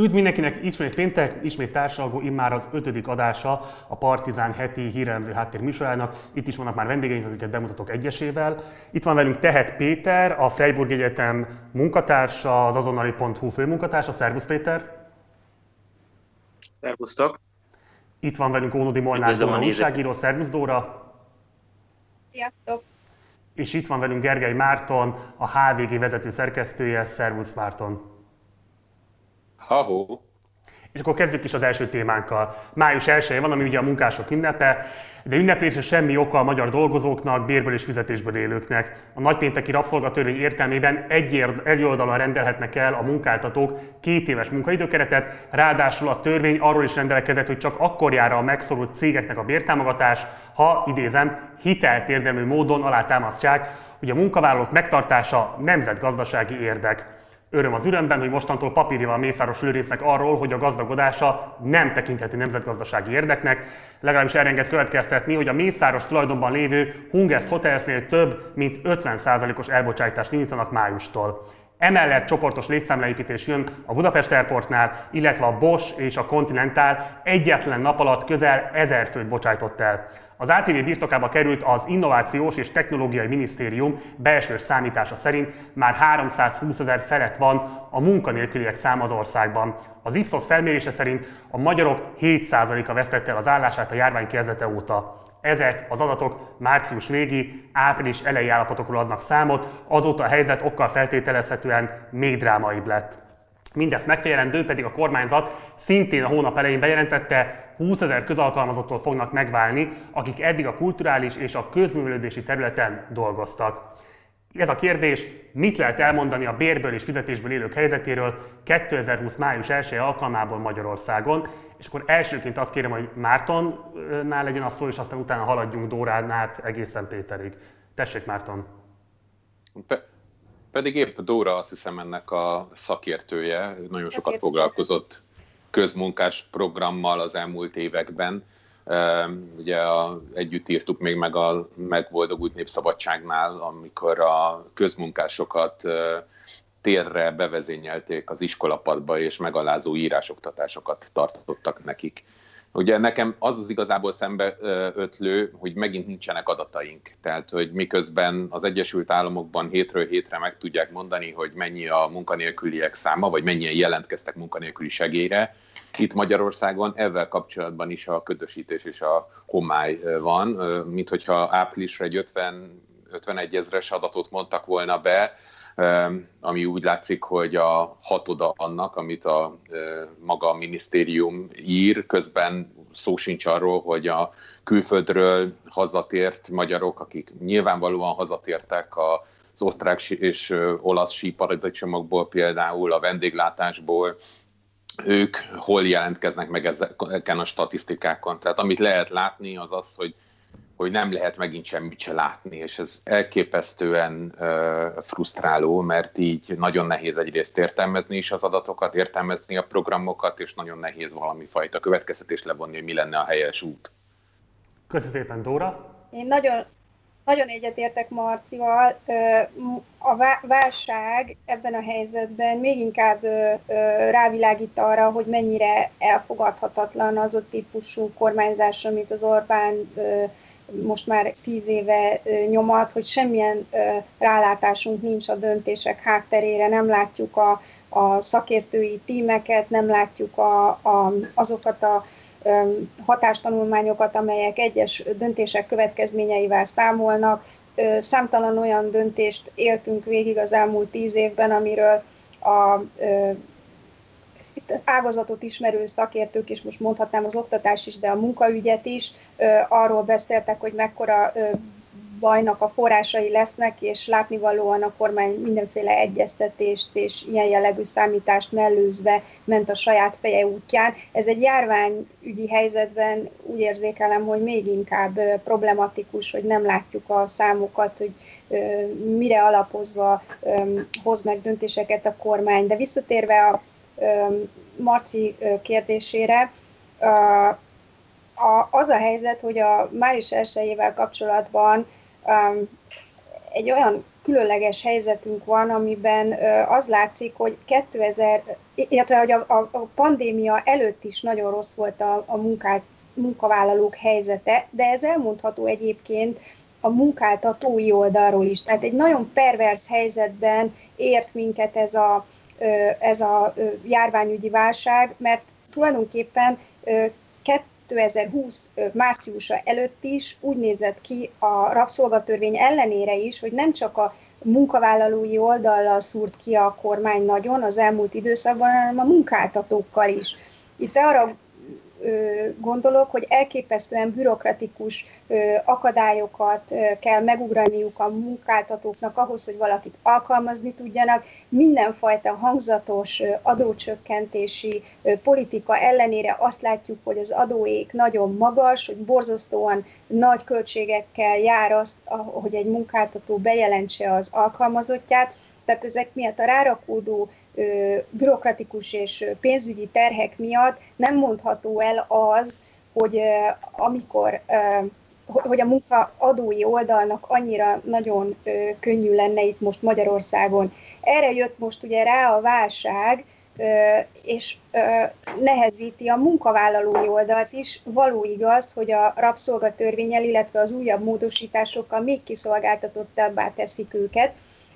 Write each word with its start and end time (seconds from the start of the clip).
Üdv 0.00 0.14
mindenkinek, 0.14 0.62
ismét 0.62 0.94
péntek, 0.94 1.38
ismét 1.42 1.72
társalgó, 1.72 2.20
immár 2.20 2.52
az 2.52 2.68
ötödik 2.72 3.08
adása 3.08 3.60
a 3.88 3.96
Partizán 3.96 4.52
heti 4.52 4.88
hírelemző 4.88 5.32
háttér 5.32 5.60
műsorának. 5.60 6.28
Itt 6.32 6.46
is 6.46 6.56
vannak 6.56 6.74
már 6.74 6.86
vendégeink, 6.86 7.26
akiket 7.26 7.50
bemutatok 7.50 7.90
egyesével. 7.90 8.62
Itt 8.90 9.02
van 9.02 9.14
velünk 9.14 9.38
Tehet 9.38 9.76
Péter, 9.76 10.40
a 10.40 10.48
Freiburg 10.48 10.92
Egyetem 10.92 11.46
munkatársa, 11.72 12.66
az 12.66 12.76
azonnali.hu 12.76 13.48
főmunkatársa. 13.48 14.12
Szervusz 14.12 14.46
Péter! 14.46 15.08
Szervusztok! 16.80 17.40
Itt 18.20 18.36
van 18.36 18.50
velünk 18.52 18.74
Ónodi 18.74 19.00
Molnár 19.00 19.36
Dóra 19.36 19.58
újságíró. 19.58 20.12
Szervusz 20.12 20.50
Dóra! 20.50 21.12
Sziasztok! 22.32 22.82
És 23.54 23.74
itt 23.74 23.86
van 23.86 24.00
velünk 24.00 24.22
Gergely 24.22 24.52
Márton, 24.52 25.14
a 25.36 25.48
HVG 25.48 25.98
vezető 25.98 26.30
szerkesztője. 26.30 27.04
Szervusz 27.04 27.54
Márton! 27.54 28.09
Ha-ho. 29.70 30.18
És 30.92 31.00
akkor 31.00 31.14
kezdjük 31.14 31.44
is 31.44 31.54
az 31.54 31.62
első 31.62 31.88
témánkkal. 31.88 32.56
Május 32.74 33.06
1 33.06 33.40
van, 33.40 33.52
ami 33.52 33.62
ugye 33.62 33.78
a 33.78 33.82
munkások 33.82 34.30
ünnepe, 34.30 34.86
de 35.22 35.36
ünneplésre 35.36 35.80
semmi 35.80 36.16
oka 36.16 36.38
a 36.38 36.42
magyar 36.42 36.68
dolgozóknak, 36.68 37.46
bérből 37.46 37.72
és 37.72 37.84
fizetésből 37.84 38.36
élőknek. 38.36 38.96
A 39.14 39.20
nagypénteki 39.20 39.70
rabszolgatörvény 39.70 40.36
értelmében 40.36 41.04
egy, 41.08 41.44
egy 41.64 41.82
oldalon 41.82 42.16
rendelhetnek 42.16 42.74
el 42.74 42.94
a 42.94 43.02
munkáltatók 43.02 43.78
két 44.00 44.28
éves 44.28 44.50
munkaidőkeretet, 44.50 45.46
ráadásul 45.50 46.08
a 46.08 46.20
törvény 46.20 46.58
arról 46.58 46.84
is 46.84 46.96
rendelkezett, 46.96 47.46
hogy 47.46 47.58
csak 47.58 47.74
akkor 47.78 48.12
jár 48.12 48.32
a 48.32 48.42
megszorult 48.42 48.94
cégeknek 48.94 49.38
a 49.38 49.44
bértámogatás, 49.44 50.26
ha, 50.54 50.84
idézem, 50.86 51.38
hitelt 51.60 52.08
érdemű 52.08 52.44
módon 52.44 52.82
alátámasztják, 52.82 53.68
hogy 53.98 54.10
a 54.10 54.14
munkavállalók 54.14 54.70
megtartása 54.70 55.56
nemzetgazdasági 55.60 56.60
érdek. 56.60 57.18
Öröm 57.52 57.74
az 57.74 57.86
ürömben, 57.86 58.18
hogy 58.18 58.30
mostantól 58.30 58.72
papírja 58.72 59.12
a 59.12 59.16
Mészáros 59.16 59.60
lőrésznek 59.60 60.02
arról, 60.02 60.36
hogy 60.36 60.52
a 60.52 60.58
gazdagodása 60.58 61.56
nem 61.62 61.92
tekinthető 61.92 62.36
nemzetgazdasági 62.36 63.12
érdeknek. 63.12 63.66
Legalábbis 64.00 64.34
elrenget 64.34 64.68
következtetni, 64.68 65.34
hogy 65.34 65.48
a 65.48 65.52
Mészáros 65.52 66.06
tulajdonban 66.06 66.52
lévő 66.52 67.08
Hungest 67.10 67.48
Hotelsnél 67.48 68.06
több 68.06 68.52
mint 68.54 68.80
50%-os 68.84 69.68
elbocsájtást 69.68 70.32
indítanak 70.32 70.70
májustól. 70.70 71.46
Emellett 71.78 72.26
csoportos 72.26 72.66
létszámleépítés 72.66 73.46
jön 73.46 73.64
a 73.86 73.94
Budapest 73.94 74.32
Airportnál, 74.32 75.08
illetve 75.10 75.46
a 75.46 75.58
Bosch 75.58 76.00
és 76.00 76.16
a 76.16 76.26
Continental 76.26 77.20
egyetlen 77.22 77.80
nap 77.80 78.00
alatt 78.00 78.24
közel 78.24 78.70
ezer 78.74 79.06
főt 79.06 79.28
bocsájtott 79.28 79.80
el. 79.80 80.06
Az 80.40 80.48
ATV 80.48 80.84
birtokába 80.84 81.28
került 81.28 81.62
az 81.62 81.84
Innovációs 81.88 82.56
és 82.56 82.70
Technológiai 82.70 83.26
Minisztérium 83.26 84.00
belső 84.16 84.56
számítása 84.56 85.16
szerint 85.16 85.54
már 85.72 85.94
320 85.94 86.80
ezer 86.80 87.00
felett 87.00 87.36
van 87.36 87.86
a 87.90 88.00
munkanélküliek 88.00 88.74
száma 88.74 89.02
az 89.02 89.10
országban. 89.10 89.76
Az 90.02 90.14
Ipsos 90.14 90.46
felmérése 90.46 90.90
szerint 90.90 91.28
a 91.50 91.58
magyarok 91.58 92.00
7%-a 92.20 92.92
vesztette 92.92 93.30
el 93.30 93.36
az 93.36 93.48
állását 93.48 93.90
a 93.90 93.94
járvány 93.94 94.26
kezdete 94.26 94.68
óta. 94.68 95.22
Ezek 95.40 95.86
az 95.88 96.00
adatok 96.00 96.54
március 96.58 97.08
végi, 97.08 97.70
április 97.72 98.20
elejé 98.20 98.48
állapotokról 98.48 98.98
adnak 98.98 99.22
számot, 99.22 99.68
azóta 99.88 100.24
a 100.24 100.28
helyzet 100.28 100.62
okkal 100.62 100.88
feltételezhetően 100.88 101.90
még 102.10 102.36
drámaibb 102.36 102.86
lett. 102.86 103.18
Mindezt 103.74 104.06
megfelelendő 104.06 104.64
pedig 104.64 104.84
a 104.84 104.92
kormányzat 104.92 105.72
szintén 105.74 106.24
a 106.24 106.28
hónap 106.28 106.58
elején 106.58 106.80
bejelentette, 106.80 107.69
20 107.86 108.00
ezer 108.00 108.24
közalkalmazottól 108.24 108.98
fognak 108.98 109.32
megválni, 109.32 109.92
akik 110.10 110.40
eddig 110.40 110.66
a 110.66 110.74
kulturális 110.74 111.36
és 111.36 111.54
a 111.54 111.68
közművelődési 111.68 112.42
területen 112.42 113.06
dolgoztak. 113.12 113.92
Ez 114.54 114.68
a 114.68 114.74
kérdés, 114.74 115.26
mit 115.52 115.76
lehet 115.76 115.98
elmondani 115.98 116.46
a 116.46 116.56
bérből 116.56 116.94
és 116.94 117.04
fizetésből 117.04 117.52
élők 117.52 117.72
helyzetéről 117.72 118.38
2020. 118.64 119.36
május 119.36 119.70
1 119.70 119.94
alkalmából 119.94 120.58
Magyarországon, 120.58 121.48
és 121.78 121.86
akkor 121.86 122.02
elsőként 122.06 122.58
azt 122.58 122.72
kérem, 122.72 122.90
hogy 122.90 123.08
Mártonnál 123.14 124.44
legyen 124.44 124.62
a 124.62 124.68
szó, 124.68 124.88
és 124.88 124.98
aztán 124.98 125.18
utána 125.18 125.44
haladjunk 125.44 125.88
Dórán 125.88 126.30
át 126.30 126.58
egészen 126.64 127.08
Péterig. 127.08 127.56
Tessék 127.94 128.24
Márton! 128.24 128.66
Pe- 129.86 130.08
pedig 130.70 130.96
épp 130.96 131.18
Dóra 131.18 131.56
azt 131.56 131.70
hiszem 131.70 131.98
ennek 131.98 132.30
a 132.30 132.68
szakértője, 132.74 133.76
nagyon 133.90 134.10
sokat 134.10 134.36
foglalkozott 134.36 135.22
közmunkás 135.70 136.48
programmal 136.50 137.20
az 137.20 137.34
elmúlt 137.34 137.76
években. 137.76 138.44
Ugye 139.56 139.76
a, 139.76 140.20
együtt 140.34 140.68
írtuk 140.68 140.98
még 140.98 141.16
meg 141.16 141.36
a 141.36 141.68
Megboldogult 141.74 142.54
Népszabadságnál, 142.54 143.56
amikor 143.56 144.20
a 144.20 144.66
közmunkásokat 144.74 145.82
térre 146.80 147.30
bevezényelték 147.30 148.30
az 148.30 148.40
iskolapadba, 148.40 149.18
és 149.18 149.36
megalázó 149.36 149.96
írásoktatásokat 149.96 151.06
tartottak 151.12 151.84
nekik. 151.84 152.24
Ugye 152.72 152.98
nekem 152.98 153.34
az 153.38 153.58
az 153.58 153.70
igazából 153.70 154.12
szembe 154.12 154.56
ötlő, 154.94 155.52
hogy 155.58 155.74
megint 155.74 156.06
nincsenek 156.06 156.48
adataink. 156.48 157.10
Tehát, 157.22 157.50
hogy 157.50 157.72
miközben 157.72 158.46
az 158.50 158.64
Egyesült 158.64 159.10
Államokban 159.10 159.68
hétről 159.68 160.06
hétre 160.06 160.38
meg 160.38 160.58
tudják 160.58 160.90
mondani, 160.90 161.30
hogy 161.30 161.52
mennyi 161.54 161.88
a 161.88 162.08
munkanélküliek 162.12 162.94
száma, 162.94 163.30
vagy 163.30 163.42
mennyien 163.42 163.76
jelentkeztek 163.76 164.34
munkanélküli 164.34 164.88
segélyre, 164.88 165.56
itt 165.96 166.14
Magyarországon 166.14 166.92
ezzel 166.96 167.28
kapcsolatban 167.28 167.90
is 167.90 168.08
a 168.08 168.22
ködösítés 168.22 168.84
és 168.84 169.00
a 169.00 169.28
homály 169.46 169.98
van, 170.20 170.48
mint 170.86 171.08
hogyha 171.08 171.48
áprilisra 171.50 172.04
egy 172.04 172.16
50, 172.16 172.82
51 173.10 173.56
ezres 173.56 173.90
adatot 173.90 174.30
mondtak 174.30 174.66
volna 174.66 174.98
be, 174.98 175.36
ami 176.40 176.64
úgy 176.64 176.82
látszik, 176.82 177.22
hogy 177.22 177.56
a 177.56 177.96
hatoda 178.02 178.52
annak, 178.56 178.96
amit 178.96 179.24
a 179.24 179.58
maga 180.18 180.50
a 180.50 180.56
minisztérium 180.56 181.48
ír, 181.64 182.06
közben 182.06 182.74
szó 182.92 183.16
sincs 183.16 183.46
arról, 183.46 183.80
hogy 183.80 184.06
a 184.06 184.32
külföldről 184.64 185.52
hazatért 185.68 186.48
magyarok, 186.48 187.00
akik 187.00 187.32
nyilvánvalóan 187.40 188.14
hazatértek 188.14 188.96
a 188.96 189.26
az 189.52 189.62
osztrák 189.62 190.10
és 190.10 190.50
olasz 190.80 191.12
síparadicsomokból 191.12 192.28
például, 192.28 192.92
a 192.92 193.00
vendéglátásból, 193.00 194.18
ők 195.04 195.36
hol 195.56 195.86
jelentkeznek 195.86 196.48
meg 196.48 196.66
ezeken 196.66 197.38
a 197.38 197.44
statisztikákon. 197.44 198.40
Tehát 198.40 198.58
amit 198.58 198.78
lehet 198.78 199.08
látni 199.08 199.56
az 199.56 199.68
az, 199.70 199.94
hogy 199.96 200.14
hogy 200.80 200.90
nem 200.90 201.12
lehet 201.12 201.36
megint 201.36 201.64
semmit 201.64 201.98
se 201.98 202.12
látni, 202.12 202.56
és 202.56 202.78
ez 202.78 203.00
elképesztően 203.04 204.34
uh, 204.38 205.02
frusztráló, 205.02 205.80
mert 205.80 206.18
így 206.18 206.54
nagyon 206.58 206.86
nehéz 206.86 207.16
egyrészt 207.16 207.58
értelmezni 207.58 208.16
is 208.16 208.30
az 208.30 208.42
adatokat, 208.42 208.94
értelmezni 208.94 209.56
a 209.56 209.62
programokat, 209.62 210.40
és 210.40 210.54
nagyon 210.54 210.78
nehéz 210.78 211.12
valami 211.12 211.44
fajta 211.44 211.80
következtetést 211.80 212.44
levonni, 212.44 212.74
hogy 212.74 212.84
mi 212.84 212.94
lenne 212.94 213.18
a 213.18 213.24
helyes 213.24 213.62
út. 213.62 213.90
Köszönöm 214.88 215.12
szépen, 215.12 215.42
Dóra! 215.42 215.94
Én 216.10 216.26
nagyon, 216.26 216.64
nagyon 217.24 217.48
egyetértek 217.48 218.08
Marcival. 218.08 218.98
A 219.98 220.16
válság 220.42 221.36
ebben 221.44 221.74
a 221.74 221.82
helyzetben 221.82 222.56
még 222.56 222.78
inkább 222.78 223.22
rávilágít 224.10 224.78
arra, 224.78 225.10
hogy 225.10 225.26
mennyire 225.26 225.90
elfogadhatatlan 225.98 227.18
az 227.18 227.34
a 227.34 227.48
típusú 227.50 228.12
kormányzás, 228.14 228.84
amit 228.84 229.10
az 229.10 229.22
Orbán 229.22 229.74
most 230.82 231.06
már 231.06 231.34
tíz 231.42 231.66
éve 231.66 232.20
nyomat, 232.50 232.92
hogy 232.92 233.04
semmilyen 233.04 233.68
rálátásunk 234.18 235.02
nincs 235.02 235.28
a 235.28 235.34
döntések 235.34 236.02
hátterére, 236.02 236.68
nem 236.68 236.86
látjuk 236.86 237.36
a, 237.36 237.62
a 237.88 238.20
szakértői 238.20 239.00
tímeket, 239.06 239.70
nem 239.70 239.86
látjuk 239.86 240.38
a, 240.38 240.68
a, 240.68 241.12
azokat 241.34 241.82
a 241.82 242.04
hatástanulmányokat, 243.06 244.14
amelyek 244.14 244.58
egyes 244.58 245.04
döntések 245.18 245.66
következményeivel 245.66 246.64
számolnak. 246.64 247.44
Számtalan 247.98 248.58
olyan 248.58 248.90
döntést 248.90 249.50
éltünk 249.54 250.04
végig 250.04 250.38
az 250.38 250.52
elmúlt 250.52 250.90
tíz 250.90 251.14
évben, 251.14 251.50
amiről 251.50 252.02
a 252.40 252.80
itt 254.54 254.72
ágazatot 254.84 255.42
ismerő 255.42 255.86
szakértők, 255.86 256.50
és 256.50 256.62
most 256.62 256.80
mondhatnám 256.80 257.24
az 257.24 257.36
oktatás 257.36 257.86
is, 257.86 257.98
de 257.98 258.08
a 258.08 258.20
munkaügyet 258.20 258.86
is, 258.86 259.12
arról 259.68 260.02
beszéltek, 260.02 260.60
hogy 260.60 260.72
mekkora 260.72 261.32
bajnak 262.20 262.60
a 262.60 262.72
forrásai 262.74 263.30
lesznek, 263.30 263.82
és 263.82 264.08
látnivalóan 264.08 264.82
a 264.82 264.92
kormány 264.96 265.34
mindenféle 265.34 265.96
egyeztetést 265.96 266.88
és 266.92 267.24
ilyen 267.30 267.46
jellegű 267.46 267.82
számítást 267.82 268.52
mellőzve 268.52 269.22
ment 269.44 269.70
a 269.70 269.74
saját 269.74 270.16
feje 270.16 270.46
útján. 270.46 270.94
Ez 271.12 271.26
egy 271.26 271.40
járványügyi 271.40 272.48
helyzetben 272.50 273.28
úgy 273.42 273.60
érzékelem, 273.60 274.26
hogy 274.26 274.42
még 274.42 274.66
inkább 274.66 275.20
problematikus, 275.44 276.30
hogy 276.30 276.44
nem 276.44 276.64
látjuk 276.64 277.10
a 277.10 277.26
számokat, 277.26 277.98
hogy 277.98 278.12
mire 279.16 279.42
alapozva 279.42 280.22
hoz 281.02 281.22
meg 281.22 281.40
döntéseket 281.40 282.06
a 282.06 282.16
kormány. 282.18 282.66
De 282.66 282.76
visszatérve 282.76 283.46
a 283.46 283.60
Marci 284.76 285.36
kérdésére, 285.62 286.52
az 288.70 288.88
a 288.88 288.96
helyzet, 288.96 289.40
hogy 289.40 289.58
a 289.58 289.90
május 289.92 290.32
1 290.32 290.76
kapcsolatban 290.94 291.86
egy 293.52 293.70
olyan 293.70 294.04
különleges 294.22 294.82
helyzetünk 294.82 295.44
van, 295.44 295.70
amiben 295.70 296.32
az 296.68 296.86
látszik, 296.86 297.34
hogy 297.36 297.56
2000, 297.64 298.42
illetve 298.74 299.18
hogy 299.18 299.32
a, 299.32 299.44
a, 299.48 299.68
a 299.70 299.78
pandémia 299.94 300.62
előtt 300.64 301.04
is 301.04 301.22
nagyon 301.22 301.50
rossz 301.50 301.74
volt 301.74 302.00
a, 302.00 302.24
a 302.26 302.36
munkát, 302.36 302.82
munkavállalók 303.14 303.94
helyzete, 303.94 304.66
de 304.70 304.84
ez 304.84 305.04
elmondható 305.04 305.66
egyébként 305.66 306.38
a 306.80 306.88
munkáltatói 306.88 307.92
oldalról 307.92 308.44
is. 308.44 308.62
Tehát 308.62 308.82
egy 308.82 308.92
nagyon 308.92 309.30
pervers 309.34 309.88
helyzetben 309.88 310.76
ért 310.96 311.34
minket 311.34 311.76
ez 311.76 311.94
a, 311.94 312.26
ez 312.98 313.20
a 313.20 313.54
járványügyi 313.82 314.50
válság, 314.50 315.14
mert 315.16 315.42
tulajdonképpen 315.70 316.58
2020 317.42 318.68
márciusa 318.92 319.60
előtt 319.64 320.04
is 320.04 320.36
úgy 320.40 320.56
nézett 320.56 321.00
ki 321.00 321.30
a 321.38 321.72
rabszolgatörvény 321.72 322.58
ellenére 322.58 323.16
is, 323.16 323.40
hogy 323.40 323.52
nem 323.52 323.72
csak 323.72 323.98
a 323.98 324.14
munkavállalói 324.42 325.38
oldallal 325.38 326.00
szúrt 326.00 326.36
ki 326.36 326.54
a 326.54 326.76
kormány 326.80 327.24
nagyon 327.24 327.62
az 327.62 327.78
elmúlt 327.78 328.14
időszakban, 328.14 328.70
hanem 328.70 328.98
a 328.98 329.04
munkáltatókkal 329.04 330.08
is. 330.08 330.36
Itt 330.76 330.96
arra 330.96 331.36
gondolok, 332.58 333.10
hogy 333.10 333.26
elképesztően 333.28 334.10
bürokratikus 334.10 335.06
akadályokat 335.64 336.74
kell 337.00 337.22
megugraniuk 337.22 337.98
a 337.98 338.08
munkáltatóknak 338.08 339.16
ahhoz, 339.16 339.44
hogy 339.44 339.56
valakit 339.56 339.94
alkalmazni 340.02 340.72
tudjanak. 340.72 341.24
Mindenfajta 341.48 342.32
hangzatos 342.32 343.22
adócsökkentési 343.42 344.82
politika 345.22 345.76
ellenére 345.76 346.36
azt 346.38 346.62
látjuk, 346.62 346.98
hogy 347.04 347.18
az 347.18 347.30
adóék 347.30 347.92
nagyon 347.92 348.36
magas, 348.36 348.86
hogy 348.86 348.96
borzasztóan 348.96 349.84
nagy 350.06 350.44
költségekkel 350.44 351.38
jár 351.38 351.72
azt, 351.72 351.96
hogy 352.32 352.54
egy 352.54 352.66
munkáltató 352.66 353.36
bejelentse 353.36 354.14
az 354.14 354.28
alkalmazottját. 354.32 355.34
Tehát 355.64 355.84
ezek 355.84 356.08
miatt 356.12 356.38
a 356.38 356.44
rárakódó 356.44 357.30
bürokratikus 358.10 358.92
és 358.92 359.24
pénzügyi 359.40 359.88
terhek 359.92 360.38
miatt 360.38 360.80
nem 360.96 361.16
mondható 361.16 361.80
el 361.80 362.06
az, 362.08 362.60
hogy 362.92 363.20
amikor 363.72 364.40
hogy 365.32 365.60
a 365.60 365.64
munkaadói 365.64 366.64
oldalnak 366.64 367.24
annyira 367.28 367.80
nagyon 367.84 368.36
könnyű 368.80 369.14
lenne 369.14 369.42
itt 369.42 369.60
most 369.60 369.82
Magyarországon. 369.82 370.72
Erre 371.00 371.32
jött 371.32 371.58
most 371.58 371.82
ugye 371.82 372.02
rá 372.02 372.34
a 372.36 372.40
válság, 372.40 373.24
és 374.22 374.56
nehezíti 375.40 376.08
a 376.08 376.16
munkavállalói 376.16 377.08
oldalt 377.08 377.52
is. 377.52 377.80
Való 377.84 378.24
igaz, 378.24 378.72
hogy 378.72 378.92
a 378.92 379.12
rabszolgatörvényel, 379.16 380.24
illetve 380.24 380.60
az 380.60 380.72
újabb 380.72 381.04
módosításokkal 381.04 382.00
még 382.00 382.22
kiszolgáltatottabbá 382.22 383.52
teszik 383.56 383.94
őket, 383.94 384.32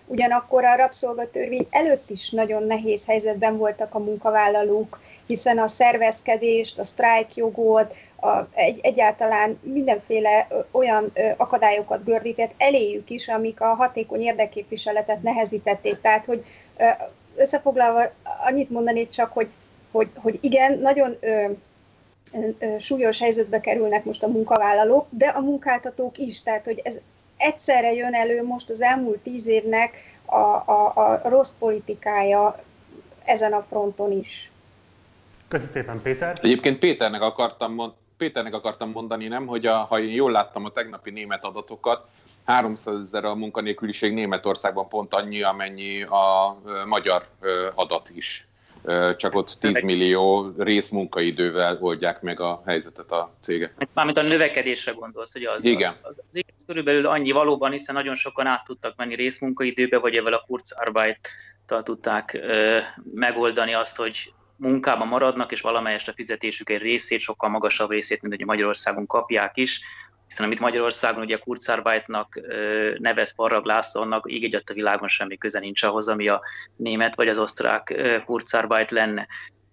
Ugyanakkor 0.07 0.65
a 0.65 0.77
rabszolgatörvény 0.77 1.67
előtt 1.71 2.11
is 2.11 2.31
nagyon 2.31 2.63
nehéz 2.63 3.07
helyzetben 3.07 3.57
voltak 3.57 3.95
a 3.95 3.99
munkavállalók, 3.99 5.01
hiszen 5.27 5.59
a 5.59 5.67
szervezkedést, 5.67 6.79
a 6.79 6.85
sztrájkjogot, 6.85 7.95
a, 8.21 8.47
egy, 8.55 8.81
egyáltalán 8.83 9.59
mindenféle 9.63 10.47
olyan 10.71 11.11
ö, 11.15 11.29
akadályokat 11.37 12.05
gördített 12.05 12.53
eléjük 12.57 13.11
is, 13.11 13.29
amik 13.29 13.61
a 13.61 13.75
hatékony 13.75 14.21
érdekképviseletet 14.21 15.23
nehezítették. 15.23 16.01
Tehát, 16.01 16.25
hogy 16.25 16.45
ö, 16.77 16.85
összefoglalva 17.37 18.11
annyit 18.47 18.71
mondanék 18.71 19.09
csak, 19.09 19.33
hogy, 19.33 19.49
hogy, 19.91 20.11
hogy 20.15 20.39
igen, 20.41 20.79
nagyon 20.79 21.17
ö, 21.21 21.47
súlyos 22.79 23.21
helyzetbe 23.21 23.61
kerülnek 23.61 24.05
most 24.05 24.23
a 24.23 24.29
munkavállalók, 24.29 25.07
de 25.11 25.27
a 25.27 25.41
munkáltatók 25.41 26.19
is, 26.19 26.43
tehát 26.43 26.65
hogy 26.65 26.81
ez 26.85 27.01
egyszerre 27.37 27.93
jön 27.93 28.15
elő 28.15 28.43
most 28.43 28.71
az 28.71 28.83
elmúlt 28.83 29.19
tíz 29.19 29.47
évnek 29.47 30.19
a, 30.25 30.35
a, 30.35 30.93
a 30.95 31.29
rossz 31.29 31.53
politikája 31.59 32.63
ezen 33.25 33.53
a 33.53 33.63
fronton 33.69 34.13
is. 34.13 34.51
Köszönöm 35.49 35.73
szépen, 35.73 36.03
Péter. 36.03 36.39
Egyébként 36.43 36.79
Péternek 36.79 37.23
akartam, 37.23 37.75
mond, 37.75 37.93
Péternek 38.17 38.55
akartam 38.55 38.91
mondani, 38.91 39.29
nem, 39.29 39.47
hogy 39.47 39.67
a, 39.67 39.77
ha 39.77 40.01
én 40.01 40.15
jól 40.15 40.31
láttam 40.31 40.65
a 40.65 40.71
tegnapi 40.71 41.11
német 41.11 41.45
adatokat, 41.45 42.07
300 42.45 43.01
ezer 43.01 43.25
a 43.25 43.35
munkanélküliség 43.35 44.13
Németországban 44.13 44.89
pont 44.89 45.15
annyi, 45.15 45.43
amennyi 45.43 46.03
a 46.03 46.57
magyar 46.87 47.27
adat 47.75 48.11
is 48.15 48.49
csak 49.17 49.35
ott 49.35 49.57
10 49.61 49.83
millió 49.83 50.55
részmunkaidővel 50.59 51.79
oldják 51.81 52.23
meg 52.23 52.41
a 52.41 52.63
helyzetet 52.67 53.11
a 53.11 53.35
cégek. 53.41 53.89
Mármint 53.95 54.19
a 54.19 54.23
növekedésre 54.23 54.93
gondolsz, 54.93 55.33
hogy 55.33 55.45
az, 55.45 55.65
Igen. 55.65 55.97
az, 56.03 56.21
az, 56.31 56.43
az 56.57 56.65
körülbelül 56.67 57.07
annyi 57.07 57.31
valóban, 57.31 57.71
hiszen 57.71 57.95
nagyon 57.95 58.15
sokan 58.15 58.47
át 58.47 58.65
tudtak 58.65 58.97
menni 58.97 59.15
részmunkaidőbe, 59.15 59.99
vagy 59.99 60.17
evel 60.17 60.33
a 60.33 60.45
kurzarbeit 60.47 61.29
tudták 61.83 62.41
ö, 62.43 62.79
megoldani 63.15 63.73
azt, 63.73 63.97
hogy 63.97 64.33
munkában 64.57 65.09
maradnak, 65.09 65.53
és 65.53 65.61
valamelyest 65.61 66.09
a 66.09 66.13
fizetésük 66.13 66.71
egy 66.71 66.83
részét, 66.83 67.21
sokkal 67.21 67.51
magasabb 67.51 67.91
részét, 67.91 68.23
mint 68.23 68.35
hogy 68.35 68.45
Magyarországon 68.45 69.07
kapják 69.07 69.57
is, 69.57 69.81
hiszen 70.29 70.47
amit 70.47 70.61
Magyarországon 70.61 71.23
ugye 71.23 71.37
Kurzarbeitnak 71.37 72.41
nevez 72.99 73.35
Parrag 73.35 73.65
Lászlónak, 73.65 74.33
így 74.33 74.45
egyet 74.45 74.71
a 74.71 74.75
világon 74.75 75.09
semmi 75.09 75.37
köze 75.37 75.59
nincs 75.59 75.83
ahhoz, 75.83 76.09
ami 76.09 76.29
a 76.29 76.43
német 76.77 77.15
vagy 77.15 77.29
az 77.29 77.39
osztrák 77.39 77.95
Kurzarbeit 78.25 78.91
lenne. 78.91 79.27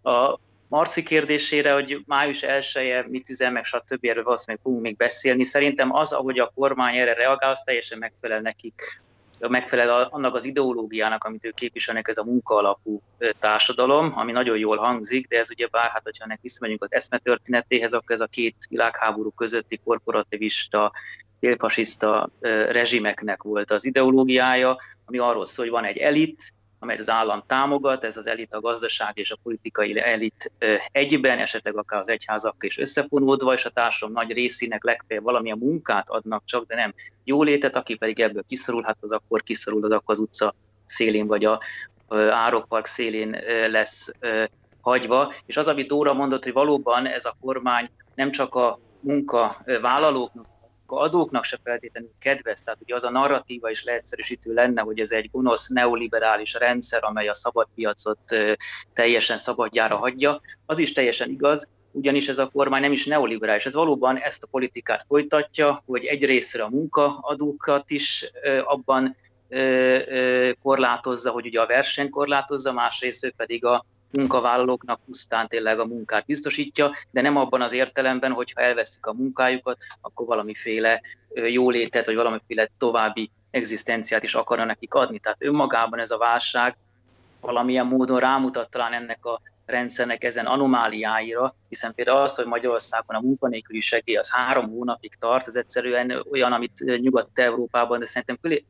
A 0.03 0.39
Marci 0.67 1.03
kérdésére, 1.03 1.73
hogy 1.73 2.03
május 2.05 2.43
1 2.43 3.05
mit 3.07 3.29
üzen, 3.29 3.51
meg 3.51 3.63
stb. 3.63 4.05
erről 4.05 4.23
valószínűleg 4.23 4.63
fogunk 4.63 4.81
még 4.81 4.95
beszélni. 4.95 5.43
Szerintem 5.43 5.95
az, 5.95 6.11
ahogy 6.11 6.39
a 6.39 6.51
kormány 6.55 6.97
erre 6.97 7.13
reagál, 7.13 7.51
az 7.51 7.61
teljesen 7.65 7.97
megfelel 7.97 8.39
nekik 8.39 9.01
megfelel 9.49 10.07
annak 10.11 10.35
az 10.35 10.45
ideológiának, 10.45 11.23
amit 11.23 11.45
ők 11.45 11.53
képviselnek, 11.55 12.07
ez 12.07 12.17
a 12.17 12.23
munkaalapú 12.23 13.01
társadalom, 13.39 14.11
ami 14.15 14.31
nagyon 14.31 14.57
jól 14.57 14.77
hangzik, 14.77 15.27
de 15.27 15.37
ez 15.37 15.51
ugye 15.51 15.67
bár, 15.67 15.89
hát 15.89 16.03
hogyha 16.03 16.23
ennek 16.23 16.39
visszamegyünk 16.41 16.83
az 16.83 16.93
eszmetörténetéhez, 16.93 17.93
akkor 17.93 18.15
ez 18.15 18.21
a 18.21 18.27
két 18.27 18.55
világháború 18.69 19.31
közötti 19.31 19.79
korporativista, 19.83 20.91
félfasiszta 21.39 22.29
rezsimeknek 22.69 23.43
volt 23.43 23.71
az 23.71 23.85
ideológiája, 23.85 24.77
ami 25.05 25.17
arról 25.17 25.45
szól, 25.45 25.65
hogy 25.65 25.73
van 25.73 25.83
egy 25.83 25.97
elit, 25.97 26.53
amelyet 26.81 27.01
az 27.01 27.09
állam 27.09 27.43
támogat, 27.47 28.03
ez 28.03 28.17
az 28.17 28.27
elit, 28.27 28.53
a 28.53 28.59
gazdaság 28.59 29.17
és 29.17 29.31
a 29.31 29.37
politikai 29.43 29.99
elit 29.99 30.51
egyben, 30.91 31.39
esetleg 31.39 31.77
akár 31.77 31.99
az 31.99 32.09
egyházak 32.09 32.55
is 32.59 32.77
összefonódva, 32.77 33.53
és 33.53 33.65
a 33.65 33.69
társadalom 33.69 34.21
nagy 34.21 34.35
részének 34.35 34.83
legfeljebb 34.83 35.25
valamilyen 35.25 35.57
munkát 35.57 36.09
adnak 36.09 36.43
csak, 36.45 36.65
de 36.65 36.75
nem 36.75 36.93
jólétet, 37.23 37.75
aki 37.75 37.95
pedig 37.95 38.19
ebből 38.19 38.43
kiszorul, 38.47 38.83
hát 38.83 38.97
az 38.99 39.11
akkor 39.11 39.43
kiszorul, 39.43 39.83
az 39.83 39.91
akkor 39.91 40.15
az 40.15 40.19
utca 40.19 40.55
szélén 40.85 41.27
vagy 41.27 41.45
a 41.45 41.59
árokpark 42.29 42.85
szélén 42.85 43.37
lesz 43.67 44.11
hagyva. 44.81 45.33
És 45.45 45.57
az, 45.57 45.67
amit 45.67 45.87
Dóra 45.87 46.13
mondott, 46.13 46.43
hogy 46.43 46.53
valóban 46.53 47.05
ez 47.05 47.25
a 47.25 47.37
kormány 47.41 47.89
nem 48.15 48.31
csak 48.31 48.55
a 48.55 48.79
munkavállalóknak, 48.99 50.45
adóknak 50.99 51.43
se 51.43 51.59
feltétlenül 51.63 52.11
kedvez. 52.19 52.61
Tehát 52.61 52.79
ugye 52.81 52.95
az 52.95 53.03
a 53.03 53.09
narratíva 53.09 53.69
is 53.69 53.83
leegyszerűsítő 53.83 54.53
lenne, 54.53 54.81
hogy 54.81 54.99
ez 54.99 55.11
egy 55.11 55.29
gonosz 55.31 55.67
neoliberális 55.67 56.53
rendszer, 56.53 57.03
amely 57.03 57.27
a 57.27 57.33
szabad 57.33 57.67
piacot 57.75 58.19
teljesen 58.93 59.37
szabadjára 59.37 59.95
hagyja. 59.95 60.41
Az 60.65 60.79
is 60.79 60.91
teljesen 60.91 61.29
igaz, 61.29 61.67
ugyanis 61.91 62.27
ez 62.27 62.37
a 62.37 62.47
kormány 62.47 62.81
nem 62.81 62.91
is 62.91 63.05
neoliberális, 63.05 63.65
ez 63.65 63.73
valóban 63.73 64.17
ezt 64.17 64.43
a 64.43 64.47
politikát 64.51 65.05
folytatja, 65.07 65.83
hogy 65.85 66.05
egyrésztről 66.05 66.65
a 66.65 66.69
munkaadókat 66.69 67.89
is 67.89 68.31
abban 68.63 69.15
korlátozza, 70.61 71.31
hogy 71.31 71.45
ugye 71.45 71.61
a 71.61 71.67
versenyt 71.67 72.09
korlátozza, 72.09 72.71
másrészt 72.71 73.33
pedig 73.37 73.65
a 73.65 73.85
munkavállalóknak 74.11 74.99
pusztán 75.05 75.47
tényleg 75.47 75.79
a 75.79 75.85
munkát 75.85 76.25
biztosítja, 76.25 76.91
de 77.11 77.21
nem 77.21 77.37
abban 77.37 77.61
az 77.61 77.71
értelemben, 77.71 78.31
hogyha 78.31 78.61
elveszik 78.61 79.05
a 79.05 79.13
munkájukat, 79.13 79.77
akkor 80.01 80.27
valamiféle 80.27 81.01
jólétet, 81.33 82.05
vagy 82.05 82.15
valamiféle 82.15 82.69
további 82.77 83.29
egzisztenciát 83.51 84.23
is 84.23 84.35
akarna 84.35 84.63
nekik 84.65 84.93
adni. 84.93 85.19
Tehát 85.19 85.43
önmagában 85.43 85.99
ez 85.99 86.11
a 86.11 86.17
válság 86.17 86.75
valamilyen 87.41 87.85
módon 87.85 88.19
rámutat 88.19 88.69
talán 88.69 88.93
ennek 88.93 89.25
a 89.25 89.41
rendszernek 89.65 90.23
ezen 90.23 90.45
anomáliáira, 90.45 91.55
hiszen 91.69 91.93
például 91.93 92.17
az, 92.17 92.35
hogy 92.35 92.45
Magyarországon 92.45 93.15
a 93.15 93.21
munkanélküli 93.21 93.79
segély 93.79 94.15
az 94.15 94.31
három 94.31 94.69
hónapig 94.69 95.15
tart, 95.19 95.47
ez 95.47 95.55
egyszerűen 95.55 96.25
olyan, 96.31 96.53
amit 96.53 96.99
Nyugat-Európában, 96.99 97.99
de 97.99 98.05
szerintem 98.05 98.61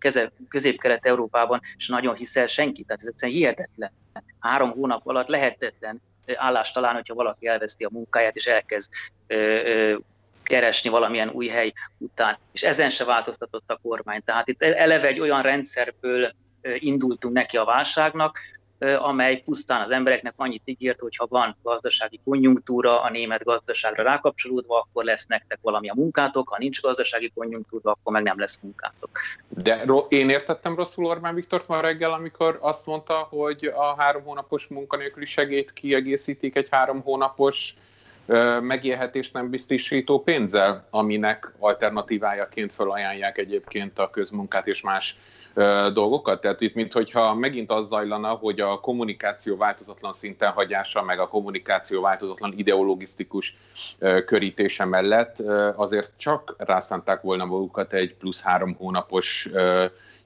Közép-Kelet-Európában 0.49 1.59
is 1.75 1.87
nagyon 1.87 2.15
hiszel 2.15 2.45
senki, 2.45 2.83
tehát 2.83 3.01
ez 3.01 3.07
egyszerűen 3.07 3.37
hihetetlen. 3.37 3.91
Három 4.39 4.71
hónap 4.71 5.07
alatt 5.07 5.27
lehetetlen 5.27 6.01
állást 6.35 6.73
talán, 6.73 6.93
hogyha 6.93 7.13
valaki 7.13 7.47
elveszti 7.47 7.83
a 7.83 7.89
munkáját, 7.91 8.35
és 8.35 8.45
elkezd 8.45 8.91
keresni 10.43 10.89
valamilyen 10.89 11.29
új 11.29 11.47
hely 11.47 11.73
után. 11.97 12.37
És 12.51 12.63
ezen 12.63 12.89
se 12.89 13.03
változtatott 13.03 13.71
a 13.71 13.79
kormány. 13.83 14.23
Tehát 14.23 14.47
itt 14.47 14.61
eleve 14.63 15.07
egy 15.07 15.19
olyan 15.19 15.41
rendszerből 15.41 16.31
indultunk 16.61 17.33
neki 17.33 17.57
a 17.57 17.65
válságnak, 17.65 18.37
amely 18.97 19.41
pusztán 19.41 19.81
az 19.81 19.91
embereknek 19.91 20.33
annyit 20.35 20.61
ígért, 20.65 20.99
hogy 20.99 21.15
ha 21.15 21.25
van 21.29 21.55
gazdasági 21.63 22.19
konjunktúra 22.23 23.01
a 23.01 23.09
német 23.09 23.43
gazdaságra 23.43 24.03
rákapcsolódva, 24.03 24.79
akkor 24.79 25.03
lesz 25.03 25.25
nektek 25.25 25.59
valami 25.61 25.89
a 25.89 25.93
munkátok, 25.93 26.49
ha 26.49 26.55
nincs 26.59 26.81
gazdasági 26.81 27.31
konjunktúra, 27.35 27.91
akkor 27.91 28.13
meg 28.13 28.23
nem 28.23 28.39
lesz 28.39 28.59
munkátok. 28.61 29.09
De 29.47 29.83
én 30.07 30.29
értettem 30.29 30.75
rosszul 30.75 31.05
Orbán 31.05 31.35
Viktort 31.35 31.67
ma 31.67 31.81
reggel, 31.81 32.13
amikor 32.13 32.57
azt 32.61 32.85
mondta, 32.85 33.13
hogy 33.13 33.71
a 33.75 33.95
három 33.97 34.23
hónapos 34.23 34.67
munkanélküli 34.67 35.25
segét 35.25 35.73
kiegészítik 35.73 36.55
egy 36.55 36.67
három 36.71 37.01
hónapos 37.01 37.75
megélhetést 38.61 39.33
nem 39.33 39.45
biztosító 39.45 40.23
pénzzel, 40.23 40.87
aminek 40.89 41.51
alternatívájaként 41.59 42.71
felajánlják 42.71 43.37
egyébként 43.37 43.99
a 43.99 44.09
közmunkát 44.09 44.67
és 44.67 44.81
más 44.81 45.17
dolgokat. 45.93 46.41
Tehát 46.41 46.61
itt, 46.61 46.73
mintha 46.73 47.35
megint 47.35 47.71
az 47.71 47.87
zajlana, 47.87 48.29
hogy 48.29 48.59
a 48.59 48.79
kommunikáció 48.79 49.57
változatlan 49.57 50.13
szinten 50.13 50.51
hagyása, 50.51 51.03
meg 51.03 51.19
a 51.19 51.27
kommunikáció 51.27 52.01
változatlan 52.01 52.53
ideologisztikus 52.55 53.57
körítése 54.25 54.85
mellett 54.85 55.39
azért 55.75 56.11
csak 56.17 56.55
rászánták 56.57 57.21
volna 57.21 57.45
magukat 57.45 57.93
egy 57.93 58.15
plusz 58.15 58.41
három 58.41 58.75
hónapos 58.75 59.49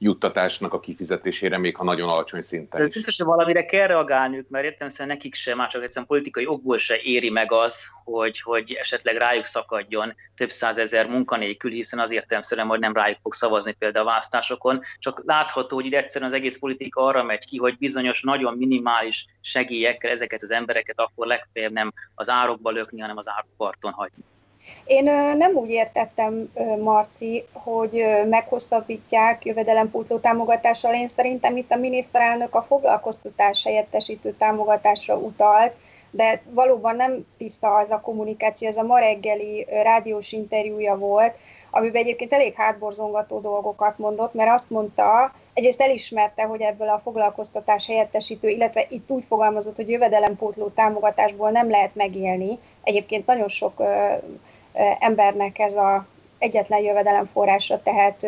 juttatásnak 0.05 0.74
a 0.74 0.79
kifizetésére, 0.79 1.57
még 1.57 1.75
ha 1.75 1.83
nagyon 1.83 2.09
alacsony 2.09 2.41
szinten 2.41 2.88
is. 2.88 2.93
Biztos, 2.93 3.17
hogy 3.17 3.25
valamire 3.25 3.65
kell 3.65 3.88
reagálniuk, 3.88 4.50
mert 4.50 4.65
értem 4.65 4.89
szerint 4.89 5.09
nekik 5.09 5.35
sem, 5.35 5.57
már 5.57 5.67
csak 5.67 5.83
egyszerűen 5.83 6.07
politikai 6.07 6.47
okból 6.47 6.77
se 6.77 7.01
éri 7.01 7.29
meg 7.29 7.51
az, 7.51 7.85
hogy, 8.03 8.41
hogy 8.41 8.71
esetleg 8.74 9.15
rájuk 9.15 9.45
szakadjon 9.45 10.15
több 10.35 10.50
százezer 10.50 11.07
munkanélkül, 11.07 11.71
hiszen 11.71 12.00
az 12.00 12.12
értelmszerűen 12.12 12.67
majd 12.67 12.79
nem 12.79 12.93
rájuk 12.93 13.17
fog 13.21 13.33
szavazni 13.33 13.71
például 13.71 14.05
a 14.05 14.09
választásokon. 14.09 14.79
Csak 15.00 15.21
látható, 15.25 15.75
hogy 15.75 15.93
egyszerűen 15.93 16.31
az 16.31 16.38
egész 16.38 16.59
politika 16.59 17.01
arra 17.01 17.24
megy 17.24 17.45
ki, 17.45 17.57
hogy 17.57 17.77
bizonyos 17.77 18.21
nagyon 18.21 18.57
minimális 18.57 19.25
segélyekkel 19.41 20.12
ezeket 20.12 20.43
az 20.43 20.51
embereket 20.51 21.00
akkor 21.00 21.27
legfeljebb 21.27 21.71
nem 21.71 21.93
az 22.15 22.29
árokba 22.29 22.71
lökni, 22.71 23.01
hanem 23.01 23.17
az 23.17 23.27
árparton 23.27 23.91
hagyni. 23.91 24.24
Én 24.86 25.03
nem 25.38 25.55
úgy 25.55 25.69
értettem, 25.69 26.51
Marci, 26.81 27.45
hogy 27.53 28.05
meghosszabbítják 28.29 29.45
jövedelempótló 29.45 30.17
támogatással. 30.17 30.93
Én 30.93 31.07
szerintem 31.07 31.57
itt 31.57 31.72
a 31.72 31.75
miniszterelnök 31.75 32.55
a 32.55 32.62
foglalkoztatás 32.62 33.63
helyettesítő 33.63 34.36
támogatásra 34.38 35.15
utalt, 35.15 35.74
de 36.12 36.41
valóban 36.50 36.95
nem 36.95 37.25
tiszta 37.38 37.75
az 37.75 37.91
a 37.91 38.01
kommunikáció, 38.01 38.67
ez 38.67 38.77
a 38.77 38.84
ma 38.84 39.00
reggeli 39.00 39.67
rádiós 39.84 40.31
interjúja 40.31 40.98
volt, 40.98 41.36
amiben 41.72 42.01
egyébként 42.01 42.34
elég 42.34 42.53
hátborzongató 42.53 43.39
dolgokat 43.39 43.98
mondott, 43.98 44.34
mert 44.34 44.51
azt 44.51 44.69
mondta, 44.69 45.34
egyrészt 45.53 45.81
elismerte, 45.81 46.43
hogy 46.43 46.62
ebből 46.62 46.89
a 46.89 47.01
foglalkoztatás 47.03 47.88
helyettesítő, 47.88 48.50
illetve 48.50 48.86
itt 48.89 49.12
úgy 49.12 49.24
fogalmazott, 49.27 49.75
hogy 49.75 49.89
jövedelempótló 49.89 50.67
támogatásból 50.67 51.50
nem 51.50 51.69
lehet 51.69 51.95
megélni. 51.95 52.60
Egyébként 52.84 53.25
nagyon 53.25 53.48
sok 53.48 53.84
embernek 55.00 55.60
ez 55.60 55.75
a 55.75 56.05
egyetlen 56.38 56.79
jövedelemforrása, 56.79 57.82
tehát 57.82 58.27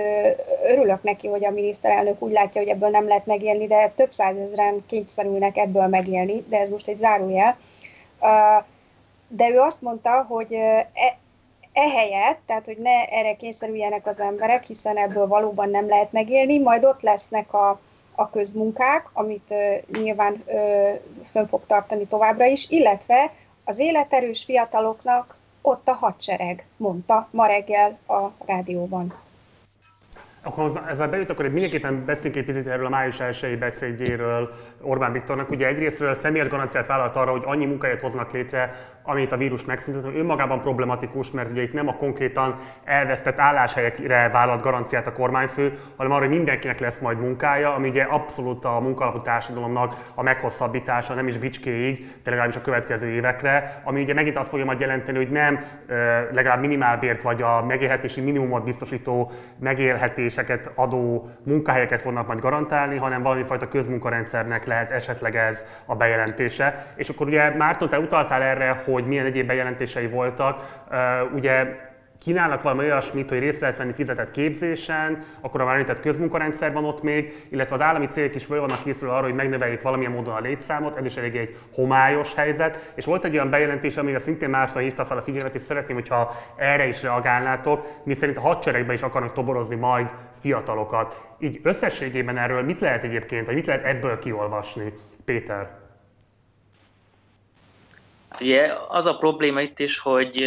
örülök 0.68 1.04
neki, 1.04 1.27
hogy 1.27 1.46
a 1.46 1.51
miniszterelnök 1.51 2.22
úgy 2.22 2.32
látja, 2.32 2.62
hogy 2.62 2.70
ebből 2.70 2.89
nem 2.89 3.08
lehet 3.08 3.25
megélni, 3.25 3.68
de 3.68 3.92
több 3.96 4.12
százezren 4.12 4.84
kényszerülnek 4.88 5.58
ebből 5.58 5.88
megélni, 5.88 6.44
de 6.48 6.60
ez 6.60 6.70
most 6.70 6.88
egy 6.88 6.98
zárójel. 6.98 7.58
De 9.27 9.50
ő 9.50 9.60
azt 9.60 9.82
mondta, 9.82 10.25
hogy 10.30 10.54
e, 10.54 10.89
ehelyett, 11.74 12.39
tehát 12.46 12.66
hogy 12.66 12.77
ne 12.77 13.06
erre 13.06 13.36
kényszerüljenek 13.36 14.08
az 14.08 14.20
emberek, 14.20 14.63
hiszen 14.63 14.98
ebből 14.98 15.27
valóban 15.27 15.70
nem 15.70 15.88
lehet 15.88 16.12
megélni, 16.12 16.60
majd 16.60 16.86
ott 16.86 17.01
lesznek 17.01 17.54
a, 17.54 17.80
a 18.16 18.30
közmunkák, 18.30 19.10
amit 19.13 19.54
nyilván 19.92 20.44
uh, 20.46 21.00
fönn 21.32 21.46
fog 21.46 21.66
tartani 21.68 22.06
továbbra 22.06 22.46
is, 22.46 22.70
illetve 22.70 23.34
az 23.63 23.80
életerős 23.80 24.44
fiataloknak 24.44 25.37
ott 25.68 25.88
a 25.88 25.94
hadsereg, 25.94 26.66
mondta 26.78 27.28
ma 27.32 27.48
reggel 27.48 27.98
a 28.08 28.28
rádióban. 28.46 29.14
Akkor 30.48 30.82
ezzel 30.89 31.10
bejut, 31.10 31.30
akkor 31.30 31.48
mindenképpen 31.48 32.06
beszéljünk 32.06 32.36
egy 32.36 32.46
picit 32.46 32.68
erről 32.72 32.86
a 32.86 32.89
május 32.89 33.20
1 33.20 33.58
beszédjéről 33.60 34.51
Orbán 34.82 35.12
Viktornak. 35.12 35.50
Ugye 35.50 35.68
egyrésztről 35.68 36.13
személyes 36.13 36.48
garanciát 36.48 36.88
vállalt 36.88 37.16
arra, 37.16 37.32
hogy 37.32 37.44
annyi 37.46 37.66
munkahelyet 37.66 38.01
hoznak 38.01 38.32
létre, 38.32 38.72
amit 39.04 39.32
a 39.32 39.38
vírus 39.38 39.66
megszüntet, 39.66 40.16
önmagában 40.16 40.60
problematikus, 40.60 41.32
mert 41.32 41.50
ugye 41.50 41.62
itt 41.62 41.74
nem 41.74 41.88
a 41.88 41.94
konkrétan 41.94 42.56
elvesztett 42.84 43.39
álláshelyekre 43.39 44.30
vállalt 44.30 44.62
garanciát 44.62 45.08
a 45.08 45.12
kormányfő, 45.12 45.72
hanem 45.98 46.12
arra, 46.12 46.22
hogy 46.22 46.36
mindenkinek 46.36 46.80
lesz 46.80 47.00
majd 47.00 47.20
munkája, 47.20 47.74
ami 47.74 47.88
ugye 47.88 48.04
abszolút 48.04 48.66
a 48.66 48.80
munkalapú 48.80 49.18
társadalomnak 49.18 49.96
a 50.16 50.22
meghosszabbítása, 50.22 51.13
nem 51.13 51.27
is 51.27 51.38
bicskéig, 51.38 52.06
de 52.24 52.30
legalábbis 52.30 52.56
a 52.56 52.62
következő 52.62 53.08
évekre, 53.08 53.82
ami 53.84 54.01
ugye 54.01 54.13
megint 54.13 54.38
azt 54.38 54.50
fogja 54.50 54.66
majd 54.66 54.80
jelenteni, 54.80 55.18
hogy 55.18 55.30
nem 55.30 55.60
legalább 56.32 56.60
minimálbért 56.60 57.22
vagy 57.22 57.42
a 57.42 57.63
megélhetési 57.63 58.22
minimumot 58.22 58.63
biztosító 58.63 59.32
megélhetés 59.60 60.37
fizetéseket 60.38 60.72
adó 60.75 61.29
munkahelyeket 61.44 62.01
fognak 62.01 62.27
majd 62.27 62.39
garantálni, 62.39 62.98
hanem 62.98 63.22
valami 63.22 63.44
fajta 63.44 63.67
közmunkarendszernek 63.67 64.65
lehet 64.65 64.91
esetleg 64.91 65.36
ez 65.36 65.65
a 65.86 65.96
bejelentése. 65.96 66.86
És 66.96 67.10
akkor 67.10 67.27
ugye 67.27 67.50
Márton, 67.50 67.89
te 67.89 68.00
utaltál 68.00 68.41
erre, 68.41 68.82
hogy 68.86 69.06
milyen 69.06 69.25
egyéb 69.25 69.48
bejelentései 69.48 70.08
voltak. 70.08 70.63
Ugye 71.34 71.75
kínálnak 72.27 72.62
valami 72.62 72.84
olyasmit, 72.84 73.29
hogy 73.29 73.39
részt 73.39 73.62
lehet 73.62 73.77
venni 73.77 73.93
fizetett 73.93 74.31
képzésen, 74.31 75.24
akkor 75.41 75.62
a 75.62 75.65
már 75.65 75.74
említett 75.74 76.00
közmunkarendszer 76.00 76.74
van 76.74 76.86
ott 76.86 77.01
még, 77.01 77.34
illetve 77.50 77.75
az 77.75 77.81
állami 77.81 78.05
cégek 78.07 78.36
is 78.36 78.46
föl 78.46 78.60
vannak 78.60 78.84
készülve 78.84 79.15
arra, 79.15 79.25
hogy 79.25 79.34
megnöveljék 79.34 79.81
valamilyen 79.81 80.12
módon 80.12 80.34
a 80.34 80.39
létszámot, 80.39 80.96
ez 80.98 81.05
is 81.05 81.15
elég 81.15 81.36
egy 81.36 81.55
homályos 81.74 82.34
helyzet. 82.34 82.91
És 82.96 83.05
volt 83.05 83.25
egy 83.25 83.34
olyan 83.34 83.50
bejelentés, 83.50 83.98
amire 83.98 84.17
szintén 84.17 84.50
Márta 84.50 84.79
hívta 84.79 85.05
fel 85.05 85.17
a 85.17 85.22
figyelmet, 85.22 85.55
és 85.55 85.62
szeretném, 85.62 85.96
hogyha 85.96 86.36
erre 86.55 86.88
is 86.88 87.03
reagálnátok, 87.03 87.88
mi 88.03 88.13
szerint 88.13 88.38
a 88.38 88.41
hadseregbe 88.41 88.93
is 88.93 89.01
akarnak 89.01 89.34
toborozni 89.34 89.75
majd 89.75 90.13
fiatalokat. 90.39 91.22
Így 91.39 91.60
összességében 91.63 92.38
erről 92.38 92.63
mit 92.63 92.81
lehet 92.81 93.03
egyébként, 93.03 93.46
vagy 93.46 93.55
mit 93.55 93.65
lehet 93.65 93.86
ebből 93.86 94.19
kiolvasni, 94.19 94.93
Péter? 95.25 95.69
Hát 98.29 98.41
ugye 98.41 98.74
az 98.88 99.05
a 99.05 99.17
probléma 99.17 99.62
itt 99.62 99.79
is, 99.79 100.00
hogy 100.00 100.46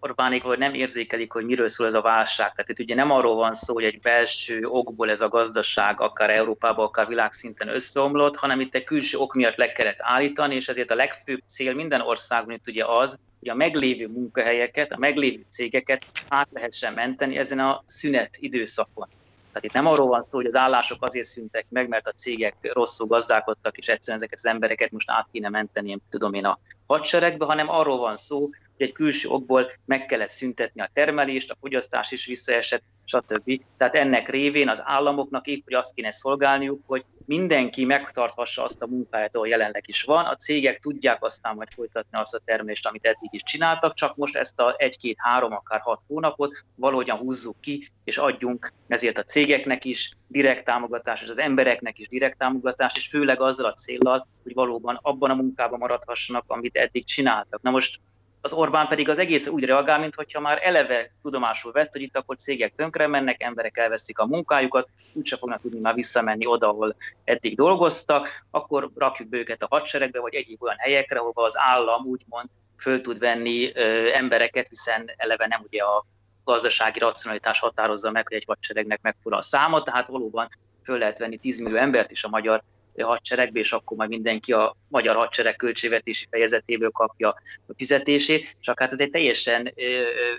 Orbánik 0.00 0.42
vagy 0.42 0.58
nem 0.58 0.74
érzékelik, 0.74 1.32
hogy 1.32 1.44
miről 1.44 1.68
szól 1.68 1.86
ez 1.86 1.94
a 1.94 2.00
válság. 2.00 2.50
Tehát 2.50 2.68
itt 2.68 2.78
ugye 2.78 2.94
nem 2.94 3.10
arról 3.10 3.34
van 3.34 3.54
szó, 3.54 3.74
hogy 3.74 3.84
egy 3.84 4.00
belső 4.00 4.64
okból 4.64 5.10
ez 5.10 5.20
a 5.20 5.28
gazdaság 5.28 6.00
akár 6.00 6.30
Európában, 6.30 6.84
akár 6.84 7.06
világszinten 7.06 7.68
összeomlott, 7.68 8.36
hanem 8.36 8.60
itt 8.60 8.74
egy 8.74 8.84
külső 8.84 9.18
ok 9.18 9.34
miatt 9.34 9.56
le 9.56 9.72
kellett 9.72 9.98
állítani, 9.98 10.54
és 10.54 10.68
ezért 10.68 10.90
a 10.90 10.94
legfőbb 10.94 11.42
cél 11.46 11.74
minden 11.74 12.00
országban 12.00 12.54
itt 12.54 12.68
ugye 12.68 12.84
az, 12.84 13.18
hogy 13.38 13.48
a 13.48 13.54
meglévő 13.54 14.06
munkahelyeket, 14.06 14.92
a 14.92 14.98
meglévő 14.98 15.44
cégeket 15.50 16.04
át 16.28 16.48
lehessen 16.52 16.92
menteni 16.92 17.36
ezen 17.36 17.58
a 17.58 17.82
szünet 17.86 18.36
időszakon. 18.38 19.08
Tehát 19.48 19.64
itt 19.64 19.72
nem 19.72 19.86
arról 19.86 20.08
van 20.08 20.26
szó, 20.28 20.36
hogy 20.36 20.46
az 20.46 20.54
állások 20.54 21.04
azért 21.04 21.26
szüntek 21.26 21.66
meg, 21.68 21.88
mert 21.88 22.06
a 22.06 22.12
cégek 22.12 22.54
rosszul 22.60 23.06
gazdálkodtak, 23.06 23.76
és 23.78 23.88
egyszerűen 23.88 24.22
ezeket 24.22 24.38
az 24.38 24.46
embereket 24.46 24.90
most 24.90 25.10
át 25.10 25.28
kéne 25.32 25.48
menteni, 25.48 25.88
nem 25.88 26.00
tudom 26.10 26.34
én, 26.34 26.44
a 26.44 26.58
hadseregbe, 26.86 27.44
hanem 27.44 27.68
arról 27.68 27.98
van 27.98 28.16
szó, 28.16 28.50
hogy 28.76 28.86
egy 28.86 28.92
külső 28.92 29.28
okból 29.28 29.70
meg 29.84 30.06
kellett 30.06 30.30
szüntetni 30.30 30.80
a 30.80 30.90
termelést, 30.92 31.50
a 31.50 31.56
fogyasztás 31.60 32.10
is 32.12 32.26
visszaesett, 32.26 32.82
stb. 33.04 33.60
Tehát 33.76 33.94
ennek 33.94 34.28
révén 34.28 34.68
az 34.68 34.80
államoknak 34.82 35.46
épp, 35.46 35.64
hogy 35.64 35.74
azt 35.74 35.94
kéne 35.94 36.10
szolgálniuk, 36.10 36.80
hogy 36.86 37.04
mindenki 37.26 37.84
megtarthassa 37.84 38.64
azt 38.64 38.82
a 38.82 38.86
munkáját, 38.86 39.34
ahol 39.34 39.48
jelenleg 39.48 39.84
is 39.86 40.02
van. 40.02 40.24
A 40.24 40.36
cégek 40.36 40.78
tudják 40.78 41.24
aztán 41.24 41.54
majd 41.54 41.68
folytatni 41.74 42.18
azt 42.18 42.34
a 42.34 42.40
termelést, 42.44 42.86
amit 42.86 43.04
eddig 43.04 43.28
is 43.30 43.42
csináltak, 43.42 43.94
csak 43.94 44.16
most 44.16 44.36
ezt 44.36 44.60
a 44.60 44.74
egy-két-három, 44.78 45.52
akár 45.52 45.80
hat 45.80 46.00
hónapot 46.06 46.64
valahogyan 46.74 47.18
húzzuk 47.18 47.60
ki, 47.60 47.90
és 48.04 48.18
adjunk 48.18 48.72
ezért 48.88 49.18
a 49.18 49.22
cégeknek 49.22 49.84
is 49.84 50.10
direkt 50.28 50.64
támogatás, 50.64 51.22
és 51.22 51.28
az 51.28 51.38
embereknek 51.38 51.98
is 51.98 52.08
direkt 52.08 52.38
támogatás, 52.38 52.96
és 52.96 53.08
főleg 53.08 53.40
azzal 53.40 53.66
a 53.66 53.72
céllal, 53.72 54.26
hogy 54.42 54.54
valóban 54.54 54.98
abban 55.02 55.30
a 55.30 55.34
munkában 55.34 55.78
maradhassanak, 55.78 56.44
amit 56.46 56.76
eddig 56.76 57.04
csináltak. 57.04 57.62
Na 57.62 57.70
most 57.70 58.00
az 58.40 58.52
Orbán 58.52 58.88
pedig 58.88 59.08
az 59.08 59.18
egész 59.18 59.46
úgy 59.46 59.64
reagál, 59.64 59.98
mintha 59.98 60.40
már 60.40 60.58
eleve 60.62 61.10
tudomásul 61.22 61.72
vett, 61.72 61.92
hogy 61.92 62.02
itt 62.02 62.16
akkor 62.16 62.36
cégek 62.36 62.72
tönkre 62.76 63.06
mennek, 63.06 63.42
emberek 63.42 63.78
elveszik 63.78 64.18
a 64.18 64.26
munkájukat, 64.26 64.88
úgyse 65.12 65.36
fognak 65.36 65.60
tudni 65.60 65.80
már 65.80 65.94
visszamenni 65.94 66.46
oda, 66.46 66.68
ahol 66.68 66.96
eddig 67.24 67.56
dolgoztak, 67.56 68.46
akkor 68.50 68.90
rakjuk 68.96 69.28
be 69.28 69.38
őket 69.38 69.62
a 69.62 69.66
hadseregbe, 69.70 70.20
vagy 70.20 70.34
egyéb 70.34 70.62
olyan 70.62 70.76
helyekre, 70.78 71.18
ahol 71.18 71.44
az 71.44 71.58
állam 71.58 72.04
úgymond 72.04 72.48
föl 72.78 73.00
tud 73.00 73.18
venni 73.18 73.70
ö, 73.74 74.12
embereket, 74.12 74.68
hiszen 74.68 75.10
eleve 75.16 75.46
nem 75.46 75.62
ugye 75.66 75.82
a 75.82 76.04
gazdasági 76.44 76.98
racionalitás 76.98 77.58
határozza 77.58 78.10
meg, 78.10 78.28
hogy 78.28 78.36
egy 78.36 78.44
hadseregnek 78.46 79.00
mekkora 79.02 79.36
a 79.36 79.42
száma, 79.42 79.82
tehát 79.82 80.06
valóban 80.06 80.48
föl 80.82 80.98
lehet 80.98 81.18
venni 81.18 81.36
10 81.36 81.60
millió 81.60 81.76
embert 81.76 82.10
is 82.10 82.24
a 82.24 82.28
magyar 82.28 82.62
hadseregbe, 83.02 83.58
és 83.58 83.72
akkor 83.72 83.96
majd 83.96 84.08
mindenki 84.08 84.52
a 84.52 84.76
magyar 84.88 85.16
hadsereg 85.16 85.56
költségvetési 85.56 86.26
fejezetéből 86.30 86.90
kapja 86.90 87.28
a 87.66 87.72
fizetését, 87.76 88.56
csak 88.60 88.78
hát 88.78 88.92
ez 88.92 89.00
egy 89.00 89.10
teljesen 89.10 89.72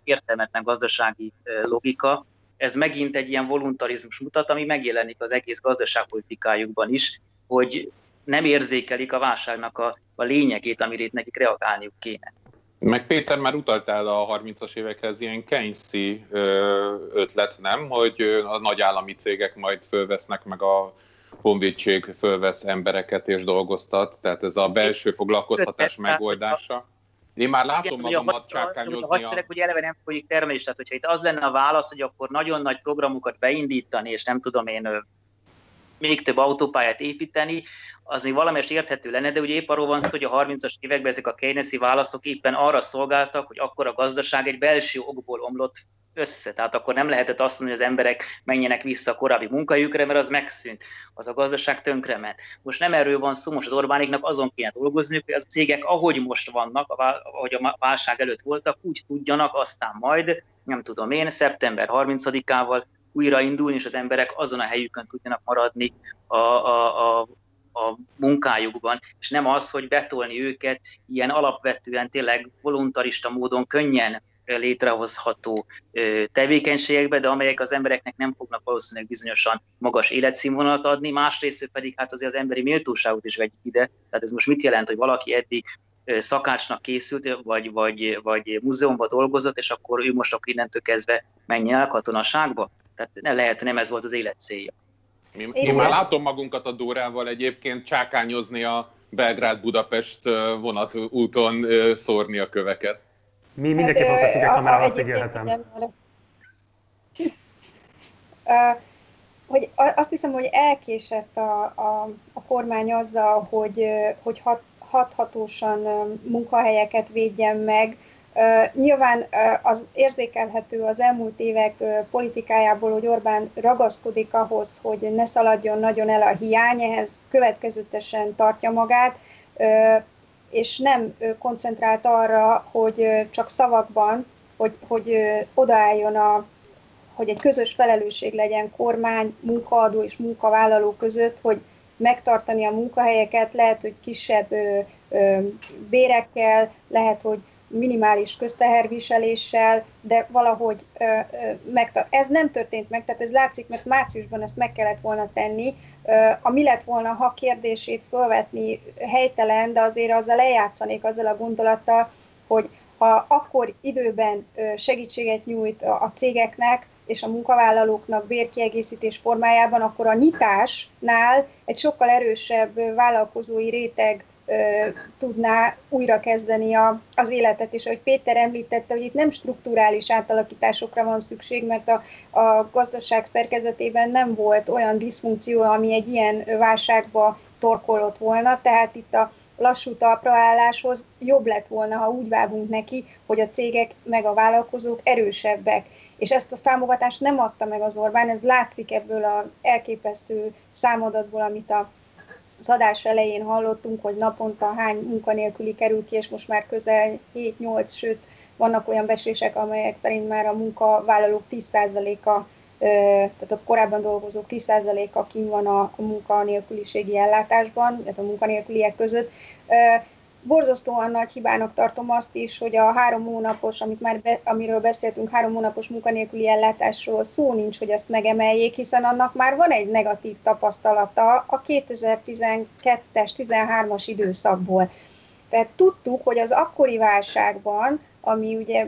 értelmetlen 0.04 0.64
gazdasági 0.64 1.32
logika. 1.64 2.26
Ez 2.58 2.76
megint 2.76 3.16
egy 3.16 3.30
ilyen 3.30 3.48
voluntarizmus 3.48 4.20
mutat, 4.20 4.50
ami 4.50 4.66
megjelenik 4.66 5.16
az 5.20 5.32
egész 5.32 5.62
gazdaságpolitikájukban 5.62 6.94
is, 6.94 7.22
hogy 7.48 7.92
nem 8.24 8.46
érzékelik 8.46 9.14
a 9.14 9.20
válságnak 9.20 9.78
a, 9.78 9.98
a 10.16 10.24
lényegét, 10.24 10.82
amire 10.82 11.04
itt 11.04 11.12
nekik 11.12 11.38
reagálniuk 11.38 11.94
kéne. 12.00 12.34
Meg 12.80 13.08
Péter 13.08 13.38
már 13.38 13.56
utaltál 13.56 14.08
a 14.08 14.40
30-as 14.40 14.76
évekhez, 14.76 15.22
ilyen 15.22 15.44
Keynesi 15.44 16.26
ötlet, 17.14 17.56
nem? 17.60 17.90
Hogy 17.90 18.22
a 18.46 18.60
nagy 18.60 18.82
állami 18.82 19.16
cégek 19.16 19.56
majd 19.56 19.84
fölvesznek, 19.84 20.44
meg 20.44 20.62
a 20.62 20.94
honvédség 21.48 22.06
fölvesz 22.06 22.66
embereket 22.66 23.28
és 23.28 23.44
dolgoztat, 23.44 24.18
tehát 24.22 24.44
ez 24.44 24.56
a 24.56 24.68
belső 24.68 25.10
foglalkoztatás 25.10 25.96
megoldása. 25.96 26.88
Én 27.34 27.50
már 27.50 27.66
látom 27.66 28.00
Igen, 28.00 28.22
magamat 28.22 28.48
csákányozni. 28.48 29.02
A 29.02 29.08
hadsereg 29.08 29.46
ugye 29.50 29.64
eleve 29.64 29.80
nem 29.80 29.98
folyik 30.04 30.28
termelés, 30.28 30.64
tehát 30.64 30.78
hogyha 30.78 30.96
itt 30.96 31.06
az 31.06 31.22
lenne 31.22 31.46
a 31.46 31.52
válasz, 31.52 31.90
hogy 31.90 32.02
akkor 32.02 32.30
nagyon 32.30 32.62
nagy 32.62 32.82
programokat 32.82 33.40
beindítani, 33.40 34.10
és 34.10 34.24
nem 34.24 34.42
tudom 34.42 34.68
én 34.68 35.06
még 36.00 36.22
több 36.24 36.38
autópályát 36.38 37.00
építeni, 37.00 37.64
az 38.04 38.24
még 38.24 38.34
valamelyest 38.34 38.72
érthető 38.72 39.12
lenne, 39.12 39.32
de 39.32 39.40
ugye 39.40 39.54
épp 39.54 39.70
arról 39.70 39.88
van 39.88 40.02
szó, 40.02 40.10
hogy 40.10 40.24
a 40.24 40.46
30-as 40.46 40.74
években 40.80 41.12
ezek 41.12 41.28
a 41.28 41.34
Keynesi 41.34 41.78
válaszok 41.78 42.26
éppen 42.26 42.54
arra 42.54 42.82
szolgáltak, 42.82 43.48
hogy 43.48 43.60
akkor 43.60 43.88
a 43.88 43.94
gazdaság 43.94 44.48
egy 44.48 44.58
belső 44.58 45.00
okból 45.00 45.40
omlott 45.40 45.76
össze. 46.18 46.54
Tehát 46.54 46.76
akkor 46.76 46.94
nem 46.94 47.10
lehetett 47.10 47.40
azt 47.40 47.60
mondani, 47.60 47.80
hogy 47.80 47.88
az 47.88 47.92
emberek 47.92 48.42
menjenek 48.44 48.84
vissza 48.84 49.12
a 49.12 49.16
korábbi 49.16 49.48
munkahelyükre, 49.48 50.06
mert 50.06 50.20
az 50.20 50.30
megszűnt, 50.30 50.84
az 51.14 51.28
a 51.28 51.34
gazdaság 51.34 51.82
tönkrement. 51.82 52.42
Most 52.62 52.80
nem 52.80 52.94
erről 52.94 53.20
van 53.20 53.34
szó, 53.34 53.52
most 53.52 53.68
az 53.68 53.74
Orbániknak 53.74 54.26
azon 54.26 54.52
kéne 54.56 54.72
dolgozniuk, 54.74 55.26
hogy 55.26 55.34
az 55.34 55.46
cégek, 55.50 55.84
ahogy 55.84 56.22
most 56.22 56.52
vannak, 56.52 56.88
ahogy 57.24 57.54
a 57.54 57.76
válság 57.80 58.22
előtt 58.22 58.42
voltak, 58.42 58.78
úgy 58.82 59.02
tudjanak 59.08 59.56
aztán 59.56 59.96
majd, 60.00 60.44
nem 60.64 60.84
tudom 60.84 61.12
én, 61.12 61.30
szeptember 61.30 61.90
30-ával 61.92 62.84
újraindulni, 63.18 63.76
és 63.76 63.86
az 63.86 63.96
emberek 63.96 64.34
azon 64.36 64.60
a 64.60 64.64
helyükön 64.64 65.08
tudjanak 65.08 65.42
maradni 65.46 65.94
a, 66.28 66.38
a, 66.38 67.20
a, 67.20 67.28
a 67.74 67.98
munkájukban, 68.16 69.00
és 69.20 69.30
nem 69.30 69.48
az, 69.48 69.70
hogy 69.70 69.88
betolni 69.88 70.42
őket 70.42 70.82
ilyen 71.08 71.30
alapvetően 71.30 72.10
tényleg 72.10 72.50
voluntarista 72.62 73.30
módon 73.30 73.68
könnyen 73.68 74.22
létrehozható 74.46 75.66
tevékenységekbe, 76.32 77.20
de 77.20 77.28
amelyek 77.28 77.60
az 77.60 77.72
embereknek 77.72 78.14
nem 78.18 78.34
fognak 78.38 78.62
valószínűleg 78.64 79.10
bizonyosan 79.10 79.62
magas 79.78 80.10
életszínvonalat 80.10 80.86
adni, 80.86 81.10
másrészt 81.10 81.70
pedig 81.72 81.94
hát 81.98 82.14
azért 82.14 82.34
az 82.34 82.40
emberi 82.40 82.62
méltóságot 82.62 83.26
is 83.26 83.36
vegyük 83.36 83.60
ide. 83.64 83.90
Tehát 84.10 84.26
ez 84.26 84.32
most 84.32 84.48
mit 84.48 84.64
jelent, 84.64 84.88
hogy 84.88 84.98
valaki 84.98 85.34
eddig 85.34 85.66
szakácsnak 86.18 86.82
készült, 86.82 87.40
vagy, 87.44 87.72
vagy, 87.72 88.20
vagy 88.24 88.60
múzeumban 88.64 89.08
dolgozott, 89.08 89.58
és 89.58 89.70
akkor 89.72 90.06
ő 90.06 90.14
most 90.14 90.34
akkor 90.34 90.54
innentől 90.54 90.82
kezdve 90.82 91.26
menjen 91.46 91.80
el 91.80 91.88
katonaságba? 91.88 92.70
Tehát 92.98 93.12
ne 93.14 93.34
lehet, 93.34 93.62
nem 93.62 93.78
ez 93.78 93.90
volt 93.90 94.04
az 94.04 94.14
élet 94.14 94.36
célja. 94.40 94.72
Mi, 95.34 95.50
én 95.54 95.76
már 95.76 95.90
látom 95.90 96.22
magunkat 96.22 96.66
a 96.66 96.72
Dórával 96.72 97.28
egyébként 97.28 97.86
csákányozni 97.86 98.64
a 98.64 98.92
Belgrád-Budapest 99.10 100.24
vonat 100.60 100.96
úton 101.10 101.66
szórni 101.96 102.38
a 102.38 102.50
köveket. 102.50 103.00
Mi 103.54 103.74
mindenképpen 103.74 104.12
hát, 104.12 104.20
teszik 104.20 104.48
a 104.48 104.52
kamerához, 104.52 104.86
azt 104.86 105.00
ígérhetem. 105.00 105.66
hogy 109.48 109.70
azt 109.96 110.10
hiszem, 110.10 110.32
hogy 110.32 110.50
elkésett 110.52 111.38
a, 111.38 111.62
a, 111.64 112.10
a 112.34 112.42
kormány 112.42 112.94
azzal, 112.94 113.48
hogy, 113.50 113.86
hogy 114.22 114.40
hat, 114.40 114.62
hathatósan 114.80 115.80
munkahelyeket 116.24 117.10
védjen 117.10 117.58
meg, 117.58 117.98
Nyilván 118.74 119.26
az 119.62 119.86
érzékelhető 119.94 120.82
az 120.82 121.00
elmúlt 121.00 121.40
évek 121.40 121.74
politikájából, 122.12 122.92
hogy 122.92 123.08
Orbán 123.08 123.52
ragaszkodik 123.56 124.34
ahhoz, 124.34 124.80
hogy 124.82 125.14
ne 125.16 125.26
szaladjon 125.26 125.80
nagyon 125.80 126.10
el 126.10 126.22
a 126.22 126.36
hiány, 126.36 126.82
ehhez 126.82 127.10
következetesen 127.30 128.36
tartja 128.36 128.72
magát, 128.72 129.18
és 130.50 130.78
nem 130.78 131.18
koncentrált 131.40 132.06
arra, 132.06 132.68
hogy 132.72 133.28
csak 133.30 133.50
szavakban, 133.50 134.26
hogy, 134.58 134.78
hogy 134.88 135.18
odaálljon 135.54 136.16
a 136.16 136.46
hogy 137.18 137.30
egy 137.30 137.40
közös 137.40 137.74
felelősség 137.74 138.34
legyen 138.34 138.72
kormány, 138.78 139.36
munkaadó 139.40 140.04
és 140.04 140.18
munkavállaló 140.18 140.92
között, 140.92 141.40
hogy 141.42 141.62
megtartani 141.96 142.66
a 142.66 142.72
munkahelyeket, 142.72 143.54
lehet, 143.54 143.82
hogy 143.82 143.94
kisebb 144.02 144.48
bérekkel, 145.90 146.72
lehet, 146.88 147.22
hogy 147.22 147.40
minimális 147.68 148.38
közteherviseléssel, 148.38 149.86
de 150.02 150.28
valahogy 150.32 150.86
ö, 150.98 151.04
ö, 151.04 151.18
megta- 151.72 152.08
ez 152.10 152.28
nem 152.28 152.52
történt 152.52 152.90
meg, 152.90 153.06
tehát 153.06 153.22
ez 153.22 153.32
látszik, 153.32 153.68
mert 153.68 153.86
márciusban 153.86 154.42
ezt 154.42 154.58
meg 154.58 154.72
kellett 154.72 155.02
volna 155.02 155.30
tenni. 155.34 155.74
Ö, 156.06 156.30
a 156.42 156.52
mi 156.52 156.64
lett 156.64 156.84
volna, 156.84 157.10
ha 157.10 157.34
kérdését 157.36 158.04
felvetni 158.10 158.82
helytelen, 159.12 159.74
de 159.74 159.82
azért 159.82 160.12
azzal 160.12 160.36
lejátszanék 160.36 161.04
azzal 161.04 161.26
a 161.26 161.38
gondolattal, 161.38 162.12
hogy 162.48 162.70
ha 162.98 163.26
akkor 163.28 163.74
időben 163.82 164.48
segítséget 164.76 165.46
nyújt 165.46 165.84
a 165.84 166.12
cégeknek 166.16 166.88
és 167.06 167.24
a 167.24 167.28
munkavállalóknak 167.28 168.28
bérkiegészítés 168.28 169.18
formájában, 169.18 169.82
akkor 169.82 170.08
a 170.08 170.14
nyitásnál 170.14 171.48
egy 171.66 171.78
sokkal 171.78 172.10
erősebb 172.10 172.96
vállalkozói 172.96 173.70
réteg 173.70 174.24
tudná 175.20 175.76
újra 175.90 176.20
kezdeni 176.20 176.74
a, 176.74 177.02
az 177.16 177.30
életet, 177.30 177.74
és 177.74 177.86
ahogy 177.86 178.00
Péter 178.00 178.38
említette, 178.38 178.94
hogy 178.94 179.04
itt 179.04 179.14
nem 179.14 179.32
strukturális 179.32 180.12
átalakításokra 180.12 181.04
van 181.04 181.20
szükség, 181.20 181.66
mert 181.66 181.90
a, 181.90 182.04
a 182.40 182.70
gazdaság 182.72 183.26
szerkezetében 183.26 184.10
nem 184.10 184.36
volt 184.36 184.70
olyan 184.70 184.98
diszfunkció, 184.98 185.62
ami 185.62 185.94
egy 185.94 186.08
ilyen 186.08 186.44
válságba 186.58 187.40
torkolott 187.60 188.18
volna, 188.18 188.60
tehát 188.62 188.96
itt 188.96 189.14
a 189.14 189.32
lassú 189.58 189.96
talpraálláshoz 189.96 191.06
jobb 191.20 191.46
lett 191.46 191.68
volna, 191.68 191.98
ha 191.98 192.10
úgy 192.10 192.30
vágunk 192.30 192.70
neki, 192.70 193.06
hogy 193.26 193.40
a 193.40 193.50
cégek 193.50 193.92
meg 194.04 194.26
a 194.26 194.34
vállalkozók 194.34 195.00
erősebbek. 195.04 195.86
És 196.18 196.32
ezt 196.32 196.52
a 196.52 196.58
támogatást 196.64 197.22
nem 197.22 197.40
adta 197.40 197.66
meg 197.66 197.82
az 197.82 197.98
Orbán, 197.98 198.30
ez 198.30 198.42
látszik 198.42 198.92
ebből 198.92 199.24
az 199.24 199.46
elképesztő 199.62 200.54
számadatból, 200.72 201.42
amit 201.42 201.70
a 201.70 201.90
az 202.60 202.70
adás 202.70 203.06
elején 203.06 203.44
hallottunk, 203.44 204.02
hogy 204.02 204.16
naponta 204.16 204.74
hány 204.78 204.98
munkanélküli 204.98 205.76
kerül 205.76 206.06
ki, 206.06 206.16
és 206.16 206.30
most 206.30 206.48
már 206.48 206.66
közel 206.70 207.20
7-8, 207.36 207.94
sőt 207.94 208.24
vannak 208.58 208.88
olyan 208.88 209.06
besések, 209.06 209.56
amelyek 209.56 209.98
szerint 210.02 210.28
már 210.28 210.46
a 210.46 210.54
munkavállalók 210.54 211.44
10%-a, 211.52 212.46
tehát 212.80 213.52
a 213.52 213.60
korábban 213.64 214.02
dolgozók 214.02 214.46
10%-a 214.50 215.28
kim 215.28 215.48
van 215.48 215.68
a 215.68 215.92
munkanélküliségi 215.96 217.18
ellátásban, 217.18 217.98
tehát 217.98 218.18
a 218.18 218.24
munkanélküliek 218.24 218.96
között 218.96 219.32
borzasztóan 220.48 221.12
nagy 221.12 221.32
hibának 221.32 221.74
tartom 221.74 222.12
azt 222.12 222.36
is, 222.36 222.58
hogy 222.58 222.76
a 222.76 222.92
három 222.92 223.26
hónapos, 223.26 223.82
amit 223.82 224.02
már 224.02 224.20
be, 224.20 224.40
amiről 224.44 224.80
beszéltünk, 224.80 225.30
három 225.30 225.54
hónapos 225.54 225.88
munkanélküli 225.88 226.50
ellátásról 226.50 227.24
szó 227.24 227.54
nincs, 227.54 227.80
hogy 227.80 227.92
azt 227.92 228.10
megemeljék, 228.10 228.74
hiszen 228.74 229.04
annak 229.04 229.34
már 229.34 229.56
van 229.56 229.70
egy 229.70 229.90
negatív 229.90 230.36
tapasztalata 230.44 231.46
a 231.48 231.62
2012-es, 231.68 232.66
13-as 233.14 234.04
időszakból. 234.06 234.90
Tehát 235.50 235.68
tudtuk, 235.76 236.24
hogy 236.24 236.40
az 236.40 236.52
akkori 236.52 236.98
válságban, 236.98 238.00
ami 238.22 238.56
ugye 238.56 238.88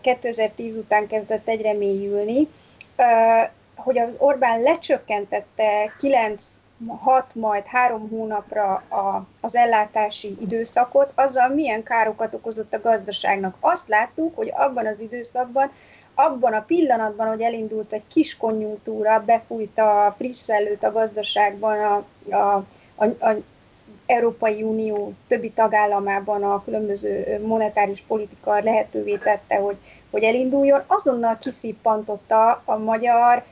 2010 0.00 0.76
után 0.76 1.06
kezdett 1.06 1.48
egyre 1.48 1.72
mélyülni, 1.72 2.48
hogy 3.76 3.98
az 3.98 4.16
Orbán 4.18 4.62
lecsökkentette 4.62 5.94
9 5.98 6.44
hat 6.88 7.34
majd 7.34 7.66
három 7.66 8.08
hónapra 8.08 8.72
a, 8.88 9.26
az 9.40 9.56
ellátási 9.56 10.36
időszakot, 10.40 11.12
azzal 11.14 11.48
milyen 11.48 11.82
károkat 11.82 12.34
okozott 12.34 12.74
a 12.74 12.80
gazdaságnak. 12.80 13.56
Azt 13.60 13.88
láttuk, 13.88 14.36
hogy 14.36 14.52
abban 14.56 14.86
az 14.86 15.00
időszakban, 15.00 15.70
abban 16.14 16.52
a 16.52 16.62
pillanatban, 16.62 17.28
hogy 17.28 17.40
elindult 17.40 17.92
egy 17.92 18.06
kis 18.08 18.36
konjunktúra, 18.36 19.22
befújt 19.24 19.78
a 19.78 20.14
frisszelőt 20.16 20.84
a 20.84 20.92
gazdaságban 20.92 21.78
a, 21.78 22.04
a, 22.34 22.64
a, 22.94 23.04
a 23.04 23.36
Európai 24.10 24.62
Unió 24.62 25.12
többi 25.28 25.50
tagállamában 25.50 26.42
a 26.42 26.64
különböző 26.64 27.40
monetáris 27.46 28.00
politika 28.00 28.60
lehetővé 28.60 29.16
tette, 29.16 29.56
hogy, 29.56 29.76
hogy 30.10 30.22
elinduljon, 30.22 30.82
azonnal 30.86 31.38
kiszippantotta 31.40 32.62
a 32.64 32.76
magyar 32.76 33.44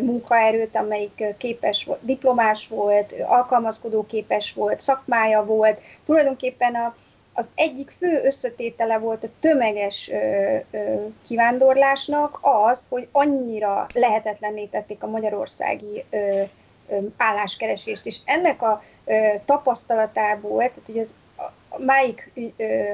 munkaerőt, 0.00 0.76
amelyik 0.76 1.24
képes 1.36 1.84
volt, 1.84 1.98
diplomás 2.02 2.68
volt, 2.68 3.14
alkalmazkodó 3.26 4.06
képes 4.06 4.52
volt, 4.52 4.80
szakmája 4.80 5.44
volt. 5.44 5.80
Tulajdonképpen 6.04 6.74
a, 6.74 6.94
az 7.32 7.48
egyik 7.54 7.90
fő 7.90 8.20
összetétele 8.24 8.98
volt 8.98 9.24
a 9.24 9.28
tömeges 9.40 10.10
ö, 10.10 10.56
ö, 10.70 10.94
kivándorlásnak 11.26 12.38
az, 12.42 12.86
hogy 12.88 13.08
annyira 13.12 13.86
lehetetlenné 13.94 14.64
tették 14.64 15.02
a 15.02 15.06
magyarországi 15.06 16.04
ö, 16.10 16.42
álláskeresést, 17.16 18.06
és 18.06 18.16
ennek 18.24 18.62
a 18.62 18.82
tapasztalatából, 19.44 20.58
tehát 20.58 20.80
hogy 20.86 20.98
az 20.98 21.14
máig 21.76 22.32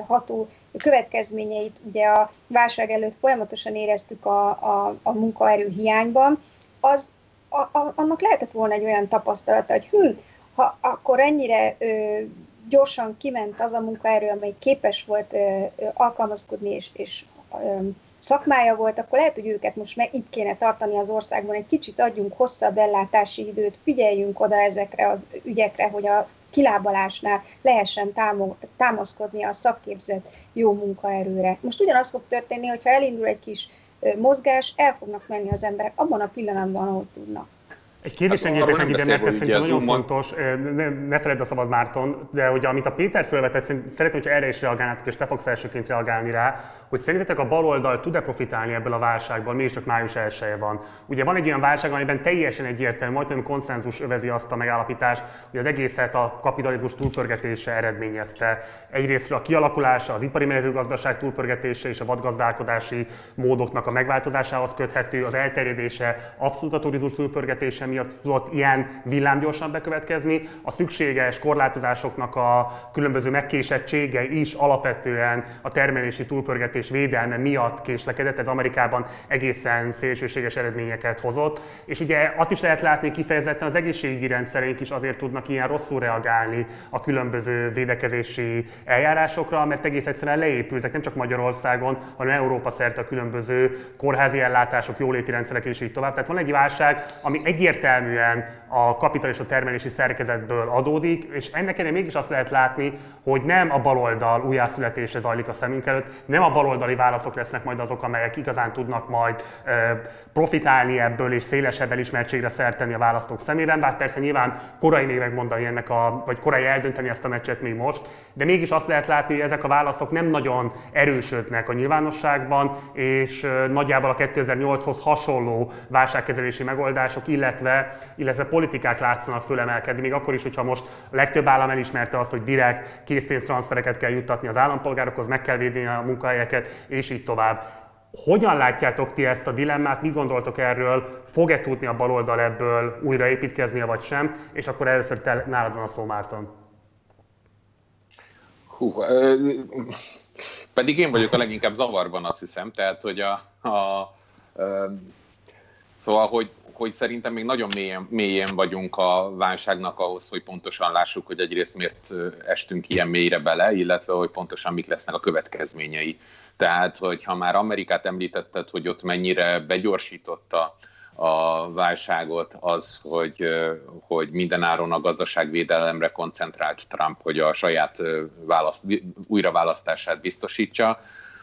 ható 0.06 0.48
következményeit 0.78 1.80
ugye 1.84 2.06
a 2.06 2.32
válság 2.46 2.90
előtt 2.90 3.16
folyamatosan 3.20 3.74
éreztük 3.74 4.26
a, 4.26 4.48
a, 4.48 4.96
a 5.02 5.12
munkaerő 5.12 5.68
hiányban, 5.68 6.42
az 6.80 7.08
a, 7.48 7.78
a, 7.78 7.92
annak 7.94 8.20
lehetett 8.20 8.52
volna 8.52 8.74
egy 8.74 8.84
olyan 8.84 9.08
tapasztalata, 9.08 9.72
hogy 9.72 9.88
hm, 9.90 10.08
ha 10.54 10.78
akkor 10.80 11.20
ennyire 11.20 11.76
ö, 11.78 12.18
gyorsan 12.68 13.16
kiment 13.18 13.60
az 13.60 13.72
a 13.72 13.80
munkaerő, 13.80 14.28
amely 14.28 14.54
képes 14.58 15.04
volt 15.04 15.32
ö, 15.32 15.36
ö, 15.76 15.84
alkalmazkodni 15.94 16.70
és, 16.70 16.90
és 16.92 17.24
ö, 17.64 17.88
szakmája 18.22 18.76
volt, 18.76 18.98
akkor 18.98 19.18
lehet, 19.18 19.34
hogy 19.34 19.46
őket 19.46 19.76
most 19.76 19.96
meg 19.96 20.14
itt 20.14 20.30
kéne 20.30 20.56
tartani 20.56 20.96
az 20.96 21.10
országban, 21.10 21.54
egy 21.54 21.66
kicsit 21.66 22.00
adjunk 22.00 22.36
hosszabb 22.36 22.78
ellátási 22.78 23.46
időt, 23.46 23.78
figyeljünk 23.82 24.40
oda 24.40 24.56
ezekre 24.56 25.08
az 25.08 25.18
ügyekre, 25.44 25.88
hogy 25.88 26.06
a 26.06 26.28
kilábalásnál 26.50 27.42
lehessen 27.62 28.12
támaszkodni 28.76 29.44
a 29.44 29.52
szakképzett 29.52 30.28
jó 30.52 30.72
munkaerőre. 30.72 31.58
Most 31.60 31.80
ugyanaz 31.80 32.10
fog 32.10 32.22
történni, 32.28 32.66
hogyha 32.66 32.90
elindul 32.90 33.26
egy 33.26 33.38
kis 33.38 33.68
mozgás, 34.16 34.72
el 34.76 34.96
fognak 34.98 35.28
menni 35.28 35.50
az 35.50 35.64
emberek 35.64 35.92
abban 35.94 36.20
a 36.20 36.30
pillanatban, 36.34 36.88
ahol 36.88 37.06
tudnak. 37.14 37.48
Egy 38.02 38.14
kérdést 38.14 38.42
hát, 38.42 38.52
engedjétek 38.52 38.86
meg 38.86 38.94
ide, 38.94 39.04
mert 39.04 39.26
ez 39.26 39.34
szerintem 39.34 39.60
nagyon 39.60 39.80
fontos, 39.80 40.30
ne, 40.74 40.88
ne 40.88 41.18
feledd 41.18 41.40
a 41.40 41.44
szabad 41.44 41.68
Márton, 41.68 42.28
de 42.32 42.46
hogy 42.46 42.66
amit 42.66 42.86
a 42.86 42.92
Péter 42.92 43.24
felvetett, 43.24 43.62
szeretném, 43.62 44.10
hogyha 44.10 44.30
erre 44.30 44.48
is 44.48 44.60
reagálnátok, 44.60 45.06
és 45.06 45.16
te 45.16 45.26
fogsz 45.26 45.46
elsőként 45.46 45.86
reagálni 45.86 46.30
rá, 46.30 46.60
hogy 46.88 46.98
szerintetek 46.98 47.38
a 47.38 47.48
baloldal 47.48 48.00
tud-e 48.00 48.20
profitálni 48.20 48.74
ebből 48.74 48.92
a 48.92 48.98
válságból, 48.98 49.54
mi 49.54 49.62
is 49.62 49.72
csak 49.72 49.84
május 49.84 50.16
1 50.16 50.32
van. 50.58 50.80
Ugye 51.06 51.24
van 51.24 51.36
egy 51.36 51.46
olyan 51.46 51.60
válság, 51.60 51.92
amiben 51.92 52.22
teljesen 52.22 52.66
egyértelmű, 52.66 53.14
majdnem 53.14 53.42
konszenzus 53.42 54.00
övezi 54.00 54.28
azt 54.28 54.52
a 54.52 54.56
megállapítást, 54.56 55.24
hogy 55.50 55.58
az 55.58 55.66
egészet 55.66 56.14
a 56.14 56.38
kapitalizmus 56.40 56.94
túlpörgetése 56.94 57.72
eredményezte. 57.72 58.58
Egyrészt 58.90 59.32
a 59.32 59.42
kialakulása, 59.42 60.12
az 60.12 60.22
ipari 60.22 60.44
mezőgazdaság 60.44 61.18
túlpörgetése 61.18 61.88
és 61.88 62.00
a 62.00 62.04
vadgazdálkodási 62.04 63.06
módoknak 63.34 63.86
a 63.86 63.90
megváltozásához 63.90 64.74
köthető, 64.74 65.24
az 65.24 65.34
elterjedése 65.34 66.34
abszolút 66.36 66.74
a 66.74 66.78
turizmus 66.78 67.14
túlpörgetése 67.14 67.90
miatt 67.92 68.22
tudott 68.22 68.52
ilyen 68.52 68.86
villámgyorsan 69.04 69.70
bekövetkezni. 69.70 70.42
A 70.62 70.70
szükséges 70.70 71.38
korlátozásoknak 71.38 72.36
a 72.36 72.72
különböző 72.92 73.30
megkésettsége 73.30 74.24
is 74.24 74.54
alapvetően 74.54 75.44
a 75.62 75.70
termelési 75.70 76.26
túlpörgetés 76.26 76.90
védelme 76.90 77.36
miatt 77.36 77.82
késlekedett. 77.82 78.38
Ez 78.38 78.48
Amerikában 78.48 79.06
egészen 79.28 79.92
szélsőséges 79.92 80.56
eredményeket 80.56 81.20
hozott. 81.20 81.60
És 81.84 82.00
ugye 82.00 82.32
azt 82.36 82.50
is 82.50 82.60
lehet 82.60 82.80
látni, 82.80 83.10
kifejezetten 83.10 83.68
az 83.68 83.74
egészségügyi 83.74 84.26
rendszerünk 84.26 84.80
is 84.80 84.90
azért 84.90 85.18
tudnak 85.18 85.48
ilyen 85.48 85.68
rosszul 85.68 86.00
reagálni 86.00 86.66
a 86.90 87.00
különböző 87.00 87.68
védekezési 87.68 88.64
eljárásokra, 88.84 89.64
mert 89.64 89.84
egész 89.84 90.06
egyszerűen 90.06 90.38
leépültek 90.38 90.92
nem 90.92 91.00
csak 91.00 91.14
Magyarországon, 91.14 91.98
hanem 92.16 92.34
Európa 92.34 92.70
szerte 92.70 93.00
a 93.00 93.06
különböző 93.06 93.78
kórházi 93.96 94.40
ellátások, 94.40 94.98
jóléti 94.98 95.30
rendszerek 95.30 95.64
és 95.64 95.80
így 95.80 95.92
tovább. 95.92 96.12
Tehát 96.12 96.28
van 96.28 96.38
egy 96.38 96.50
válság, 96.50 97.04
ami 97.22 97.40
egyértelmű 97.44 97.80
egyértelműen 97.82 98.44
a 98.68 98.96
kapitalista 98.96 99.46
termelési 99.46 99.88
szerkezetből 99.88 100.68
adódik, 100.68 101.24
és 101.24 101.50
ennek 101.52 101.78
ellenére 101.78 102.00
mégis 102.00 102.14
azt 102.14 102.30
lehet 102.30 102.50
látni, 102.50 102.92
hogy 103.22 103.42
nem 103.42 103.70
a 103.70 103.78
baloldal 103.78 104.42
újjászületése 104.42 105.18
zajlik 105.18 105.48
a 105.48 105.52
szemünk 105.52 105.86
előtt, 105.86 106.06
nem 106.24 106.42
a 106.42 106.50
baloldali 106.50 106.94
válaszok 106.94 107.34
lesznek 107.34 107.64
majd 107.64 107.80
azok, 107.80 108.02
amelyek 108.02 108.36
igazán 108.36 108.72
tudnak 108.72 109.08
majd 109.08 109.42
profitálni 110.32 111.00
ebből 111.00 111.32
és 111.32 111.42
szélesebb 111.42 111.92
elismertségre 111.92 112.48
szerteni 112.48 112.94
a 112.94 112.98
választók 112.98 113.40
szemében, 113.40 113.80
bár 113.80 113.96
persze 113.96 114.20
nyilván 114.20 114.60
korai 114.80 115.04
még 115.04 115.18
megmondani 115.18 115.64
ennek 115.64 115.90
a, 115.90 116.22
vagy 116.26 116.38
korai 116.38 116.64
eldönteni 116.64 117.08
ezt 117.08 117.24
a 117.24 117.28
meccset 117.28 117.62
még 117.62 117.74
most, 117.74 118.08
de 118.32 118.44
mégis 118.44 118.70
azt 118.70 118.86
lehet 118.86 119.06
látni, 119.06 119.34
hogy 119.34 119.42
ezek 119.42 119.64
a 119.64 119.68
válaszok 119.68 120.10
nem 120.10 120.26
nagyon 120.26 120.72
erősödnek 120.92 121.68
a 121.68 121.72
nyilvánosságban, 121.72 122.76
és 122.92 123.46
nagyjából 123.70 124.10
a 124.10 124.14
2008-hoz 124.14 125.00
hasonló 125.00 125.72
válságkezelési 125.88 126.64
megoldások, 126.64 127.28
illetve, 127.28 127.98
illetve 128.14 128.44
politikák 128.44 129.00
látszanak 129.00 129.42
fölemelkedni, 129.42 130.00
még 130.00 130.12
akkor 130.12 130.34
is, 130.34 130.42
hogyha 130.42 130.62
most 130.62 130.84
a 131.10 131.16
legtöbb 131.16 131.48
állam 131.48 131.70
elismerte 131.70 132.18
azt, 132.18 132.30
hogy 132.30 132.42
direkt 132.42 133.02
készpénztranszfereket 133.04 133.96
kell 133.96 134.10
juttatni 134.10 134.48
az 134.48 134.56
állampolgárokhoz, 134.56 135.26
meg 135.26 135.42
kell 135.42 135.56
védeni 135.56 135.86
a 135.86 136.02
munkahelyeket, 136.06 136.84
és 136.88 137.10
így 137.10 137.24
tovább. 137.24 137.81
Hogyan 138.12 138.56
látjátok 138.56 139.12
ti 139.12 139.24
ezt 139.24 139.46
a 139.46 139.52
dilemmát, 139.52 140.02
mi 140.02 140.10
gondoltok 140.10 140.58
erről, 140.58 141.22
fog-e 141.24 141.60
tudni 141.60 141.86
a 141.86 141.96
baloldal 141.96 142.40
ebből 142.40 143.00
újraépítkezni, 143.02 143.80
vagy 143.80 144.00
sem? 144.00 144.48
És 144.52 144.66
akkor 144.66 144.88
először 144.88 145.20
te, 145.20 145.44
nálad 145.48 145.74
van 145.74 145.82
a 145.82 145.86
szó, 145.86 146.04
Márton. 146.04 146.48
Hú, 148.66 149.02
pedig 150.74 150.98
én 150.98 151.10
vagyok 151.10 151.32
a 151.32 151.36
leginkább 151.36 151.74
zavarban, 151.74 152.24
azt 152.24 152.40
hiszem, 152.40 152.72
tehát, 152.72 153.02
hogy 153.02 153.20
a, 153.20 153.40
a, 153.60 153.68
a 153.68 154.12
szóval, 155.94 156.26
hogy, 156.26 156.50
hogy 156.72 156.92
szerintem 156.92 157.32
még 157.32 157.44
nagyon 157.44 157.68
mélyen, 157.74 158.06
mélyen 158.10 158.54
vagyunk 158.54 158.96
a 158.96 159.36
válságnak 159.36 159.98
ahhoz, 159.98 160.28
hogy 160.28 160.42
pontosan 160.42 160.92
lássuk, 160.92 161.26
hogy 161.26 161.40
egyrészt 161.40 161.74
miért 161.74 162.12
estünk 162.46 162.88
ilyen 162.88 163.08
mélyre 163.08 163.38
bele, 163.38 163.72
illetve 163.72 164.12
hogy 164.12 164.30
pontosan 164.30 164.72
mik 164.72 164.86
lesznek 164.86 165.14
a 165.14 165.20
következményei. 165.20 166.18
Tehát, 166.56 166.96
hogyha 166.96 167.34
már 167.34 167.56
Amerikát 167.56 168.06
említetted, 168.06 168.70
hogy 168.70 168.88
ott 168.88 169.02
mennyire 169.02 169.60
begyorsította 169.60 170.76
a 171.14 171.72
válságot 171.72 172.56
az, 172.60 173.00
hogy, 173.02 173.44
hogy 174.00 174.30
mindenáron 174.30 174.92
a 174.92 175.00
gazdaságvédelemre 175.00 176.08
koncentrált 176.08 176.88
Trump, 176.88 177.22
hogy 177.22 177.38
a 177.38 177.52
saját 177.52 178.02
választ, 178.44 178.84
újraválasztását 179.26 180.20
biztosítsa, 180.20 181.00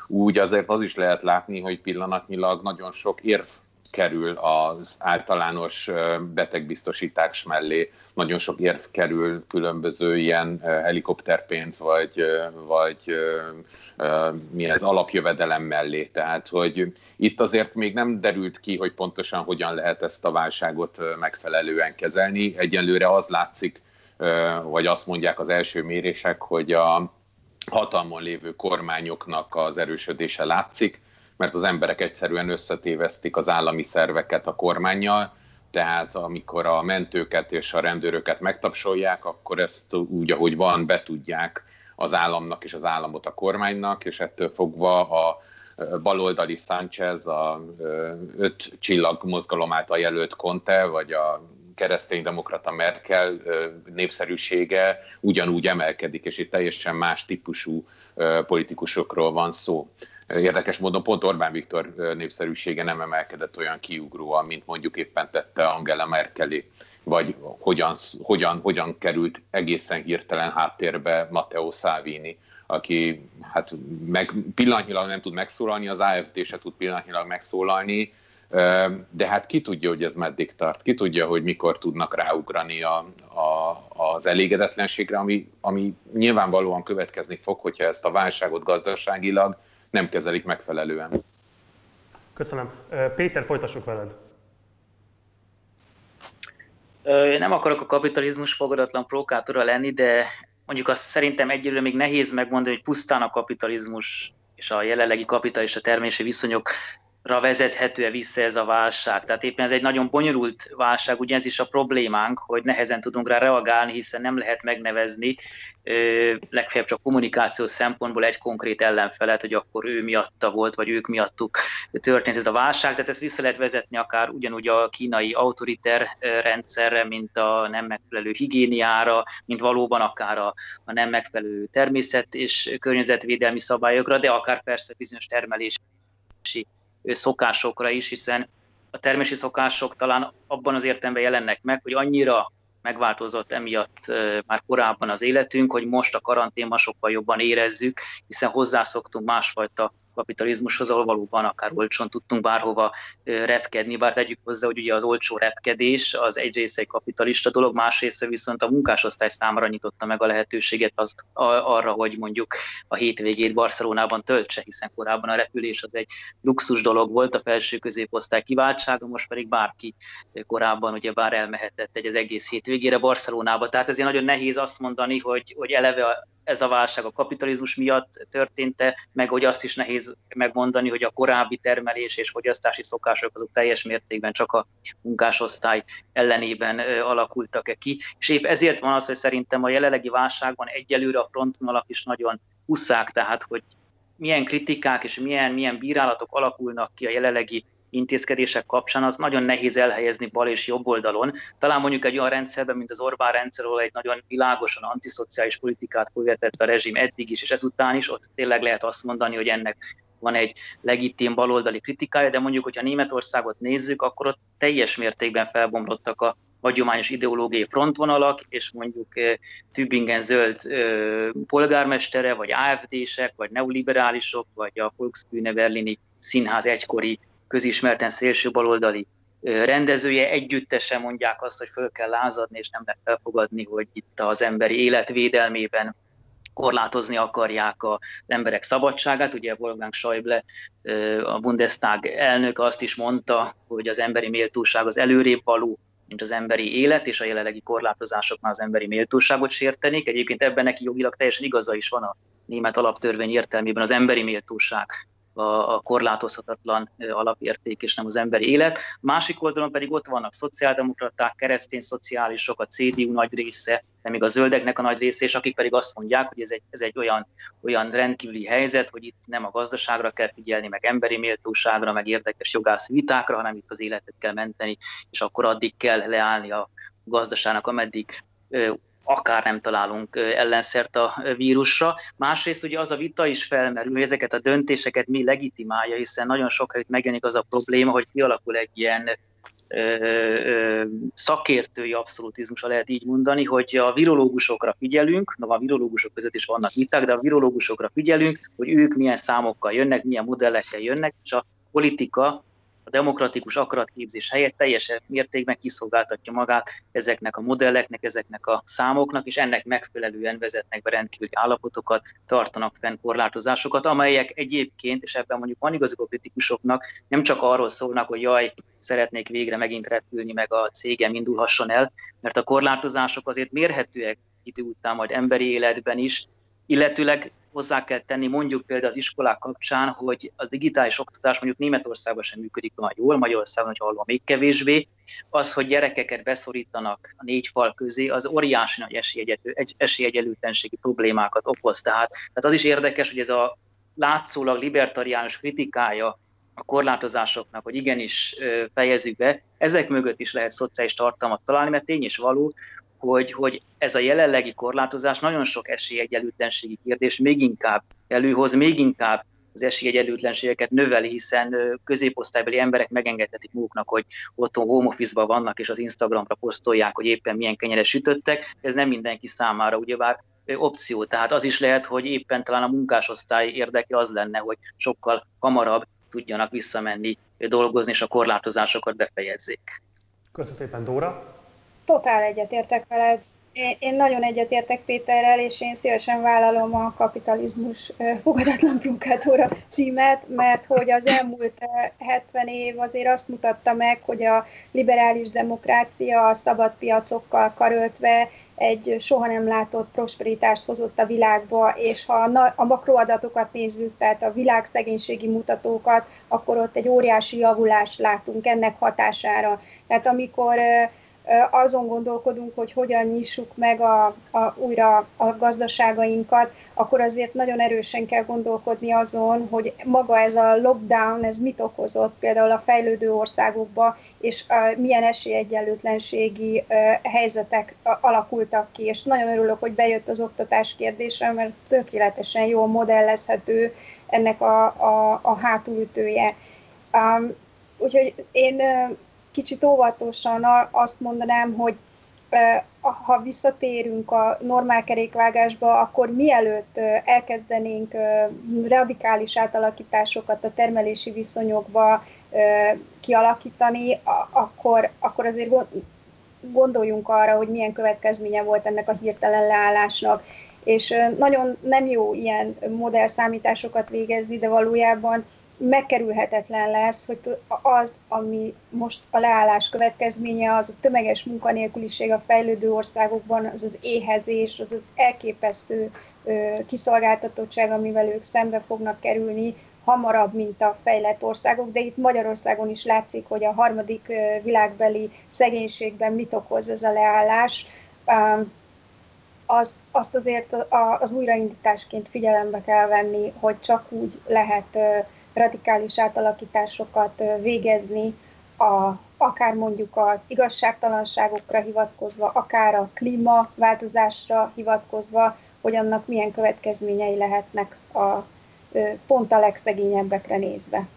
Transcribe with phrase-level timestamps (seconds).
[0.08, 3.46] úgy azért az is lehet látni, hogy pillanatnyilag nagyon sok érv
[3.92, 5.90] kerül az általános
[6.34, 12.24] betegbiztosítás mellé, nagyon sok érv kerül különböző ilyen helikopterpénz, vagy,
[12.68, 13.16] vagy
[14.52, 16.06] mi az alapjövedelem mellé.
[16.06, 20.98] Tehát, hogy itt azért még nem derült ki, hogy pontosan hogyan lehet ezt a válságot
[21.20, 22.58] megfelelően kezelni.
[22.58, 23.82] Egyelőre az látszik,
[24.64, 27.14] vagy azt mondják az első mérések, hogy a
[27.72, 31.02] hatalmon lévő kormányoknak az erősödése látszik,
[31.40, 35.34] mert az emberek egyszerűen összetévesztik az állami szerveket a kormányjal,
[35.72, 41.64] tehát amikor a mentőket és a rendőröket megtapsolják, akkor ezt úgy, ahogy van, betudják
[41.96, 45.42] az államnak és az államot a kormánynak, és ettől fogva a
[46.02, 47.66] baloldali Sánchez, a
[48.38, 51.42] öt csillag mozgalom által jelölt Conte, vagy a
[51.76, 53.42] kereszténydemokrata Merkel
[53.94, 57.88] népszerűsége ugyanúgy emelkedik, és itt teljesen más típusú
[58.46, 59.88] politikusokról van szó.
[60.36, 66.06] Érdekes módon pont Orbán Viktor népszerűsége nem emelkedett olyan kiugróan, mint mondjuk éppen tette Angela
[66.06, 66.70] Merkelé,
[67.04, 73.72] vagy hogyan, hogyan, hogyan került egészen hirtelen háttérbe Matteo Salvini, aki hát
[74.06, 78.14] meg, pillanatnyilag nem tud megszólalni, az AFD se tud pillanatnyilag megszólalni,
[79.10, 82.98] de hát ki tudja, hogy ez meddig tart, ki tudja, hogy mikor tudnak ráugrani a,
[83.28, 89.58] a, az elégedetlenségre, ami, ami nyilvánvalóan következni fog, hogyha ezt a válságot gazdaságilag
[89.90, 91.24] nem kezelik megfelelően.
[92.34, 92.72] Köszönöm.
[93.16, 94.16] Péter, folytassuk veled.
[97.40, 100.26] Nem akarok a kapitalizmus fogadatlan provokátora lenni, de
[100.66, 105.82] mondjuk azt szerintem egyelőre még nehéz megmondani, hogy pusztán a kapitalizmus és a jelenlegi kapitalista
[105.82, 106.70] termési viszonyok
[107.40, 109.26] vezethető-e vissza ez a válság.
[109.26, 113.30] Tehát éppen ez egy nagyon bonyolult válság, ugye ez is a problémánk, hogy nehezen tudunk
[113.30, 115.36] rá reagálni, hiszen nem lehet megnevezni
[116.50, 121.58] legfeljebb csak kommunikáció szempontból egy konkrét ellenfelet, hogy akkor ő miatta volt, vagy ők miattuk
[121.92, 122.92] történt ez a válság.
[122.92, 128.32] Tehát ezt vissza lehet vezetni akár ugyanúgy a kínai autoriter rendszerre, mint a nem megfelelő
[128.34, 130.54] higiéniára, mint valóban akár a,
[130.86, 135.78] a nem megfelelő természet és környezetvédelmi szabályokra, de akár persze bizonyos termelési
[137.16, 138.50] szokásokra is, hiszen
[138.92, 143.98] a termési szokások talán abban az értelemben jelennek meg, hogy annyira megváltozott emiatt
[144.46, 150.90] már korábban az életünk, hogy most a karanténban sokkal jobban érezzük, hiszen hozzászoktunk másfajta kapitalizmushoz,
[150.90, 152.92] ahol valóban akár olcsón tudtunk bárhova
[153.24, 157.76] repkedni, bár tegyük hozzá, hogy ugye az olcsó repkedés az egy része egy kapitalista dolog,
[157.76, 162.56] más része viszont a munkásosztály számára nyitotta meg a lehetőséget azt, arra, hogy mondjuk
[162.88, 166.08] a hétvégét Barcelonában töltse, hiszen korábban a repülés az egy
[166.42, 169.96] luxus dolog volt, a felső középosztály kiváltsága, most pedig bárki
[170.48, 173.70] korábban ugye bár elmehetett egy az egész hétvégére Barcelonába.
[173.70, 178.28] Tehát ezért nagyon nehéz azt mondani, hogy, hogy eleve ez a válság a kapitalizmus miatt
[178.30, 183.50] történt-e, meg hogy azt is nehéz megmondani, hogy a korábbi termelés és fogyasztási szokások azok
[183.54, 184.68] teljes mértékben csak a
[185.02, 188.00] munkásosztály ellenében alakultak-e ki.
[188.20, 192.40] És épp ezért van az, hogy szerintem a jelenlegi válságban egyelőre a frontvonalak is nagyon
[192.66, 193.64] huszák, tehát hogy
[194.16, 199.78] milyen kritikák és milyen, milyen bírálatok alakulnak ki a jelenlegi intézkedések kapcsán az nagyon nehéz
[199.78, 201.34] elhelyezni bal és jobb oldalon.
[201.58, 206.12] Talán mondjuk egy olyan rendszerben, mint az Orbán rendszer, ahol egy nagyon világosan antiszociális politikát
[206.14, 209.78] követett a rezsim eddig is, és ezután is, ott tényleg lehet azt mondani, hogy ennek
[210.20, 216.22] van egy legitim baloldali kritikája, de mondjuk, hogyha Németországot nézzük, akkor ott teljes mértékben felbomlottak
[216.22, 219.36] a hagyományos ideológiai frontvonalak, és mondjuk eh,
[219.72, 228.10] Tübingen zöld eh, polgármestere, vagy AFD-sek, vagy neoliberálisok, vagy a Volksbühne Berlini színház egykori közismerten
[228.10, 229.08] szélső baloldali
[229.42, 234.42] rendezője együttesen mondják azt, hogy föl kell lázadni, és nem lehet elfogadni, hogy itt az
[234.42, 235.96] emberi életvédelmében
[236.54, 239.34] korlátozni akarják az emberek szabadságát.
[239.34, 240.44] Ugye Wolfgang Schäuble,
[241.24, 246.32] a Bundestag elnök azt is mondta, hogy az emberi méltóság az előrébb való, mint az
[246.32, 250.08] emberi élet, és a jelenlegi korlátozásoknál az emberi méltóságot sértenék.
[250.08, 254.86] Egyébként ebben neki jogilag teljesen igaza is van a német alaptörvény értelmében az emberi méltóság
[255.40, 258.80] a, a korlátozhatatlan alapérték, és nem az emberi élet.
[259.02, 264.28] Másik oldalon pedig ott vannak szociáldemokraták, keresztény szociálisok, a CDU nagy része, de még a
[264.28, 267.28] zöldeknek a nagy része, és akik pedig azt mondják, hogy ez egy, ez egy olyan,
[267.62, 272.54] olyan rendkívüli helyzet, hogy itt nem a gazdaságra kell figyelni, meg emberi méltóságra, meg érdekes
[272.54, 274.78] jogász vitákra, hanem itt az életet kell menteni,
[275.10, 276.70] és akkor addig kell leállni a
[277.04, 278.06] gazdaságnak, ameddig
[279.10, 281.96] akár nem találunk ellenszert a vírusra.
[282.16, 286.50] Másrészt ugye az a vita is felmerül, hogy ezeket a döntéseket mi legitimálja, hiszen nagyon
[286.50, 289.10] sok helyütt megjelenik az a probléma, hogy kialakul egy ilyen
[291.14, 296.74] szakértői abszolutizmus, lehet így mondani, hogy a virológusokra figyelünk, na a virológusok között is vannak
[296.74, 301.46] viták, de a virológusokra figyelünk, hogy ők milyen számokkal jönnek, milyen modellekkel jönnek, és a
[301.72, 302.44] politika
[302.90, 309.38] a demokratikus akaratképzés helyett teljes mértékben kiszolgáltatja magát ezeknek a modelleknek, ezeknek a számoknak, és
[309.38, 315.74] ennek megfelelően vezetnek be rendkívüli állapotokat, tartanak fenn korlátozásokat, amelyek egyébként, és ebben mondjuk van
[315.74, 320.70] igazuk a kritikusoknak, nem csak arról szólnak, hogy jaj, szeretnék végre megint repülni, meg a
[320.74, 326.28] cégem indulhasson el, mert a korlátozások azért mérhetőek idő után majd emberi életben is,
[326.66, 332.24] illetőleg hozzá kell tenni, mondjuk például az iskolák kapcsán, hogy az digitális oktatás mondjuk Németországban
[332.24, 334.88] sem működik nagy jól, Magyarországon, hogy hallom, még kevésbé.
[335.30, 339.00] Az, hogy gyerekeket beszorítanak a négy fal közé, az óriási nagy
[339.78, 341.82] esélyegyelőtlenségi problémákat okoz.
[341.82, 343.58] Tehát, tehát az is érdekes, hogy ez a
[343.96, 346.20] látszólag libertariánus kritikája
[346.54, 348.36] a korlátozásoknak, hogy igenis
[348.74, 352.54] fejezzük be, ezek mögött is lehet szociális tartalmat találni, mert tény és való,
[353.00, 359.26] hogy, hogy ez a jelenlegi korlátozás nagyon sok esélyegyenlőtlenségi kérdés még inkább előhoz, még inkább
[359.54, 365.80] az esélyegyenlőtlenségeket növeli, hiszen középosztálybeli emberek megengedhetik maguknak, hogy otthon home office vannak, és az
[365.80, 368.56] Instagramra posztolják, hogy éppen milyen kenyeret sütöttek.
[368.62, 370.24] Ez nem mindenki számára ugyebár
[370.56, 371.06] opció.
[371.06, 375.84] Tehát az is lehet, hogy éppen talán a munkásosztály érdeke az lenne, hogy sokkal hamarabb
[376.10, 379.82] tudjanak visszamenni dolgozni, és a korlátozásokat befejezzék.
[380.32, 381.39] Köszönöm szépen, Dóra!
[381.90, 383.20] Totál egyetértek veled.
[383.52, 390.66] Én, én nagyon egyetértek Péterrel, és én szívesen vállalom a kapitalizmus fogadatlan provokátora címet, mert
[390.66, 391.60] hogy az elmúlt
[392.00, 398.96] 70 év azért azt mutatta meg, hogy a liberális demokrácia a szabad piacokkal karöltve egy
[399.00, 402.14] soha nem látott prosperitást hozott a világba, és ha
[402.56, 408.80] a makroadatokat nézzük, tehát a világ szegénységi mutatókat, akkor ott egy óriási javulást látunk ennek
[408.80, 409.62] hatására.
[409.88, 410.56] Tehát amikor
[411.50, 418.06] azon gondolkodunk, hogy hogyan nyissuk meg a, a, újra a gazdaságainkat, akkor azért nagyon erősen
[418.06, 423.98] kell gondolkodni azon, hogy maga ez a lockdown, ez mit okozott például a fejlődő országokba,
[424.20, 426.64] és a, milyen esélyegyenlőtlenségi
[427.04, 428.84] helyzetek alakultak ki.
[428.84, 433.76] És nagyon örülök, hogy bejött az oktatás kérdése, mert tökéletesen jól modellezhető
[434.08, 436.36] ennek a, a, a hátulütője.
[436.94, 437.36] Um,
[437.78, 438.62] úgyhogy én
[439.40, 441.76] kicsit óvatosan azt mondanám, hogy
[442.82, 447.94] ha visszatérünk a normál kerékvágásba, akkor mielőtt elkezdenénk
[448.68, 452.04] radikális átalakításokat a termelési viszonyokba
[453.00, 454.00] kialakítani,
[454.32, 455.52] akkor, akkor azért
[456.42, 460.24] gondoljunk arra, hogy milyen következménye volt ennek a hirtelen leállásnak.
[460.64, 465.26] És nagyon nem jó ilyen modellszámításokat végezni, de valójában
[465.60, 472.74] megkerülhetetlen lesz, hogy az, ami most a leállás következménye, az a tömeges munkanélküliség a fejlődő
[472.74, 475.92] országokban, az az éhezés, az az elképesztő
[476.66, 482.86] kiszolgáltatottság, amivel ők szembe fognak kerülni, hamarabb, mint a fejlett országok, de itt Magyarországon is
[482.86, 484.12] látszik, hogy a harmadik
[484.44, 487.68] világbeli szegénységben mit okoz ez a leállás.
[489.46, 490.56] Az, azt azért
[491.00, 494.78] az újraindításként figyelembe kell venni, hogy csak úgy lehet
[495.40, 498.14] radikális átalakításokat végezni,
[498.58, 507.76] a, akár mondjuk az igazságtalanságokra hivatkozva, akár a klímaváltozásra hivatkozva, hogy annak milyen következményei lehetnek
[507.94, 508.26] a,
[509.08, 510.88] pont a legszegényebbekre nézve.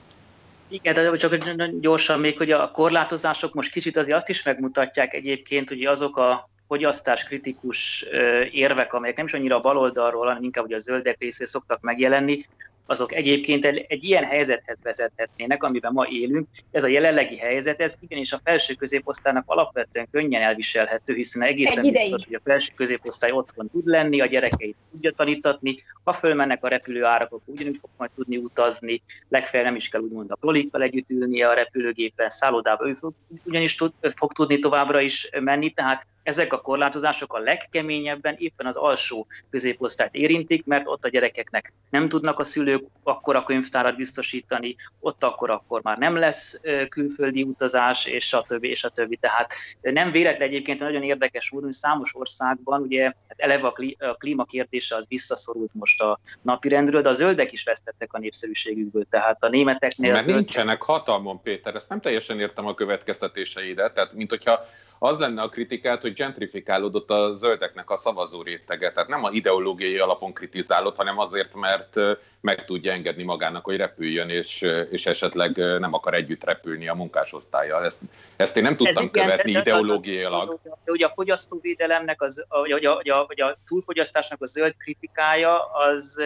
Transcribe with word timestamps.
Igen, 0.69 0.95
de 0.95 1.17
csak 1.17 1.37
gyorsan 1.81 2.21
még, 2.21 2.37
hogy 2.37 2.51
a 2.51 2.71
korlátozások 2.71 3.55
most 3.55 3.73
kicsit 3.73 3.97
azért 3.97 4.17
azt 4.17 4.29
is 4.29 4.43
megmutatják 4.43 5.15
egyébként, 5.15 5.69
hogy 5.69 5.85
azok 5.85 6.17
a 6.17 6.49
fogyasztás 6.69 7.25
kritikus 7.25 8.07
érvek, 8.51 8.93
amelyek 8.93 9.17
nem 9.17 9.27
is 9.27 9.33
annyira 9.33 9.57
a 9.57 9.61
baloldalról, 9.61 10.27
hanem 10.27 10.43
inkább 10.43 10.65
ugye 10.65 10.77
a 10.77 10.79
zöldek 10.79 11.17
részéről 11.19 11.47
szoktak 11.47 11.81
megjelenni, 11.81 12.45
azok 12.87 13.13
egyébként 13.15 13.65
egy 13.65 14.05
ilyen 14.05 14.25
helyzethez 14.25 14.79
vezethetnének, 14.83 15.63
amiben 15.63 15.93
ma 15.93 16.07
élünk. 16.09 16.49
Ez 16.71 16.85
a 16.85 16.89
jelenlegi 16.89 17.37
helyzet, 17.37 17.81
ez 17.81 17.95
igenis 18.01 18.33
a 18.33 18.41
felső 18.45 18.75
középosztálynak 18.75 19.45
alapvetően 19.47 20.09
könnyen 20.11 20.43
elviselhető, 20.43 21.15
hiszen 21.15 21.43
egészen 21.43 21.91
biztos, 21.91 22.25
hogy 22.25 22.35
a 22.35 22.41
felső 22.45 22.73
középosztály 22.75 23.31
otthon 23.31 23.71
tud 23.71 23.87
lenni, 23.87 24.21
a 24.21 24.27
gyerekeit 24.27 24.77
tudja 24.91 25.13
tanítatni, 25.13 25.75
ha 26.05 26.13
fölmennek 26.13 26.65
a 26.65 26.69
repülőárak, 26.69 27.33
akkor 27.33 27.55
ugyanúgy 27.55 27.77
fog 27.81 27.91
majd 27.97 28.11
tudni 28.15 28.37
utazni, 28.37 29.03
legfeljebb 29.29 29.69
nem 29.69 29.77
is 29.77 29.89
kell 29.89 30.01
úgymond 30.01 30.31
a 30.31 30.37
prolikkal 30.37 30.83
együtt 30.83 31.11
ülnie 31.11 31.49
a 31.49 31.55
repülőgépen, 31.55 32.29
szállodába, 32.29 32.89
ő 32.89 32.97
ugyanis 33.45 33.75
tud, 33.75 33.93
fog 34.17 34.33
tudni 34.33 34.59
továbbra 34.59 35.01
is 35.01 35.29
menni, 35.41 35.71
tehát 35.71 36.07
ezek 36.23 36.53
a 36.53 36.61
korlátozások 36.61 37.33
a 37.33 37.39
legkeményebben 37.39 38.35
éppen 38.39 38.67
az 38.67 38.77
alsó 38.77 39.27
középosztályt 39.51 40.15
érintik, 40.15 40.65
mert 40.65 40.87
ott 40.87 41.05
a 41.05 41.09
gyerekeknek 41.09 41.73
nem 41.91 42.09
tudnak 42.09 42.39
a 42.39 42.45
szülők 42.45 42.85
akkor 43.03 43.37
a 43.37 43.45
könyvtárat 43.45 43.97
biztosítani, 43.97 44.77
ott 45.01 45.25
akkor 45.25 45.51
akkor 45.51 45.83
már 45.83 45.99
nem 45.99 46.17
lesz 46.17 46.61
külföldi 46.89 47.43
utazás, 47.43 48.07
és 48.07 48.33
a 48.33 48.43
többi, 48.43 48.69
és 48.69 48.87
többi. 48.95 49.17
Tehát 49.17 49.53
nem 49.81 50.11
véletlen 50.11 50.49
egyébként 50.49 50.81
nagyon 50.81 51.03
érdekes 51.03 51.53
úr, 51.53 51.63
hogy 51.63 51.73
számos 51.73 52.15
országban 52.15 52.83
ugye 52.83 53.03
hát 53.03 53.35
eleve 53.37 53.73
a 53.99 54.15
klíma 54.15 54.45
kérdése 54.45 54.97
az 54.97 55.07
visszaszorult 55.09 55.71
most 55.75 56.01
a 56.01 56.21
napirendről, 56.43 57.03
de 57.03 57.09
a 57.09 57.13
zöldek 57.13 57.53
is 57.53 57.65
vesztettek 57.65 58.13
a 58.13 58.19
népszerűségükből. 58.19 59.07
Tehát 59.11 59.43
a 59.43 59.49
németeknél... 59.49 60.13
Mert 60.13 60.27
nincsenek 60.27 60.83
hatalmon, 60.83 61.43
Péter, 61.43 61.75
ezt 61.75 61.89
nem 61.89 62.01
teljesen 62.01 62.41
értem 62.41 62.67
a 62.67 62.75
következtetéseidet, 62.75 63.95
tehát 63.95 64.13
mint 64.13 64.31
hogyha 64.31 64.67
az 65.05 65.19
lenne 65.19 65.43
a 65.43 65.49
kritikát, 65.49 66.03
hogy 66.03 66.13
gentrifikálódott 66.13 67.11
a 67.11 67.35
zöldeknek 67.35 67.91
a 67.91 67.97
szavazó 67.97 68.43
rétege. 68.43 68.93
Tehát 68.93 69.09
nem 69.09 69.25
a 69.25 69.31
ideológiai 69.31 69.99
alapon 69.99 70.33
kritizálott, 70.33 70.97
hanem 70.97 71.19
azért, 71.19 71.55
mert 71.55 71.97
meg 72.41 72.65
tudja 72.65 72.93
engedni 72.93 73.23
magának, 73.23 73.65
hogy 73.65 73.77
repüljön, 73.77 74.29
és, 74.29 74.61
és 74.91 75.07
esetleg 75.07 75.57
nem 75.57 75.93
akar 75.93 76.15
együtt 76.15 76.45
repülni 76.45 76.89
a 76.89 76.95
munkásosztálya. 76.95 77.85
Ezt, 77.85 78.01
ezt 78.37 78.57
én 78.57 78.63
nem 78.63 78.77
tudtam 78.77 79.05
igen, 79.05 79.27
követni 79.27 79.51
ideológiailag. 79.51 80.59
Ugye 80.87 81.07
a 81.07 81.13
fogyasztóvédelemnek, 81.15 82.23
az, 82.23 82.45
vagy, 82.49 82.85
a, 82.85 82.95
vagy, 82.95 83.11
a, 83.11 83.25
vagy 83.27 83.41
a 83.41 83.59
túlfogyasztásnak 83.67 84.43
a 84.43 84.47
zöld 84.47 84.75
kritikája 84.77 85.65
az, 85.65 86.23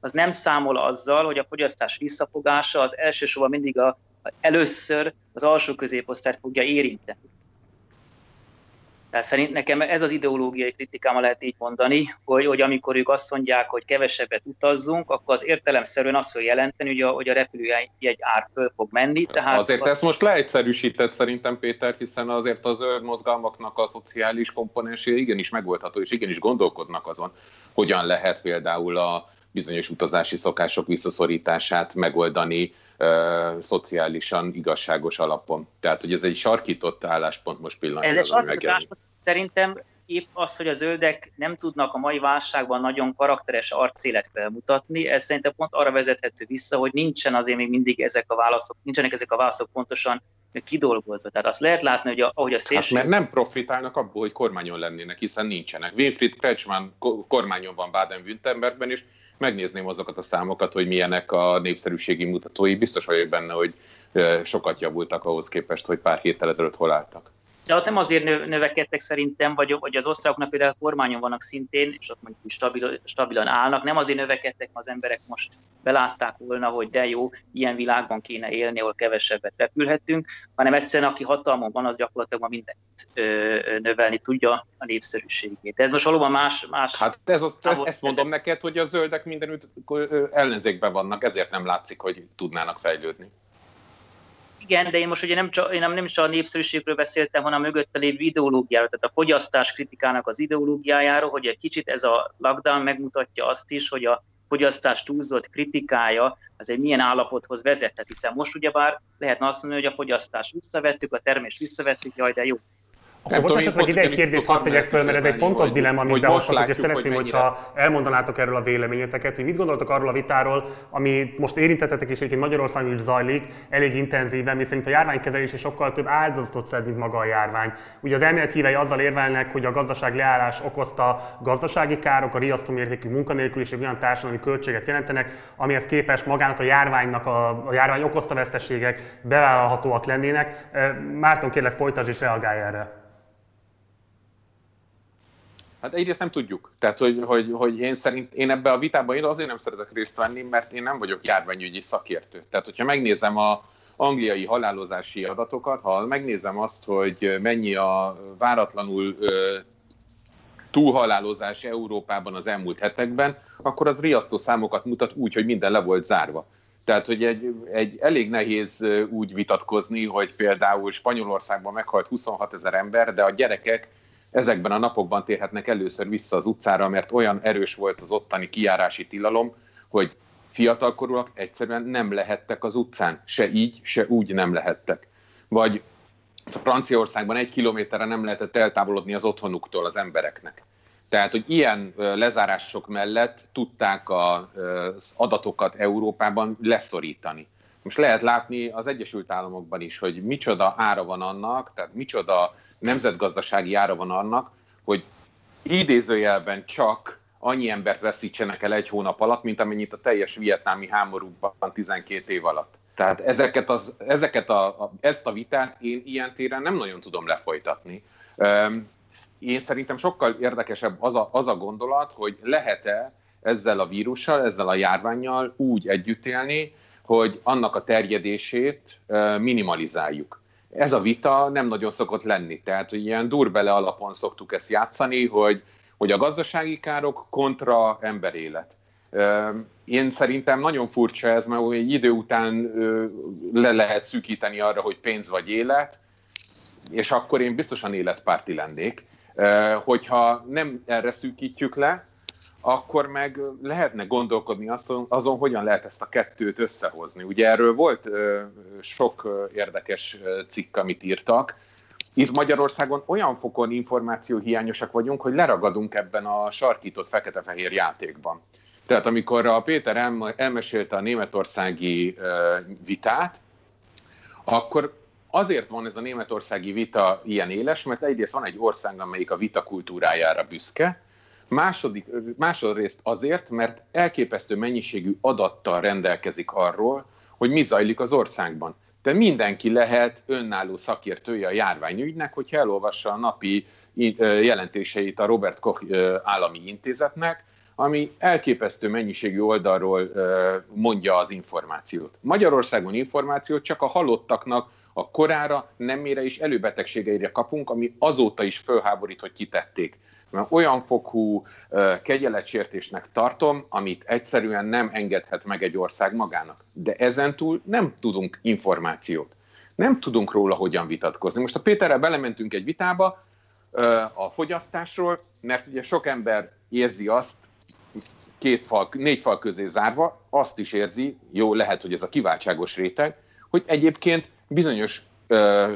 az 0.00 0.12
nem 0.12 0.30
számol 0.30 0.76
azzal, 0.76 1.24
hogy 1.24 1.38
a 1.38 1.46
fogyasztás 1.48 1.96
visszafogása 1.96 2.80
az 2.80 2.98
elsősorban 2.98 3.50
mindig 3.50 3.78
a, 3.78 3.98
először 4.40 5.12
az 5.32 5.42
alsó 5.42 5.74
középosztályt 5.74 6.38
fogja 6.40 6.62
érinteni. 6.62 7.18
Tehát 9.10 9.26
szerint 9.26 9.52
nekem 9.52 9.80
ez 9.80 10.02
az 10.02 10.10
ideológiai 10.10 10.72
kritikám, 10.72 11.20
lehet 11.20 11.42
így 11.42 11.54
mondani, 11.58 12.14
hogy, 12.24 12.46
hogy 12.46 12.60
amikor 12.60 12.96
ők 12.96 13.08
azt 13.08 13.30
mondják, 13.30 13.68
hogy 13.68 13.84
kevesebbet 13.84 14.42
utazzunk, 14.44 15.10
akkor 15.10 15.34
az 15.34 15.44
értelemszerűen 15.44 16.14
azt 16.14 16.30
fog 16.30 16.42
jelenteni, 16.42 16.90
hogy 16.90 17.00
a, 17.00 17.10
hogy 17.10 17.28
a 17.28 17.32
repülőjegy 17.32 18.16
ár 18.18 18.48
föl 18.54 18.72
fog 18.76 18.88
menni. 18.90 19.24
Tehát 19.24 19.58
azért 19.58 19.80
az... 19.80 19.88
ezt 19.88 20.02
most 20.02 20.22
leegyszerűsített 20.22 21.12
szerintem, 21.12 21.58
Péter, 21.58 21.94
hiszen 21.98 22.28
azért 22.28 22.64
az 22.64 22.78
mozgalmaknak 23.02 23.78
a 23.78 23.86
szociális 23.86 24.52
komponensé 24.52 25.14
igenis 25.14 25.50
megoldható, 25.50 26.00
és 26.00 26.10
igenis 26.10 26.38
gondolkodnak 26.38 27.06
azon, 27.06 27.32
hogyan 27.72 28.06
lehet 28.06 28.40
például 28.40 28.96
a 28.96 29.28
bizonyos 29.50 29.90
utazási 29.90 30.36
szokások 30.36 30.86
visszaszorítását 30.86 31.94
megoldani, 31.94 32.74
szociálisan 33.60 34.54
igazságos 34.54 35.18
alapon. 35.18 35.68
Tehát, 35.80 36.00
hogy 36.00 36.12
ez 36.12 36.24
egy 36.24 36.36
sarkított 36.36 37.04
álláspont 37.04 37.60
most 37.60 37.78
pillanatban. 37.78 38.18
Ez 38.18 38.30
egy 38.48 38.66
álláspont 38.66 39.00
szerintem 39.24 39.74
épp 40.06 40.26
az, 40.32 40.56
hogy 40.56 40.68
a 40.68 40.74
zöldek 40.74 41.32
nem 41.36 41.56
tudnak 41.56 41.94
a 41.94 41.98
mai 41.98 42.18
válságban 42.18 42.80
nagyon 42.80 43.14
karakteres 43.14 43.70
arcélet 43.70 44.30
felmutatni, 44.32 45.06
ez 45.06 45.24
szerintem 45.24 45.52
pont 45.56 45.74
arra 45.74 45.90
vezethető 45.90 46.44
vissza, 46.48 46.76
hogy 46.76 46.92
nincsen 46.92 47.34
azért 47.34 47.56
még 47.58 47.68
mindig 47.68 48.00
ezek 48.00 48.24
a 48.26 48.34
válaszok, 48.34 48.76
nincsenek 48.82 49.12
ezek 49.12 49.32
a 49.32 49.36
válaszok 49.36 49.68
pontosan 49.72 50.22
kidolgozva. 50.64 51.30
Tehát 51.30 51.46
azt 51.46 51.60
lehet 51.60 51.82
látni, 51.82 52.10
hogy 52.10 52.20
a, 52.20 52.32
ahogy 52.34 52.54
a 52.54 52.58
szélső... 52.58 52.96
Hát 52.96 53.06
mert 53.06 53.20
nem 53.20 53.30
profitálnak 53.30 53.96
abból, 53.96 54.22
hogy 54.22 54.32
kormányon 54.32 54.78
lennének, 54.78 55.18
hiszen 55.18 55.46
nincsenek. 55.46 55.92
Winfried 55.96 56.34
Kretschmann 56.34 56.88
kormányon 57.28 57.74
van 57.74 57.90
Baden-Württembergben, 57.90 58.90
és 58.90 59.04
megnézném 59.38 59.88
azokat 59.88 60.18
a 60.18 60.22
számokat, 60.22 60.72
hogy 60.72 60.86
milyenek 60.86 61.32
a 61.32 61.58
népszerűségi 61.58 62.24
mutatói. 62.24 62.74
Biztos 62.74 63.04
vagyok 63.04 63.28
benne, 63.28 63.52
hogy 63.52 63.74
sokat 64.42 64.80
javultak 64.80 65.24
ahhoz 65.24 65.48
képest, 65.48 65.86
hogy 65.86 65.98
pár 65.98 66.18
héttel 66.18 66.48
ezelőtt 66.48 66.76
hol 66.76 66.92
álltak. 66.92 67.30
De 67.66 67.74
ott 67.74 67.84
nem 67.84 67.96
azért 67.96 68.46
növekedtek 68.46 69.00
szerintem, 69.00 69.54
vagy, 69.54 69.76
vagy 69.78 69.96
az 69.96 70.06
osztrákoknak 70.06 70.50
például 70.50 70.70
a 70.70 70.76
kormányon 70.80 71.20
vannak 71.20 71.42
szintén, 71.42 71.96
és 71.98 72.10
ott 72.10 72.18
mondjuk 72.20 72.50
stabil, 72.50 73.00
stabilan 73.04 73.46
állnak, 73.46 73.82
nem 73.82 73.96
azért 73.96 74.18
növekedtek, 74.18 74.70
mert 74.72 74.86
az 74.86 74.88
emberek 74.88 75.20
most 75.26 75.58
belátták 75.82 76.34
volna, 76.38 76.68
hogy 76.68 76.90
de 76.90 77.06
jó, 77.06 77.28
ilyen 77.52 77.76
világban 77.76 78.20
kéne 78.20 78.50
élni, 78.50 78.80
ahol 78.80 78.94
kevesebbet 78.94 79.52
repülhetünk, 79.56 80.26
hanem 80.54 80.74
egyszerűen 80.74 81.10
aki 81.10 81.24
hatalmon 81.24 81.70
van, 81.72 81.86
az 81.86 81.96
gyakorlatilag 81.96 82.42
ma 82.42 82.48
mindent 82.48 82.78
ö, 83.14 83.78
növelni 83.82 84.18
tudja 84.18 84.66
a 84.78 84.84
népszerűségét. 84.84 85.74
De 85.74 85.82
ez 85.82 85.90
most 85.90 86.04
valóban 86.04 86.30
más... 86.30 86.66
más 86.70 86.96
hát 86.96 87.18
ez 87.24 87.42
az, 87.42 87.58
ez, 87.62 87.80
ezt 87.84 88.02
mondom 88.02 88.26
ezek... 88.26 88.44
neked, 88.44 88.60
hogy 88.60 88.78
a 88.78 88.84
zöldek 88.84 89.24
mindenütt 89.24 89.68
ellenzékben 90.32 90.92
vannak, 90.92 91.24
ezért 91.24 91.50
nem 91.50 91.66
látszik, 91.66 92.00
hogy 92.00 92.24
tudnának 92.36 92.78
fejlődni. 92.78 93.30
Igen, 94.66 94.90
de 94.90 94.98
én 94.98 95.08
most 95.08 95.22
ugye 95.22 95.34
nem, 95.34 95.50
csak, 95.50 95.74
én 95.74 95.80
nem, 95.80 96.04
is 96.04 96.18
a 96.18 96.26
népszerűségről 96.26 96.94
beszéltem, 96.94 97.42
hanem 97.42 97.60
a 97.60 97.62
mögötte 97.62 97.98
lévő 97.98 98.18
ideológiáról, 98.18 98.88
tehát 98.88 99.04
a 99.04 99.12
fogyasztás 99.14 99.72
kritikának 99.72 100.26
az 100.26 100.38
ideológiájáról, 100.38 101.30
hogy 101.30 101.46
egy 101.46 101.58
kicsit 101.58 101.88
ez 101.88 102.02
a 102.02 102.34
lockdown 102.38 102.82
megmutatja 102.82 103.46
azt 103.46 103.70
is, 103.70 103.88
hogy 103.88 104.04
a 104.04 104.24
fogyasztás 104.48 105.02
túlzott 105.02 105.50
kritikája 105.50 106.38
az 106.56 106.70
egy 106.70 106.78
milyen 106.78 107.00
állapothoz 107.00 107.62
vezethet, 107.62 108.06
hiszen 108.06 108.32
most 108.34 108.54
ugyebár 108.54 109.00
lehetne 109.18 109.46
azt 109.46 109.62
mondani, 109.62 109.82
hogy 109.84 109.92
a 109.92 109.96
fogyasztást 109.96 110.52
visszavettük, 110.52 111.12
a 111.12 111.18
termést 111.18 111.58
visszavettük, 111.58 112.16
jaj, 112.16 112.32
de 112.32 112.44
jó. 112.44 112.56
Akkor 113.26 113.40
most 113.40 113.56
esetleg 113.56 113.88
ide 113.88 114.00
egy 114.00 114.14
kérdést 114.14 114.46
hadd 114.46 114.62
tegyek 114.62 114.84
föl, 114.84 115.04
mert 115.04 115.16
ez 115.16 115.24
egy 115.24 115.34
fontos 115.34 115.72
dilemma, 115.72 116.00
amit 116.00 116.20
behozhatok, 116.20 116.68
és 116.68 116.76
szeretném, 116.76 117.12
hogy 117.12 117.22
hogyha 117.22 117.58
elmondanátok 117.74 118.38
erről 118.38 118.56
a 118.56 118.62
véleményeteket, 118.62 119.36
hogy 119.36 119.44
mit 119.44 119.56
gondoltok 119.56 119.90
arról 119.90 120.08
a 120.08 120.12
vitáról, 120.12 120.64
ami 120.90 121.34
most 121.38 121.56
érintettetek 121.56 122.08
és 122.08 122.16
egyébként 122.16 122.40
Magyarországon 122.40 122.92
is 122.92 122.98
zajlik, 123.00 123.42
elég 123.70 123.94
intenzíven, 123.94 124.56
miszerint 124.56 124.86
a 124.86 124.90
járványkezelés 124.90 125.52
is 125.52 125.60
sokkal 125.60 125.92
több 125.92 126.06
áldozatot 126.06 126.66
szed, 126.66 126.84
mint 126.84 126.98
maga 126.98 127.18
a 127.18 127.24
járvány. 127.24 127.72
Ugye 128.00 128.14
az 128.14 128.22
elmélet 128.22 128.52
hívei 128.52 128.74
azzal 128.74 129.00
érvelnek, 129.00 129.52
hogy 129.52 129.64
a 129.64 129.70
gazdaság 129.70 130.14
leállás 130.14 130.60
okozta 130.64 131.20
gazdasági 131.40 131.98
károk, 131.98 132.34
a 132.34 132.38
riasztó 132.38 132.72
mértékű 132.72 133.08
munkanélküliség 133.08 133.80
olyan 133.80 133.98
társadalmi 133.98 134.40
költséget 134.40 134.86
jelentenek, 134.86 135.30
amihez 135.56 135.86
képest 135.86 136.26
magának 136.26 136.60
a 136.60 136.62
járványnak, 136.62 137.26
a, 137.26 137.48
a 137.48 137.72
járvány 137.72 138.02
okozta 138.02 138.34
veszteségek 138.34 139.18
bevállalhatóak 139.22 140.04
lennének. 140.04 140.68
Márton 141.20 141.50
kérlek 141.50 141.72
folytasd 141.72 142.08
és 142.08 142.20
reagálj 142.20 142.60
erre. 142.60 143.04
Hát 145.86 145.94
egyrészt 145.94 146.18
nem 146.18 146.30
tudjuk. 146.30 146.70
Tehát, 146.78 146.98
hogy, 146.98 147.20
hogy, 147.24 147.50
hogy 147.52 147.78
én 147.78 147.94
szerint, 147.94 148.32
én 148.32 148.50
ebbe 148.50 148.72
a 148.72 148.78
vitában 148.78 149.16
én 149.16 149.24
azért 149.24 149.48
nem 149.48 149.58
szeretek 149.58 149.92
részt 149.92 150.16
venni, 150.16 150.42
mert 150.42 150.72
én 150.72 150.82
nem 150.82 150.98
vagyok 150.98 151.24
járványügyi 151.24 151.80
szakértő. 151.80 152.44
Tehát, 152.50 152.64
hogyha 152.64 152.84
megnézem 152.84 153.36
a 153.36 153.64
angliai 153.96 154.44
halálozási 154.44 155.24
adatokat, 155.24 155.80
ha 155.80 156.06
megnézem 156.06 156.58
azt, 156.58 156.84
hogy 156.84 157.38
mennyi 157.42 157.74
a 157.74 158.18
váratlanul 158.38 159.16
ö, 159.20 159.56
túlhalálozás 160.70 161.64
Európában 161.64 162.34
az 162.34 162.46
elmúlt 162.46 162.78
hetekben, 162.78 163.38
akkor 163.62 163.88
az 163.88 164.00
riasztó 164.00 164.38
számokat 164.38 164.84
mutat 164.84 165.12
úgy, 165.14 165.34
hogy 165.34 165.44
minden 165.44 165.72
le 165.72 165.80
volt 165.80 166.04
zárva. 166.04 166.46
Tehát, 166.84 167.06
hogy 167.06 167.24
egy, 167.24 167.54
egy 167.72 167.96
elég 168.00 168.30
nehéz 168.30 168.86
úgy 169.10 169.34
vitatkozni, 169.34 170.06
hogy 170.06 170.36
például 170.36 170.90
Spanyolországban 170.90 171.72
meghalt 171.72 172.06
26 172.06 172.52
ezer 172.52 172.74
ember, 172.74 173.14
de 173.14 173.22
a 173.22 173.30
gyerekek 173.30 173.88
ezekben 174.36 174.72
a 174.72 174.78
napokban 174.78 175.24
térhetnek 175.24 175.68
először 175.68 176.08
vissza 176.08 176.36
az 176.36 176.46
utcára, 176.46 176.88
mert 176.88 177.12
olyan 177.12 177.40
erős 177.42 177.74
volt 177.74 178.00
az 178.00 178.10
ottani 178.10 178.48
kiárási 178.48 179.06
tilalom, 179.06 179.54
hogy 179.88 180.16
fiatalkorúak 180.48 181.30
egyszerűen 181.34 181.82
nem 181.82 182.12
lehettek 182.12 182.64
az 182.64 182.74
utcán. 182.74 183.22
Se 183.24 183.50
így, 183.50 183.80
se 183.82 184.04
úgy 184.08 184.34
nem 184.34 184.54
lehettek. 184.54 185.08
Vagy 185.48 185.82
Franciaországban 186.44 187.36
egy 187.36 187.50
kilométerre 187.50 188.04
nem 188.04 188.24
lehetett 188.24 188.56
eltávolodni 188.56 189.14
az 189.14 189.24
otthonuktól 189.24 189.84
az 189.84 189.96
embereknek. 189.96 190.62
Tehát, 191.08 191.30
hogy 191.30 191.44
ilyen 191.46 191.92
lezárások 191.96 192.86
mellett 192.86 193.48
tudták 193.52 194.10
az 194.10 195.14
adatokat 195.16 195.74
Európában 195.74 196.56
leszorítani. 196.62 197.46
Most 197.82 197.96
lehet 197.96 198.22
látni 198.22 198.68
az 198.68 198.86
Egyesült 198.86 199.32
Államokban 199.32 199.80
is, 199.80 199.98
hogy 199.98 200.22
micsoda 200.22 200.74
ára 200.76 201.04
van 201.04 201.22
annak, 201.22 201.72
tehát 201.74 201.94
micsoda 201.94 202.54
nemzetgazdasági 202.78 203.74
ára 203.74 203.96
van 203.96 204.10
annak, 204.10 204.50
hogy 204.84 205.04
idézőjelben 205.62 206.64
csak 206.66 207.18
annyi 207.38 207.70
embert 207.70 208.00
veszítsenek 208.00 208.62
el 208.62 208.72
egy 208.72 208.88
hónap 208.88 209.20
alatt, 209.20 209.42
mint 209.42 209.60
amennyit 209.60 209.92
a 209.92 210.00
teljes 210.00 210.36
vietnámi 210.36 210.88
háborúban 210.88 211.72
12 211.72 212.32
év 212.32 212.44
alatt. 212.44 212.74
Tehát 212.94 213.20
ezeket 213.20 213.70
az, 213.70 213.92
ezeket 214.06 214.50
a, 214.50 214.66
a, 214.66 214.92
ezt 215.00 215.26
a 215.26 215.32
vitát 215.32 215.76
én 215.80 216.02
ilyen 216.04 216.34
téren 216.34 216.62
nem 216.62 216.76
nagyon 216.76 217.00
tudom 217.00 217.26
lefolytatni. 217.26 218.04
Én 219.38 219.60
szerintem 219.60 219.96
sokkal 219.96 220.36
érdekesebb 220.40 220.96
az 221.02 221.14
a, 221.14 221.28
az 221.32 221.46
a 221.46 221.56
gondolat, 221.56 222.12
hogy 222.12 222.38
lehet-e 222.42 223.12
ezzel 223.42 223.80
a 223.80 223.86
vírussal, 223.86 224.44
ezzel 224.44 224.68
a 224.68 224.74
járványjal 224.74 225.54
úgy 225.56 225.88
együtt 225.88 226.26
élni, 226.26 226.74
hogy 227.04 227.40
annak 227.42 227.76
a 227.76 227.84
terjedését 227.84 229.00
minimalizáljuk 229.38 230.40
ez 230.70 230.92
a 230.92 231.00
vita 231.00 231.48
nem 231.48 231.66
nagyon 231.66 231.90
szokott 231.90 232.22
lenni. 232.22 232.60
Tehát, 232.60 232.90
hogy 232.90 233.04
ilyen 233.04 233.28
durbele 233.28 233.72
alapon 233.72 234.14
szoktuk 234.14 234.52
ezt 234.52 234.70
játszani, 234.70 235.26
hogy, 235.26 235.62
hogy 235.96 236.12
a 236.12 236.18
gazdasági 236.18 236.80
károk 236.80 237.26
kontra 237.30 237.98
emberélet. 238.00 238.76
Én 239.84 240.10
szerintem 240.10 240.60
nagyon 240.60 240.88
furcsa 240.88 241.28
ez, 241.28 241.46
mert 241.46 241.72
egy 241.72 241.92
idő 241.92 242.10
után 242.10 242.72
le 243.52 243.72
lehet 243.72 244.04
szűkíteni 244.04 244.60
arra, 244.60 244.80
hogy 244.80 244.98
pénz 244.98 245.28
vagy 245.28 245.50
élet, 245.50 245.98
és 246.90 247.10
akkor 247.10 247.40
én 247.40 247.54
biztosan 247.54 247.94
életpárti 247.94 248.54
lennék. 248.54 249.06
Hogyha 249.84 250.44
nem 250.48 250.82
erre 250.86 251.10
szűkítjük 251.10 251.76
le, 251.76 252.06
akkor 252.68 253.06
meg 253.06 253.40
lehetne 253.62 254.04
gondolkodni 254.04 254.68
azon, 254.68 255.06
azon, 255.08 255.38
hogyan 255.38 255.64
lehet 255.64 255.84
ezt 255.84 256.02
a 256.02 256.08
kettőt 256.08 256.58
összehozni. 256.58 257.22
Ugye 257.22 257.48
erről 257.48 257.74
volt 257.74 258.08
sok 258.80 259.28
érdekes 259.54 260.16
cikk, 260.48 260.76
amit 260.76 261.02
írtak. 261.02 261.54
Itt 262.14 262.30
Magyarországon 262.30 263.02
olyan 263.06 263.34
fokon 263.34 263.70
információ 263.70 264.38
hiányosak 264.38 264.92
vagyunk, 264.92 265.20
hogy 265.20 265.34
leragadunk 265.34 265.94
ebben 265.94 266.26
a 266.26 266.50
sarkított 266.50 267.06
fekete-fehér 267.06 267.72
játékban. 267.72 268.40
Tehát 268.86 269.06
amikor 269.06 269.46
a 269.46 269.62
Péter 269.62 269.96
elmesélte 270.36 270.96
a 270.96 271.00
németországi 271.00 272.18
vitát, 272.86 273.38
akkor 274.44 274.96
azért 275.30 275.68
van 275.68 275.86
ez 275.86 275.96
a 275.96 276.00
németországi 276.00 276.72
vita 276.72 277.20
ilyen 277.24 277.50
éles, 277.50 277.82
mert 277.82 278.02
egyrészt 278.02 278.32
van 278.32 278.46
egy 278.46 278.56
ország, 278.58 279.00
amelyik 279.00 279.30
a 279.30 279.36
vita 279.36 279.62
kultúrájára 279.62 280.46
büszke, 280.48 281.04
Második, 281.48 282.06
másodrészt 282.36 283.00
azért, 283.02 283.50
mert 283.50 283.82
elképesztő 283.92 284.56
mennyiségű 284.56 285.16
adattal 285.20 285.80
rendelkezik 285.80 286.50
arról, 286.52 287.06
hogy 287.36 287.50
mi 287.50 287.62
zajlik 287.62 288.00
az 288.00 288.12
országban. 288.12 288.74
De 289.02 289.12
mindenki 289.12 289.72
lehet 289.72 290.22
önálló 290.26 290.76
szakértője 290.76 291.46
a 291.46 291.50
járványügynek, 291.50 292.34
hogyha 292.34 292.58
elolvassa 292.58 293.12
a 293.12 293.16
napi 293.16 293.66
jelentéseit 294.20 295.20
a 295.20 295.26
Robert 295.26 295.60
Koch 295.60 295.84
állami 296.24 296.62
intézetnek, 296.64 297.44
ami 297.74 298.14
elképesztő 298.18 298.88
mennyiségű 298.88 299.40
oldalról 299.40 300.10
mondja 300.74 301.16
az 301.16 301.30
információt. 301.30 302.18
Magyarországon 302.20 302.94
információt 302.94 303.62
csak 303.62 303.82
a 303.82 303.86
halottaknak 303.86 304.70
a 304.92 305.10
korára, 305.10 305.70
nemére 305.76 306.24
és 306.24 306.38
előbetegségeire 306.38 307.32
kapunk, 307.32 307.70
ami 307.70 307.94
azóta 307.98 308.42
is 308.42 308.58
fölháborít, 308.58 309.20
hogy 309.20 309.32
kitették 309.32 309.98
mert 310.36 310.52
olyan 310.52 310.80
fokú 310.80 311.46
kegyeletsértésnek 312.02 313.08
tartom, 313.12 313.66
amit 313.68 314.04
egyszerűen 314.06 314.64
nem 314.64 314.90
engedhet 314.92 315.44
meg 315.44 315.62
egy 315.62 315.76
ország 315.76 316.14
magának. 316.14 316.64
De 316.72 316.94
ezentúl 316.94 317.60
nem 317.64 317.94
tudunk 318.00 318.38
információt. 318.42 319.32
Nem 319.74 320.00
tudunk 320.00 320.32
róla 320.32 320.54
hogyan 320.54 320.86
vitatkozni. 320.86 321.40
Most 321.40 321.56
a 321.56 321.60
Péterrel 321.60 321.98
belementünk 321.98 322.54
egy 322.54 322.64
vitába 322.64 323.24
a 324.14 324.30
fogyasztásról, 324.30 325.22
mert 325.40 325.66
ugye 325.66 325.82
sok 325.82 326.06
ember 326.06 326.52
érzi 326.68 327.08
azt, 327.08 327.36
két 328.38 328.66
fal, 328.66 328.88
négy 328.92 329.20
fal 329.20 329.38
közé 329.38 329.66
zárva, 329.66 330.22
azt 330.30 330.58
is 330.58 330.72
érzi, 330.72 331.16
jó, 331.32 331.54
lehet, 331.54 331.82
hogy 331.82 331.92
ez 331.92 332.02
a 332.02 332.08
kiváltságos 332.08 332.76
réteg, 332.76 333.16
hogy 333.50 333.62
egyébként 333.66 334.28
bizonyos 334.48 335.02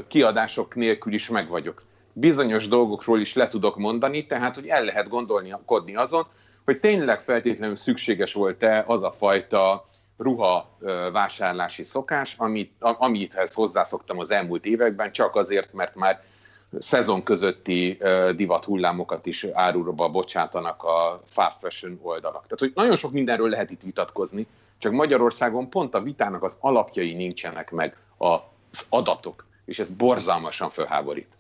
kiadások 0.08 0.74
nélkül 0.74 1.12
is 1.12 1.28
meg 1.28 1.48
vagyok 1.48 1.82
bizonyos 2.12 2.68
dolgokról 2.68 3.20
is 3.20 3.34
le 3.34 3.46
tudok 3.46 3.76
mondani, 3.76 4.26
tehát 4.26 4.54
hogy 4.54 4.66
el 4.66 4.84
lehet 4.84 5.08
gondolkodni 5.08 5.94
azon, 5.94 6.26
hogy 6.64 6.78
tényleg 6.78 7.20
feltétlenül 7.20 7.76
szükséges 7.76 8.32
volt-e 8.32 8.84
az 8.86 9.02
a 9.02 9.12
fajta 9.12 9.88
ruha 10.18 10.76
vásárlási 11.12 11.82
szokás, 11.82 12.34
amit, 12.38 12.72
amithez 12.78 13.54
hozzászoktam 13.54 14.18
az 14.18 14.30
elmúlt 14.30 14.64
években, 14.64 15.12
csak 15.12 15.36
azért, 15.36 15.72
mert 15.72 15.94
már 15.94 16.22
szezon 16.78 17.22
közötti 17.22 17.98
divat 18.36 18.64
hullámokat 18.64 19.26
is 19.26 19.44
árulóba 19.52 20.08
bocsátanak 20.08 20.82
a 20.82 21.20
fast 21.24 21.58
fashion 21.58 21.98
oldalak. 22.02 22.42
Tehát, 22.42 22.58
hogy 22.58 22.72
nagyon 22.74 22.96
sok 22.96 23.12
mindenről 23.12 23.48
lehet 23.48 23.70
itt 23.70 23.82
vitatkozni, 23.82 24.46
csak 24.78 24.92
Magyarországon 24.92 25.70
pont 25.70 25.94
a 25.94 26.02
vitának 26.02 26.42
az 26.42 26.56
alapjai 26.60 27.14
nincsenek 27.14 27.70
meg 27.70 27.96
az 28.16 28.86
adatok, 28.88 29.46
és 29.64 29.78
ez 29.78 29.88
borzalmasan 29.88 30.70
felháborít. 30.70 31.38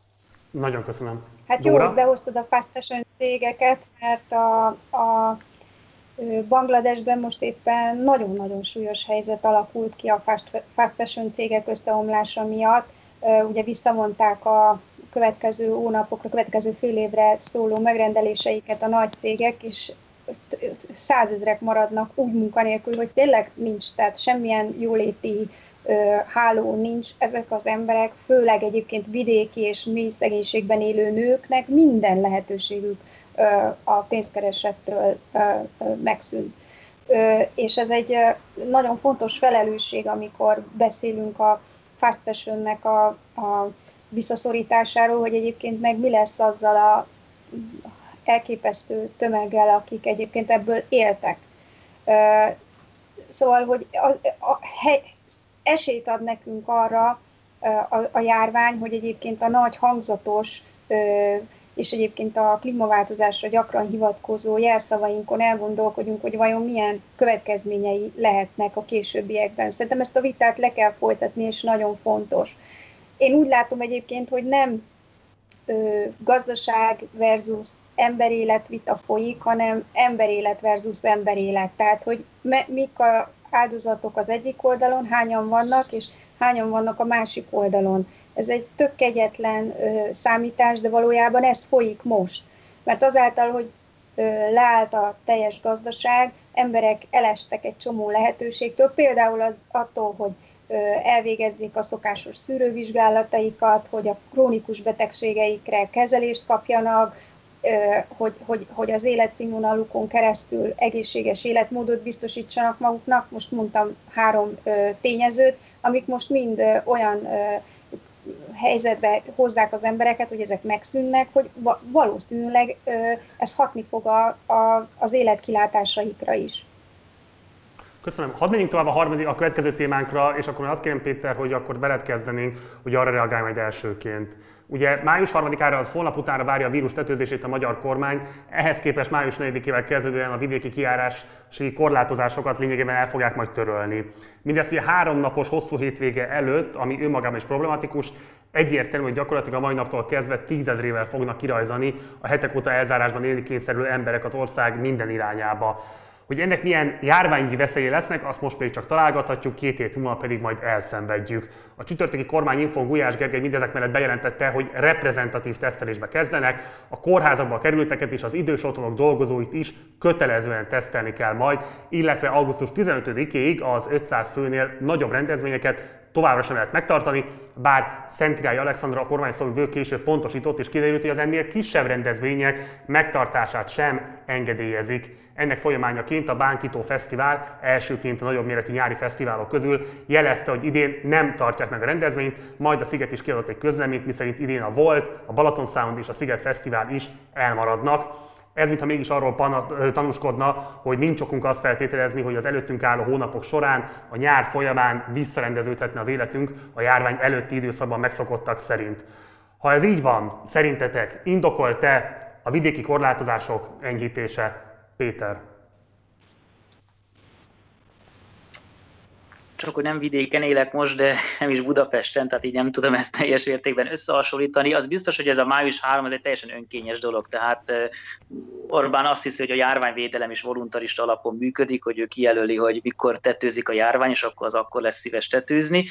Nagyon 0.50 0.84
köszönöm. 0.84 1.24
Hát 1.48 1.64
jó, 1.64 1.78
hogy 1.78 1.94
behoztad 1.94 2.36
a 2.36 2.46
fast 2.50 2.68
fashion 2.72 3.04
cégeket, 3.18 3.78
mert 4.00 4.32
a, 4.32 4.66
a 4.96 5.38
Bangladesben 6.48 7.18
most 7.18 7.42
éppen 7.42 7.96
nagyon-nagyon 7.96 8.62
súlyos 8.62 9.06
helyzet 9.06 9.44
alakult 9.44 9.96
ki 9.96 10.08
a 10.08 10.22
fast, 10.24 10.62
fashion 10.96 11.32
cégek 11.32 11.68
összeomlása 11.68 12.44
miatt. 12.46 12.88
Ugye 13.48 13.62
visszavonták 13.62 14.44
a 14.44 14.80
következő 15.10 15.68
hónapokra, 15.68 16.28
következő 16.28 16.70
fél 16.70 16.96
évre 16.96 17.36
szóló 17.38 17.78
megrendeléseiket 17.78 18.82
a 18.82 18.88
nagy 18.88 19.12
cégek, 19.18 19.62
és 19.62 19.92
százezrek 20.92 21.60
maradnak 21.60 22.10
úgy 22.14 22.32
munkanélkül, 22.32 22.96
hogy 22.96 23.08
tényleg 23.08 23.50
nincs, 23.54 23.92
tehát 23.94 24.18
semmilyen 24.18 24.74
jóléti 24.78 25.50
háló 26.26 26.74
nincs, 26.74 27.08
ezek 27.18 27.52
az 27.52 27.66
emberek, 27.66 28.12
főleg 28.24 28.62
egyébként 28.62 29.06
vidéki 29.06 29.60
és 29.60 29.84
mély 29.84 30.10
szegénységben 30.10 30.80
élő 30.80 31.10
nőknek 31.10 31.68
minden 31.68 32.20
lehetőségük 32.20 33.00
a 33.84 33.94
pénzkeresettől 33.94 35.18
megszűnt. 36.02 36.54
És 37.54 37.78
ez 37.78 37.90
egy 37.90 38.16
nagyon 38.70 38.96
fontos 38.96 39.38
felelősség, 39.38 40.06
amikor 40.06 40.64
beszélünk 40.72 41.38
a 41.38 41.60
fast 41.98 42.18
fashionnek 42.24 42.84
a, 42.84 43.06
a 43.34 43.70
visszaszorításáról, 44.08 45.20
hogy 45.20 45.34
egyébként 45.34 45.80
meg 45.80 45.98
mi 45.98 46.10
lesz 46.10 46.38
azzal 46.38 46.76
a 46.76 47.06
elképesztő 48.24 49.10
tömeggel, 49.16 49.68
akik 49.68 50.06
egyébként 50.06 50.50
ebből 50.50 50.82
éltek. 50.88 51.38
Szóval, 53.28 53.64
hogy 53.64 53.86
a, 53.92 54.06
a, 54.50 54.58
hely, 54.82 55.02
esélyt 55.62 56.08
ad 56.08 56.22
nekünk 56.22 56.68
arra 56.68 57.20
a, 57.88 57.96
a 58.10 58.20
járvány, 58.20 58.78
hogy 58.78 58.92
egyébként 58.92 59.42
a 59.42 59.48
nagy 59.48 59.76
hangzatos 59.76 60.62
és 61.74 61.92
egyébként 61.92 62.36
a 62.36 62.58
klímaváltozásra 62.60 63.48
gyakran 63.48 63.88
hivatkozó 63.88 64.58
jelszavainkon 64.58 65.40
elgondolkodjunk, 65.40 66.20
hogy 66.22 66.36
vajon 66.36 66.64
milyen 66.64 67.02
következményei 67.16 68.12
lehetnek 68.16 68.76
a 68.76 68.84
későbbiekben. 68.84 69.70
Szerintem 69.70 70.00
ezt 70.00 70.16
a 70.16 70.20
vitát 70.20 70.58
le 70.58 70.72
kell 70.72 70.92
folytatni, 70.92 71.42
és 71.42 71.62
nagyon 71.62 71.98
fontos. 72.02 72.56
Én 73.16 73.34
úgy 73.34 73.48
látom 73.48 73.80
egyébként, 73.80 74.28
hogy 74.28 74.44
nem 74.44 74.82
ö, 75.66 76.04
gazdaság 76.18 77.06
versus 77.12 77.68
emberélet 77.94 78.68
vita 78.68 79.00
folyik, 79.04 79.40
hanem 79.40 79.84
emberélet 79.92 80.60
versus 80.60 80.98
emberélet. 81.02 81.70
Tehát, 81.76 82.02
hogy 82.02 82.24
me, 82.40 82.64
mik 82.68 82.98
a 82.98 83.32
áldozatok 83.50 84.16
az 84.16 84.28
egyik 84.28 84.64
oldalon, 84.64 85.06
hányan 85.06 85.48
vannak, 85.48 85.92
és 85.92 86.06
hányan 86.38 86.70
vannak 86.70 87.00
a 87.00 87.04
másik 87.04 87.46
oldalon. 87.50 88.08
Ez 88.34 88.48
egy 88.48 88.66
tök 88.76 88.94
kegyetlen 88.94 89.74
ö, 89.80 90.12
számítás, 90.12 90.80
de 90.80 90.88
valójában 90.88 91.44
ez 91.44 91.64
folyik 91.64 92.02
most. 92.02 92.42
Mert 92.84 93.02
azáltal, 93.02 93.50
hogy 93.50 93.70
ö, 94.14 94.22
leállt 94.52 94.94
a 94.94 95.16
teljes 95.24 95.60
gazdaság, 95.60 96.32
emberek 96.52 97.02
elestek 97.10 97.64
egy 97.64 97.76
csomó 97.76 98.10
lehetőségtől, 98.10 98.92
például 98.94 99.40
az, 99.40 99.56
attól, 99.70 100.14
hogy 100.16 100.32
ö, 100.68 100.74
elvégezzék 101.04 101.76
a 101.76 101.82
szokásos 101.82 102.36
szűrővizsgálataikat, 102.36 103.86
hogy 103.90 104.08
a 104.08 104.18
krónikus 104.30 104.82
betegségeikre 104.82 105.88
kezelést 105.90 106.46
kapjanak, 106.46 107.16
hogy, 108.08 108.34
hogy, 108.46 108.66
hogy 108.72 108.90
az 108.90 109.04
életszínvonalukon 109.04 110.08
keresztül 110.08 110.72
egészséges 110.76 111.44
életmódot 111.44 112.02
biztosítsanak 112.02 112.78
maguknak. 112.78 113.30
Most 113.30 113.50
mondtam 113.50 113.96
három 114.10 114.58
tényezőt, 115.00 115.56
amik 115.80 116.06
most 116.06 116.30
mind 116.30 116.62
olyan 116.84 117.28
helyzetbe 118.54 119.22
hozzák 119.34 119.72
az 119.72 119.84
embereket, 119.84 120.28
hogy 120.28 120.40
ezek 120.40 120.62
megszűnnek, 120.62 121.28
hogy 121.32 121.50
valószínűleg 121.82 122.76
ez 123.36 123.54
hatni 123.54 123.84
fog 123.90 124.06
a, 124.06 124.26
a, 124.52 124.88
az 124.98 125.12
életkilátásaikra 125.12 126.32
is. 126.32 126.64
Köszönöm. 128.02 128.32
Hadd 128.38 128.50
menjünk 128.50 128.70
tovább 128.70 128.86
a, 128.86 128.90
harmadik, 128.90 129.26
a 129.26 129.34
következő 129.34 129.72
témánkra, 129.72 130.34
és 130.36 130.48
akkor 130.48 130.66
azt 130.66 130.82
kérem 130.82 131.02
Péter, 131.02 131.36
hogy 131.36 131.52
akkor 131.52 131.78
veled 131.78 132.02
kezdenénk, 132.02 132.56
hogy 132.82 132.94
arra 132.94 133.10
reagálj 133.10 133.42
majd 133.42 133.56
elsőként. 133.58 134.36
Ugye 134.66 135.00
május 135.04 135.30
3-ára 135.32 135.78
az 135.78 135.92
holnap 135.92 136.16
utánra 136.16 136.44
várja 136.44 136.66
a 136.66 136.70
vírus 136.70 136.92
tetőzését 136.92 137.44
a 137.44 137.48
magyar 137.48 137.78
kormány, 137.78 138.20
ehhez 138.50 138.80
képest 138.80 139.10
május 139.10 139.36
4-ével 139.38 139.84
kezdődően 139.86 140.30
a 140.30 140.36
vidéki 140.36 140.68
kiárási 140.68 141.72
korlátozásokat 141.74 142.58
lényegében 142.58 142.94
el 142.94 143.08
fogják 143.08 143.36
majd 143.36 143.50
törölni. 143.50 144.10
Mindezt 144.42 144.72
ugye 144.72 144.82
három 144.82 145.18
napos 145.18 145.48
hosszú 145.48 145.78
hétvége 145.78 146.28
előtt, 146.28 146.76
ami 146.76 147.02
önmagában 147.02 147.36
is 147.36 147.44
problematikus, 147.44 148.12
egyértelmű, 148.50 149.06
hogy 149.06 149.14
gyakorlatilag 149.14 149.58
a 149.62 149.66
mai 149.66 149.74
naptól 149.74 150.06
kezdve 150.06 150.38
tízezrével 150.38 151.04
fognak 151.04 151.36
kirajzani 151.36 151.94
a 152.20 152.26
hetek 152.26 152.56
óta 152.56 152.72
elzárásban 152.72 153.24
élni 153.24 153.42
kényszerülő 153.42 153.86
emberek 153.86 154.24
az 154.24 154.34
ország 154.34 154.80
minden 154.80 155.10
irányába. 155.10 155.80
Hogy 156.30 156.40
ennek 156.40 156.62
milyen 156.62 156.98
járványi 157.00 157.56
veszélye 157.56 157.90
lesznek, 157.90 158.26
azt 158.26 158.40
most 158.40 158.58
még 158.58 158.70
csak 158.70 158.86
találgathatjuk, 158.86 159.54
két 159.54 159.78
hét 159.78 159.96
múlva 159.96 160.16
pedig 160.16 160.40
majd 160.40 160.58
elszenvedjük. 160.62 161.48
A 161.76 161.84
csütörtöki 161.84 162.26
kormányinfon 162.26 162.86
Gulyás 162.86 163.16
Gergely 163.16 163.40
mindezek 163.40 163.72
mellett 163.72 163.90
bejelentette, 163.90 164.48
hogy 164.48 164.70
reprezentatív 164.72 165.56
tesztelésbe 165.56 166.08
kezdenek, 166.08 166.62
a 166.88 167.00
kórházakba 167.00 167.58
kerülteket 167.58 168.12
és 168.12 168.22
az 168.22 168.34
idős 168.34 168.64
otthonok 168.64 168.94
dolgozóit 168.94 169.52
is 169.52 169.72
kötelezően 169.98 170.68
tesztelni 170.68 171.12
kell 171.12 171.32
majd, 171.32 171.64
illetve 171.88 172.28
augusztus 172.28 172.68
15-ig 172.74 173.74
az 173.74 173.88
500 173.90 174.30
főnél 174.30 174.70
nagyobb 174.80 175.10
rendezvényeket 175.10 176.00
továbbra 176.12 176.42
sem 176.42 176.54
lehet 176.54 176.72
megtartani, 176.72 177.24
bár 177.54 178.04
Szent 178.06 178.36
Király 178.36 178.58
Alexandra 178.58 179.00
a 179.00 179.06
kormányszóvő 179.06 179.68
később 179.68 180.00
pontosított 180.00 180.58
és 180.58 180.68
kiderült, 180.68 181.00
hogy 181.00 181.10
az 181.10 181.18
ennél 181.18 181.46
kisebb 181.46 181.86
rendezvények 181.86 182.80
megtartását 182.86 183.68
sem 183.68 184.18
engedélyezik. 184.26 185.28
Ennek 185.40 185.58
folyamányaként 185.58 186.28
a 186.28 186.36
Bánkító 186.36 186.80
Fesztivál 186.80 187.58
elsőként 187.60 188.22
a 188.22 188.24
nagyobb 188.24 188.46
méretű 188.46 188.72
nyári 188.72 188.94
fesztiválok 188.94 189.48
közül 189.48 189.86
jelezte, 190.06 190.50
hogy 190.50 190.64
idén 190.64 191.00
nem 191.02 191.34
tartják 191.36 191.70
meg 191.70 191.82
a 191.82 191.84
rendezvényt, 191.84 192.38
majd 192.56 192.80
a 192.80 192.84
Sziget 192.84 193.12
is 193.12 193.22
kiadott 193.22 193.48
egy 193.48 193.58
közleményt, 193.58 194.06
miszerint 194.06 194.38
idén 194.38 194.62
a 194.62 194.70
Volt, 194.70 195.20
a 195.26 195.32
Balaton 195.32 195.66
Sound 195.66 195.98
és 195.98 196.08
a 196.08 196.12
Sziget 196.12 196.40
Fesztivál 196.40 196.90
is 196.90 197.06
elmaradnak. 197.32 198.14
Ez 198.54 198.68
mintha 198.68 198.86
mégis 198.86 199.08
arról 199.08 199.34
tanúskodna, 199.92 200.50
hogy 200.82 200.98
nincs 200.98 201.20
okunk 201.20 201.44
azt 201.44 201.60
feltételezni, 201.60 202.22
hogy 202.22 202.36
az 202.36 202.44
előttünk 202.44 202.82
álló 202.82 203.02
hónapok 203.02 203.42
során, 203.42 203.84
a 204.08 204.16
nyár 204.16 204.44
folyamán 204.44 205.04
visszarendeződhetne 205.12 206.00
az 206.00 206.08
életünk 206.08 206.50
a 206.72 206.80
járvány 206.80 207.16
előtti 207.20 207.54
időszakban 207.54 208.00
megszokottak 208.00 208.58
szerint. 208.58 209.04
Ha 209.58 209.72
ez 209.72 209.82
így 209.82 210.02
van, 210.02 210.40
szerintetek 210.44 211.20
indokolt-e 211.24 212.14
a 212.42 212.50
vidéki 212.50 212.80
korlátozások 212.80 213.68
enyhítése? 213.80 214.68
Péter. 215.00 215.40
csak 219.56 219.74
hogy 219.74 219.84
nem 219.84 219.98
vidéken 219.98 220.42
élek 220.42 220.72
most, 220.72 220.96
de 220.96 221.14
nem 221.38 221.50
is 221.50 221.60
Budapesten, 221.60 222.28
tehát 222.28 222.44
így 222.44 222.52
nem 222.52 222.72
tudom 222.72 222.94
ezt 222.94 223.12
teljes 223.18 223.46
értékben 223.46 223.90
összehasonlítani. 223.90 224.74
Az 224.74 224.86
biztos, 224.86 225.16
hogy 225.16 225.28
ez 225.28 225.38
a 225.38 225.46
május 225.46 225.80
3 225.80 226.04
ez 226.04 226.12
egy 226.12 226.20
teljesen 226.20 226.54
önkényes 226.54 226.98
dolog, 226.98 227.28
tehát 227.28 227.72
Orbán 228.68 229.06
azt 229.06 229.22
hiszi, 229.22 229.42
hogy 229.42 229.50
a 229.50 229.54
járványvédelem 229.54 230.30
is 230.30 230.40
voluntarista 230.40 231.02
alapon 231.02 231.36
működik, 231.36 231.84
hogy 231.84 231.98
ő 231.98 232.06
kijelöli, 232.06 232.56
hogy 232.56 232.80
mikor 232.82 233.18
tetőzik 233.18 233.68
a 233.68 233.72
járvány, 233.72 234.10
és 234.10 234.22
akkor 234.22 234.46
az 234.46 234.54
akkor 234.54 234.82
lesz 234.82 235.00
szíves 235.00 235.26
tetőzni 235.26 235.84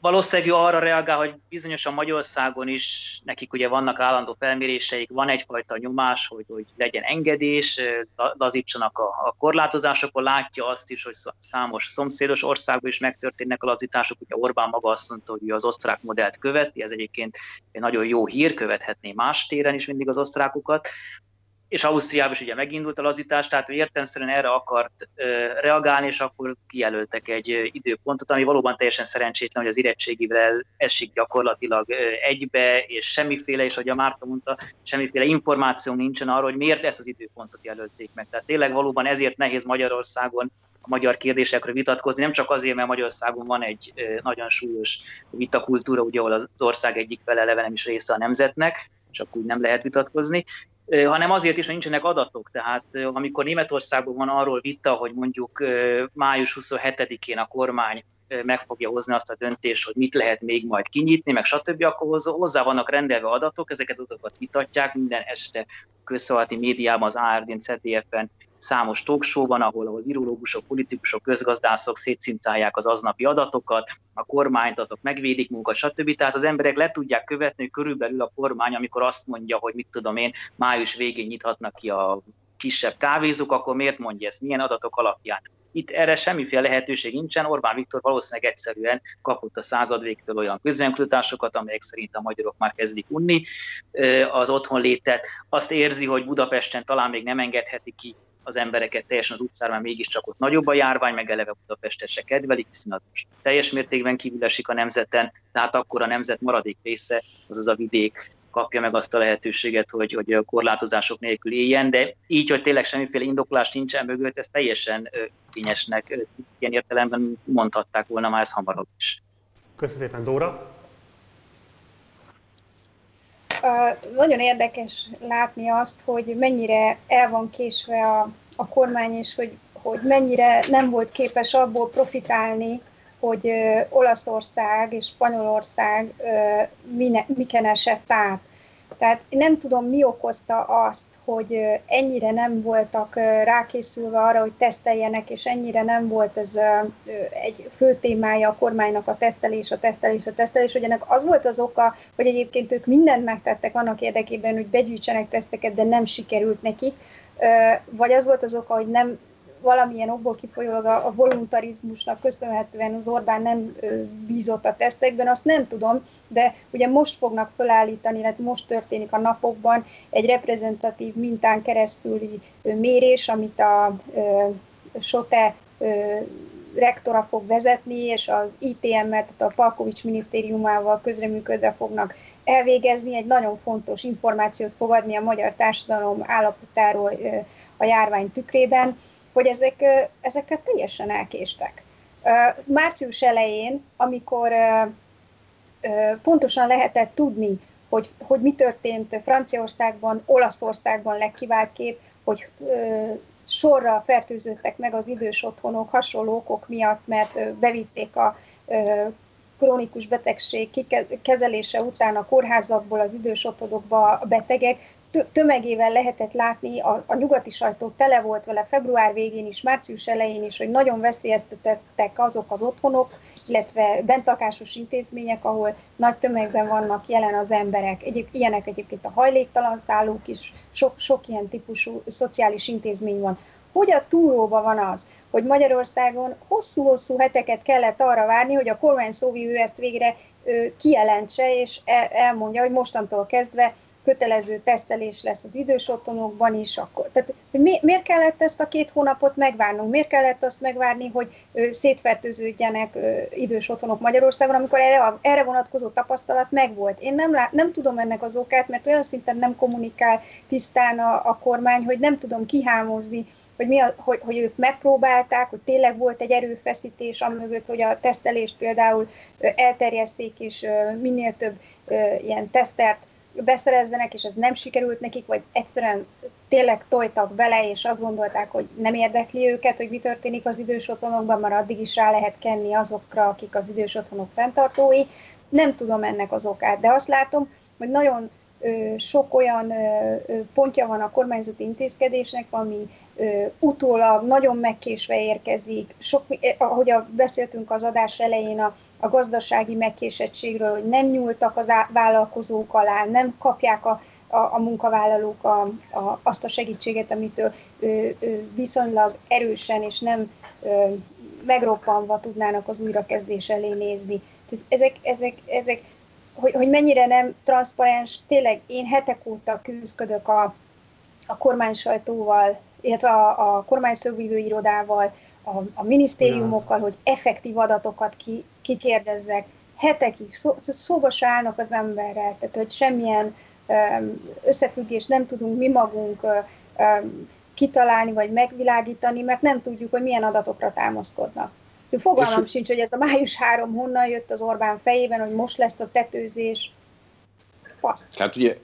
valószínűleg 0.00 0.52
arra 0.52 0.78
reagál, 0.78 1.16
hogy 1.16 1.34
bizonyosan 1.48 1.94
Magyarországon 1.94 2.68
is 2.68 3.20
nekik 3.24 3.52
ugye 3.52 3.68
vannak 3.68 4.00
állandó 4.00 4.36
felméréseik, 4.38 5.10
van 5.10 5.28
egyfajta 5.28 5.78
nyomás, 5.78 6.26
hogy, 6.26 6.44
hogy 6.48 6.64
legyen 6.76 7.02
engedés, 7.02 7.80
lazítsanak 8.16 8.98
a, 8.98 9.04
a 9.04 9.34
korlátozásokon, 9.38 10.22
látja 10.22 10.66
azt 10.66 10.90
is, 10.90 11.04
hogy 11.04 11.14
számos 11.38 11.86
szomszédos 11.86 12.44
országban 12.44 12.90
is 12.90 12.98
megtörténnek 12.98 13.62
a 13.62 13.66
lazítások, 13.66 14.20
ugye 14.20 14.36
Orbán 14.36 14.68
maga 14.68 14.90
azt 14.90 15.08
mondta, 15.08 15.36
hogy 15.38 15.50
az 15.50 15.64
osztrák 15.64 16.02
modellt 16.02 16.38
követi, 16.38 16.82
ez 16.82 16.90
egyébként 16.90 17.36
egy 17.72 17.80
nagyon 17.80 18.06
jó 18.06 18.26
hír, 18.26 18.54
követhetné 18.54 19.12
más 19.12 19.46
téren 19.46 19.74
is 19.74 19.86
mindig 19.86 20.08
az 20.08 20.18
osztrákokat, 20.18 20.88
és 21.68 21.84
Ausztriában 21.84 22.32
is 22.32 22.40
ugye 22.40 22.54
megindult 22.54 22.98
a 22.98 23.02
lazítás, 23.02 23.46
tehát 23.46 23.70
ő 23.70 23.72
értelmszerűen 23.72 24.30
erre 24.30 24.48
akart 24.48 25.08
reagálni, 25.60 26.06
és 26.06 26.20
akkor 26.20 26.56
kijelöltek 26.68 27.28
egy 27.28 27.70
időpontot, 27.72 28.30
ami 28.30 28.44
valóban 28.44 28.76
teljesen 28.76 29.04
szerencsétlen, 29.04 29.62
hogy 29.62 29.72
az 29.72 29.78
érettségivel 29.78 30.64
esik 30.76 31.12
gyakorlatilag 31.12 31.86
egybe, 32.22 32.78
és 32.78 33.06
semmiféle, 33.06 33.64
és 33.64 33.76
ahogy 33.76 33.88
a 33.88 33.94
Márta 33.94 34.26
mondta, 34.26 34.58
semmiféle 34.82 35.24
információ 35.24 35.94
nincsen 35.94 36.28
arról, 36.28 36.50
hogy 36.50 36.58
miért 36.58 36.84
ezt 36.84 36.98
az 36.98 37.06
időpontot 37.06 37.64
jelölték 37.64 38.10
meg. 38.14 38.26
Tehát 38.30 38.46
tényleg 38.46 38.72
valóban 38.72 39.06
ezért 39.06 39.36
nehéz 39.36 39.64
Magyarországon 39.64 40.52
a 40.80 40.88
magyar 40.88 41.16
kérdésekről 41.16 41.74
vitatkozni, 41.74 42.22
nem 42.22 42.32
csak 42.32 42.50
azért, 42.50 42.74
mert 42.74 42.88
Magyarországon 42.88 43.46
van 43.46 43.62
egy 43.62 43.92
nagyon 44.22 44.48
súlyos 44.48 44.98
vitakultúra, 45.30 46.02
ugye, 46.02 46.18
ahol 46.20 46.32
az 46.32 46.48
ország 46.58 46.96
egyik 46.96 47.20
fele 47.24 47.40
eleve 47.40 47.62
nem 47.62 47.72
is 47.72 47.84
része 47.84 48.14
a 48.14 48.18
nemzetnek, 48.18 48.90
akkor 49.12 49.40
úgy 49.40 49.46
nem 49.46 49.60
lehet 49.60 49.82
vitatkozni, 49.82 50.44
hanem 51.06 51.30
azért 51.30 51.56
is, 51.56 51.64
hogy 51.64 51.74
nincsenek 51.74 52.04
adatok. 52.04 52.50
Tehát 52.52 52.84
amikor 53.12 53.44
Németországban 53.44 54.14
van 54.14 54.28
arról 54.28 54.60
vita, 54.60 54.92
hogy 54.92 55.12
mondjuk 55.14 55.64
május 56.12 56.58
27-én 56.60 57.38
a 57.38 57.46
kormány 57.46 58.04
meg 58.42 58.60
fogja 58.60 58.88
hozni 58.88 59.14
azt 59.14 59.30
a 59.30 59.36
döntést, 59.38 59.84
hogy 59.84 59.94
mit 59.94 60.14
lehet 60.14 60.40
még 60.40 60.66
majd 60.66 60.88
kinyitni, 60.88 61.32
meg 61.32 61.44
stb., 61.44 61.82
akkor 61.82 62.20
hozzá 62.24 62.62
vannak 62.62 62.90
rendelve 62.90 63.28
adatok, 63.28 63.70
ezeket 63.70 63.98
az 63.98 64.04
adatokat 64.04 64.38
vitatják 64.38 64.94
minden 64.94 65.22
este 65.26 65.66
közszolati 66.04 66.56
médiában, 66.56 67.08
az 67.08 67.16
ARD-n, 67.16 67.58
ZDF-en, 67.58 68.30
számos 68.58 69.02
talkshow-ban, 69.02 69.62
ahol, 69.62 69.86
ahol 69.86 70.02
virológusok, 70.02 70.64
politikusok, 70.66 71.22
közgazdászok 71.22 71.98
szétszintálják 71.98 72.76
az 72.76 72.86
aznapi 72.86 73.24
adatokat, 73.24 73.90
a 74.14 74.24
kormányt, 74.24 74.78
azok 74.78 74.98
megvédik 75.02 75.50
munkat, 75.50 75.74
stb. 75.74 76.14
Tehát 76.14 76.34
az 76.34 76.44
emberek 76.44 76.76
le 76.76 76.90
tudják 76.90 77.24
követni, 77.24 77.62
hogy 77.62 77.72
körülbelül 77.72 78.22
a 78.22 78.32
kormány, 78.34 78.74
amikor 78.74 79.02
azt 79.02 79.26
mondja, 79.26 79.56
hogy 79.56 79.74
mit 79.74 79.86
tudom 79.90 80.16
én, 80.16 80.32
május 80.54 80.94
végén 80.94 81.26
nyithatnak 81.26 81.74
ki 81.74 81.90
a 81.90 82.20
kisebb 82.56 82.94
kávézók, 82.98 83.52
akkor 83.52 83.74
miért 83.74 83.98
mondja 83.98 84.28
ezt, 84.28 84.40
milyen 84.40 84.60
adatok 84.60 84.96
alapján. 84.96 85.40
Itt 85.72 85.90
erre 85.90 86.14
semmiféle 86.14 86.60
lehetőség 86.60 87.14
nincsen. 87.14 87.44
Orbán 87.44 87.74
Viktor 87.74 88.00
valószínűleg 88.00 88.50
egyszerűen 88.50 89.00
kapott 89.22 89.56
a 89.56 89.62
század 89.62 90.02
végtől 90.02 90.36
olyan 90.36 90.60
közönkutatásokat, 90.62 91.56
amelyek 91.56 91.82
szerint 91.82 92.16
a 92.16 92.20
magyarok 92.20 92.54
már 92.58 92.72
kezdik 92.76 93.06
unni 93.08 93.42
az 94.30 94.50
otthon 94.50 94.80
létet. 94.80 95.26
Azt 95.48 95.70
érzi, 95.70 96.06
hogy 96.06 96.24
Budapesten 96.24 96.84
talán 96.84 97.10
még 97.10 97.24
nem 97.24 97.38
engedheti 97.38 97.94
ki 97.98 98.14
az 98.48 98.56
embereket 98.56 99.06
teljesen 99.06 99.36
az 99.36 99.42
utcára, 99.42 99.72
mert 99.72 99.84
mégiscsak 99.84 100.26
ott 100.26 100.38
nagyobb 100.38 100.66
a 100.66 100.74
járvány, 100.74 101.14
meg 101.14 101.30
eleve 101.30 101.54
Budapestet 101.66 102.08
se 102.08 102.22
kedvelik, 102.22 102.66
hiszen 102.70 102.92
az 102.92 103.00
teljes 103.42 103.72
mértékben 103.72 104.16
kívül 104.16 104.44
esik 104.44 104.68
a 104.68 104.72
nemzeten, 104.72 105.32
tehát 105.52 105.74
akkor 105.74 106.02
a 106.02 106.06
nemzet 106.06 106.40
maradék 106.40 106.76
része, 106.82 107.22
azaz 107.48 107.66
a 107.66 107.74
vidék 107.74 108.36
kapja 108.50 108.80
meg 108.80 108.94
azt 108.94 109.14
a 109.14 109.18
lehetőséget, 109.18 109.90
hogy, 109.90 110.12
hogy 110.12 110.44
korlátozások 110.44 111.20
nélkül 111.20 111.52
éljen, 111.52 111.90
de 111.90 112.14
így, 112.26 112.50
hogy 112.50 112.62
tényleg 112.62 112.84
semmiféle 112.84 113.24
indoklás 113.24 113.72
nincsen 113.72 114.06
mögött, 114.06 114.38
ez 114.38 114.48
teljesen 114.48 115.10
kényesnek 115.52 116.26
ilyen 116.58 116.72
értelemben 116.72 117.38
mondhatták 117.44 118.06
volna 118.06 118.28
már 118.28 118.40
ezt 118.40 118.52
hamarabb 118.52 118.88
is. 118.98 119.22
Köszönöm 119.76 120.08
szépen, 120.08 120.24
Dóra. 120.24 120.77
Nagyon 124.16 124.40
érdekes 124.40 125.08
látni 125.20 125.68
azt, 125.70 126.00
hogy 126.04 126.24
mennyire 126.24 126.96
el 127.08 127.28
van 127.28 127.50
késve 127.50 128.06
a, 128.06 128.28
a 128.56 128.66
kormány, 128.66 129.16
és 129.16 129.34
hogy, 129.34 129.56
hogy 129.72 130.00
mennyire 130.02 130.64
nem 130.68 130.90
volt 130.90 131.10
képes 131.10 131.54
abból 131.54 131.88
profitálni, 131.88 132.80
hogy 133.20 133.52
Olaszország 133.88 134.92
és 134.92 135.04
Spanyolország 135.06 136.12
mine, 136.82 137.24
miken 137.26 137.66
esett 137.66 138.12
át. 138.12 138.40
Tehát 138.98 139.20
nem 139.30 139.58
tudom, 139.58 139.84
mi 139.84 140.04
okozta 140.04 140.60
azt, 140.62 141.06
hogy 141.24 141.58
ennyire 141.86 142.30
nem 142.30 142.62
voltak 142.62 143.14
rákészülve 143.44 144.18
arra, 144.18 144.40
hogy 144.40 144.52
teszteljenek, 144.58 145.30
és 145.30 145.46
ennyire 145.46 145.82
nem 145.82 146.08
volt 146.08 146.38
ez 146.38 146.58
egy 147.42 147.70
fő 147.76 147.94
témája 147.94 148.48
a 148.48 148.56
kormánynak 148.58 149.08
a 149.08 149.16
tesztelés, 149.16 149.70
a 149.70 149.78
tesztelés, 149.78 150.26
a 150.26 150.34
tesztelés, 150.34 150.72
hogy 150.72 150.84
ennek 150.84 151.02
az 151.06 151.24
volt 151.24 151.46
az 151.46 151.58
oka, 151.58 151.96
hogy 152.16 152.26
egyébként 152.26 152.72
ők 152.72 152.86
mindent 152.86 153.24
megtettek 153.24 153.74
annak 153.74 154.00
érdekében, 154.00 154.54
hogy 154.54 154.66
begyűjtsenek 154.66 155.28
teszteket, 155.28 155.74
de 155.74 155.84
nem 155.84 156.04
sikerült 156.04 156.62
nekik, 156.62 156.94
vagy 157.90 158.12
az 158.12 158.24
volt 158.24 158.42
az 158.42 158.54
oka, 158.54 158.74
hogy 158.74 158.88
nem 158.88 159.18
valamilyen 159.60 160.08
okból 160.08 160.34
kifolyólag 160.34 160.84
a, 160.84 161.06
a 161.06 161.12
voluntarizmusnak 161.12 162.20
köszönhetően 162.20 162.94
az 162.94 163.08
Orbán 163.08 163.42
nem 163.42 163.76
bízott 164.26 164.64
a 164.64 164.76
tesztekben, 164.76 165.28
azt 165.28 165.44
nem 165.44 165.66
tudom, 165.66 166.04
de 166.28 166.54
ugye 166.70 166.88
most 166.88 167.16
fognak 167.16 167.50
felállítani, 167.56 168.18
illetve 168.18 168.44
most 168.44 168.66
történik 168.66 169.12
a 169.12 169.18
napokban 169.18 169.84
egy 170.10 170.26
reprezentatív 170.26 171.14
mintán 171.14 171.62
keresztüli 171.62 172.40
mérés, 172.62 173.28
amit 173.28 173.60
a 173.60 173.96
SOTE 175.00 175.54
rektora 176.74 177.26
fog 177.30 177.46
vezetni, 177.46 178.04
és 178.04 178.28
az 178.28 178.48
ITM-mel, 178.58 179.26
tehát 179.26 179.40
a 179.40 179.52
Palkovics 179.54 180.04
minisztériumával 180.04 181.00
közreműködve 181.02 181.74
fognak 181.78 182.14
elvégezni, 182.44 183.16
egy 183.16 183.26
nagyon 183.26 183.58
fontos 183.62 184.04
információt 184.04 184.72
fogadni 184.72 185.16
a 185.16 185.22
magyar 185.22 185.54
társadalom 185.54 186.22
állapotáról 186.26 187.18
a 187.76 187.84
járvány 187.84 188.32
tükrében 188.32 188.96
hogy 189.38 189.46
ezek, 189.46 189.84
ezeket 190.20 190.60
teljesen 190.60 191.10
elkéstek. 191.10 191.82
Március 192.64 193.22
elején, 193.22 193.84
amikor 193.96 194.52
pontosan 196.22 196.66
lehetett 196.66 197.14
tudni, 197.14 197.60
hogy, 197.88 198.10
hogy 198.18 198.40
mi 198.40 198.54
történt 198.54 199.16
Franciaországban, 199.24 200.22
Olaszországban 200.26 201.18
legkivált 201.18 201.72
kép, 201.72 202.00
hogy 202.24 202.48
sorra 203.46 204.02
fertőződtek 204.06 204.76
meg 204.76 204.94
az 204.94 205.06
idős 205.06 205.44
otthonok 205.44 205.90
hasonló 205.90 206.36
okok 206.36 206.68
miatt, 206.68 207.00
mert 207.04 207.52
bevitték 207.54 208.16
a 208.16 208.38
krónikus 209.58 210.06
betegség 210.06 210.70
kezelése 211.22 211.82
után 211.82 212.16
a 212.16 212.26
kórházakból 212.26 213.00
az 213.00 213.12
idős 213.12 213.44
otthonokba 213.44 214.10
a 214.10 214.24
betegek, 214.26 214.96
tömegével 215.32 215.90
lehetett 215.90 216.32
látni, 216.32 216.80
a, 216.80 217.04
a 217.06 217.14
nyugati 217.14 217.50
sajtó 217.50 217.92
tele 217.96 218.20
volt 218.20 218.44
vele 218.44 218.64
február 218.64 219.12
végén 219.12 219.46
is, 219.46 219.62
március 219.62 220.06
elején 220.06 220.44
is, 220.44 220.58
hogy 220.58 220.70
nagyon 220.70 221.00
veszélyeztetettek 221.00 222.18
azok 222.18 222.52
az 222.52 222.62
otthonok, 222.62 223.18
illetve 223.46 224.02
bentlakásos 224.02 224.76
intézmények, 224.76 225.44
ahol 225.44 225.74
nagy 225.96 226.16
tömegben 226.16 226.68
vannak 226.68 227.08
jelen 227.08 227.34
az 227.34 227.50
emberek. 227.50 228.02
Egyéb, 228.02 228.28
ilyenek 228.32 228.66
egyébként 228.66 229.04
a 229.04 229.12
hajléktalan 229.14 229.78
szállók 229.78 230.28
is, 230.28 230.52
sok, 230.70 230.92
sok 230.96 231.28
ilyen 231.28 231.48
típusú 231.48 232.02
szociális 232.06 232.68
intézmény 232.68 233.20
van. 233.20 233.38
Hogy 233.72 233.92
a 233.92 234.04
túlóban 234.08 234.62
van 234.62 234.78
az, 234.78 235.06
hogy 235.30 235.44
Magyarországon 235.44 236.34
hosszú-hosszú 236.48 237.18
heteket 237.18 237.62
kellett 237.62 238.00
arra 238.00 238.26
várni, 238.26 238.54
hogy 238.54 238.68
a 238.68 238.78
kormány 238.78 239.10
szóvivő 239.10 239.56
ezt 239.56 239.78
végre 239.78 240.16
ö, 240.44 240.66
kijelentse, 240.78 241.54
és 241.60 241.80
el, 241.84 242.06
elmondja, 242.06 242.62
hogy 242.62 242.70
mostantól 242.70 243.26
kezdve 243.26 243.74
kötelező 244.08 244.60
tesztelés 244.64 245.22
lesz 245.22 245.44
az 245.44 245.54
idős 245.54 245.88
otthonokban 245.88 246.54
is, 246.54 246.76
akkor. 246.76 247.08
Tehát 247.12 247.32
hogy 247.50 247.60
mi, 247.60 247.78
miért 247.82 248.02
kellett 248.02 248.42
ezt 248.42 248.60
a 248.60 248.68
két 248.68 248.90
hónapot 248.90 249.36
megvárnunk? 249.36 249.90
Miért 249.90 250.08
kellett 250.08 250.44
azt 250.44 250.60
megvárni, 250.60 251.08
hogy 251.08 251.46
ö, 251.52 251.70
szétfertőződjenek 251.70 252.94
ö, 252.94 253.18
idős 253.30 253.68
otthonok 253.68 254.00
Magyarországon, 254.00 254.54
amikor 254.54 254.78
erre, 254.78 254.98
a, 254.98 255.18
erre 255.22 255.42
vonatkozó 255.42 255.88
tapasztalat 255.88 256.50
megvolt? 256.50 257.00
Én 257.00 257.14
nem, 257.14 257.32
lát, 257.32 257.52
nem 257.52 257.72
tudom 257.72 257.98
ennek 257.98 258.22
az 258.22 258.36
okát, 258.36 258.68
mert 258.68 258.86
olyan 258.86 259.02
szinten 259.02 259.36
nem 259.36 259.56
kommunikál 259.56 260.22
tisztán 260.48 260.98
a, 260.98 261.14
a 261.14 261.38
kormány, 261.42 261.84
hogy 261.84 261.98
nem 261.98 262.18
tudom 262.18 262.46
kihámozni, 262.46 263.26
hogy, 263.56 263.68
mi 263.68 263.80
a, 263.80 263.94
hogy, 263.96 264.20
hogy 264.24 264.38
ők 264.38 264.56
megpróbálták, 264.56 265.50
hogy 265.50 265.60
tényleg 265.64 265.98
volt 265.98 266.20
egy 266.20 266.30
erőfeszítés 266.30 267.20
amögött, 267.20 267.66
hogy 267.66 267.82
a 267.82 267.98
tesztelést 268.00 268.56
például 268.56 269.08
elterjesszék, 269.40 270.40
és 270.40 270.66
minél 271.00 271.34
több 271.36 271.54
ilyen 272.22 272.50
tesztert 272.50 273.06
beszerezzenek, 273.44 274.14
és 274.14 274.22
ez 274.22 274.34
nem 274.34 274.54
sikerült 274.54 275.00
nekik, 275.00 275.26
vagy 275.26 275.42
egyszerűen 275.52 276.06
tényleg 276.48 276.84
tojtak 276.88 277.32
bele, 277.32 277.70
és 277.70 277.84
azt 277.84 278.00
gondolták, 278.00 278.50
hogy 278.50 278.68
nem 278.76 278.94
érdekli 278.94 279.48
őket, 279.50 279.76
hogy 279.76 279.90
mi 279.90 279.98
történik 279.98 280.46
az 280.46 280.58
idős 280.58 280.88
otthonokban, 280.88 281.40
mert 281.40 281.54
addig 281.54 281.80
is 281.80 281.96
rá 281.96 282.10
lehet 282.10 282.38
kenni 282.38 282.74
azokra, 282.74 283.28
akik 283.28 283.56
az 283.56 283.68
idős 283.68 283.94
otthonok 283.94 284.28
fenntartói. 284.34 285.02
Nem 285.48 285.74
tudom 285.74 286.02
ennek 286.02 286.32
az 286.32 286.46
okát, 286.46 286.80
de 286.80 286.92
azt 286.92 287.08
látom, 287.08 287.48
hogy 287.78 287.88
nagyon 287.88 288.30
sok 288.96 289.34
olyan 289.34 289.72
pontja 290.54 290.86
van 290.86 291.00
a 291.00 291.10
kormányzati 291.10 291.64
intézkedésnek, 291.64 292.46
ami 292.50 292.88
utólag 293.58 294.26
nagyon 294.26 294.56
megkésve 294.56 295.22
érkezik. 295.22 295.94
Sok, 295.98 296.22
ahogy 296.58 296.90
a, 296.90 297.08
beszéltünk 297.10 297.70
az 297.70 297.84
adás 297.84 298.20
elején 298.20 298.60
a, 298.60 298.76
a 299.00 299.08
gazdasági 299.08 299.74
megkésettségről, 299.74 300.72
hogy 300.72 300.88
nem 300.88 301.06
nyúltak 301.06 301.56
az 301.56 301.68
á, 301.68 301.88
vállalkozók 301.92 302.74
alá, 302.74 303.04
nem 303.04 303.34
kapják 303.38 303.86
a, 303.86 304.02
a, 304.26 304.36
a 304.36 304.58
munkavállalók 304.58 305.44
a, 305.44 305.60
a, 305.90 306.20
azt 306.22 306.44
a 306.44 306.48
segítséget, 306.48 307.10
amitől 307.10 307.52
ö, 307.80 308.08
ö, 308.20 308.26
viszonylag 308.54 309.16
erősen 309.28 309.82
és 309.82 310.00
nem 310.00 310.32
ö, 310.62 310.84
megroppanva 311.46 312.20
tudnának 312.20 312.68
az 312.68 312.80
újrakezdés 312.80 313.48
elé 313.50 313.72
nézni. 313.72 314.22
Tehát 314.48 314.64
ezek, 314.68 314.94
ezek, 315.02 315.34
ezek 315.46 315.80
hogy, 316.40 316.52
hogy 316.52 316.68
mennyire 316.68 317.06
nem 317.06 317.34
transzparens, 317.44 318.18
tényleg 318.26 318.60
én 318.66 318.86
hetek 318.86 319.18
óta 319.24 319.60
küzdködök 319.62 320.28
a, 320.28 320.54
a 321.26 321.36
kormány 321.36 321.72
sajtóval, 321.72 322.58
illetve 322.80 323.08
a, 323.08 323.56
a 323.56 323.64
kormány 323.64 323.94
szövővívő 323.94 324.38
irodával, 324.38 325.12
a, 325.42 325.50
a 325.74 325.82
minisztériumokkal, 325.82 326.78
hogy 326.78 326.96
effektív 327.04 327.58
adatokat 327.58 328.16
ki, 328.16 328.44
kikérdezzek. 328.62 329.46
Hetekig 329.76 330.34
szó, 330.34 330.54
szóba 330.60 331.10
se 331.10 331.26
állnak 331.26 331.58
az 331.58 331.72
emberrel, 331.72 332.36
tehát 332.38 332.56
hogy 332.56 332.70
semmilyen 332.70 333.34
összefüggést 334.44 335.08
nem 335.08 335.26
tudunk 335.26 335.58
mi 335.58 335.68
magunk 335.68 336.26
kitalálni 337.54 338.12
vagy 338.12 338.32
megvilágítani, 338.32 339.22
mert 339.22 339.40
nem 339.40 339.62
tudjuk, 339.62 339.90
hogy 339.90 340.02
milyen 340.02 340.22
adatokra 340.22 340.72
támaszkodnak. 340.72 341.50
Fogalmam 341.96 342.42
és... 342.42 342.50
sincs, 342.50 342.68
hogy 342.68 342.78
ez 342.78 342.92
a 342.92 342.96
május 342.96 343.36
3 343.36 343.74
honnan 343.74 344.06
jött 344.06 344.30
az 344.30 344.42
Orbán 344.42 344.78
fejében, 344.78 345.20
hogy 345.20 345.34
most 345.34 345.56
lesz 345.56 345.80
a 345.80 345.88
tetőzés. 345.92 346.70
Passz. 347.80 348.16
Hát 348.16 348.36
ugye 348.36 348.58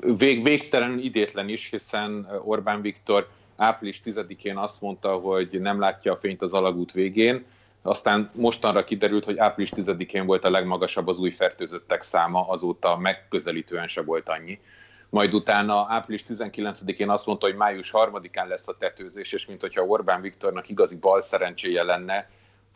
vég, 0.00 0.42
végtelen 0.42 0.98
idétlen 0.98 1.48
is, 1.48 1.70
hiszen 1.70 2.28
Orbán 2.44 2.80
Viktor 2.80 3.28
április 3.56 4.00
10-én 4.04 4.56
azt 4.56 4.80
mondta, 4.80 5.12
hogy 5.16 5.60
nem 5.60 5.80
látja 5.80 6.12
a 6.12 6.16
fényt 6.16 6.42
az 6.42 6.52
alagút 6.52 6.92
végén, 6.92 7.44
aztán 7.82 8.30
mostanra 8.34 8.84
kiderült, 8.84 9.24
hogy 9.24 9.38
április 9.38 9.70
10-én 9.74 10.26
volt 10.26 10.44
a 10.44 10.50
legmagasabb 10.50 11.08
az 11.08 11.18
új 11.18 11.30
fertőzöttek 11.30 12.02
száma, 12.02 12.48
azóta 12.48 12.96
megközelítően 12.96 13.88
se 13.88 14.02
volt 14.02 14.28
annyi. 14.28 14.60
Majd 15.08 15.34
utána 15.34 15.86
április 15.88 16.24
19-én 16.28 17.10
azt 17.10 17.26
mondta, 17.26 17.46
hogy 17.46 17.56
május 17.56 17.90
3-án 17.94 18.48
lesz 18.48 18.68
a 18.68 18.76
tetőzés, 18.78 19.32
és 19.32 19.46
mint 19.46 19.60
hogyha 19.60 19.84
Orbán 19.84 20.20
Viktornak 20.20 20.68
igazi 20.68 20.96
bal 20.96 21.20
szerencséje 21.20 21.82
lenne, 21.82 22.26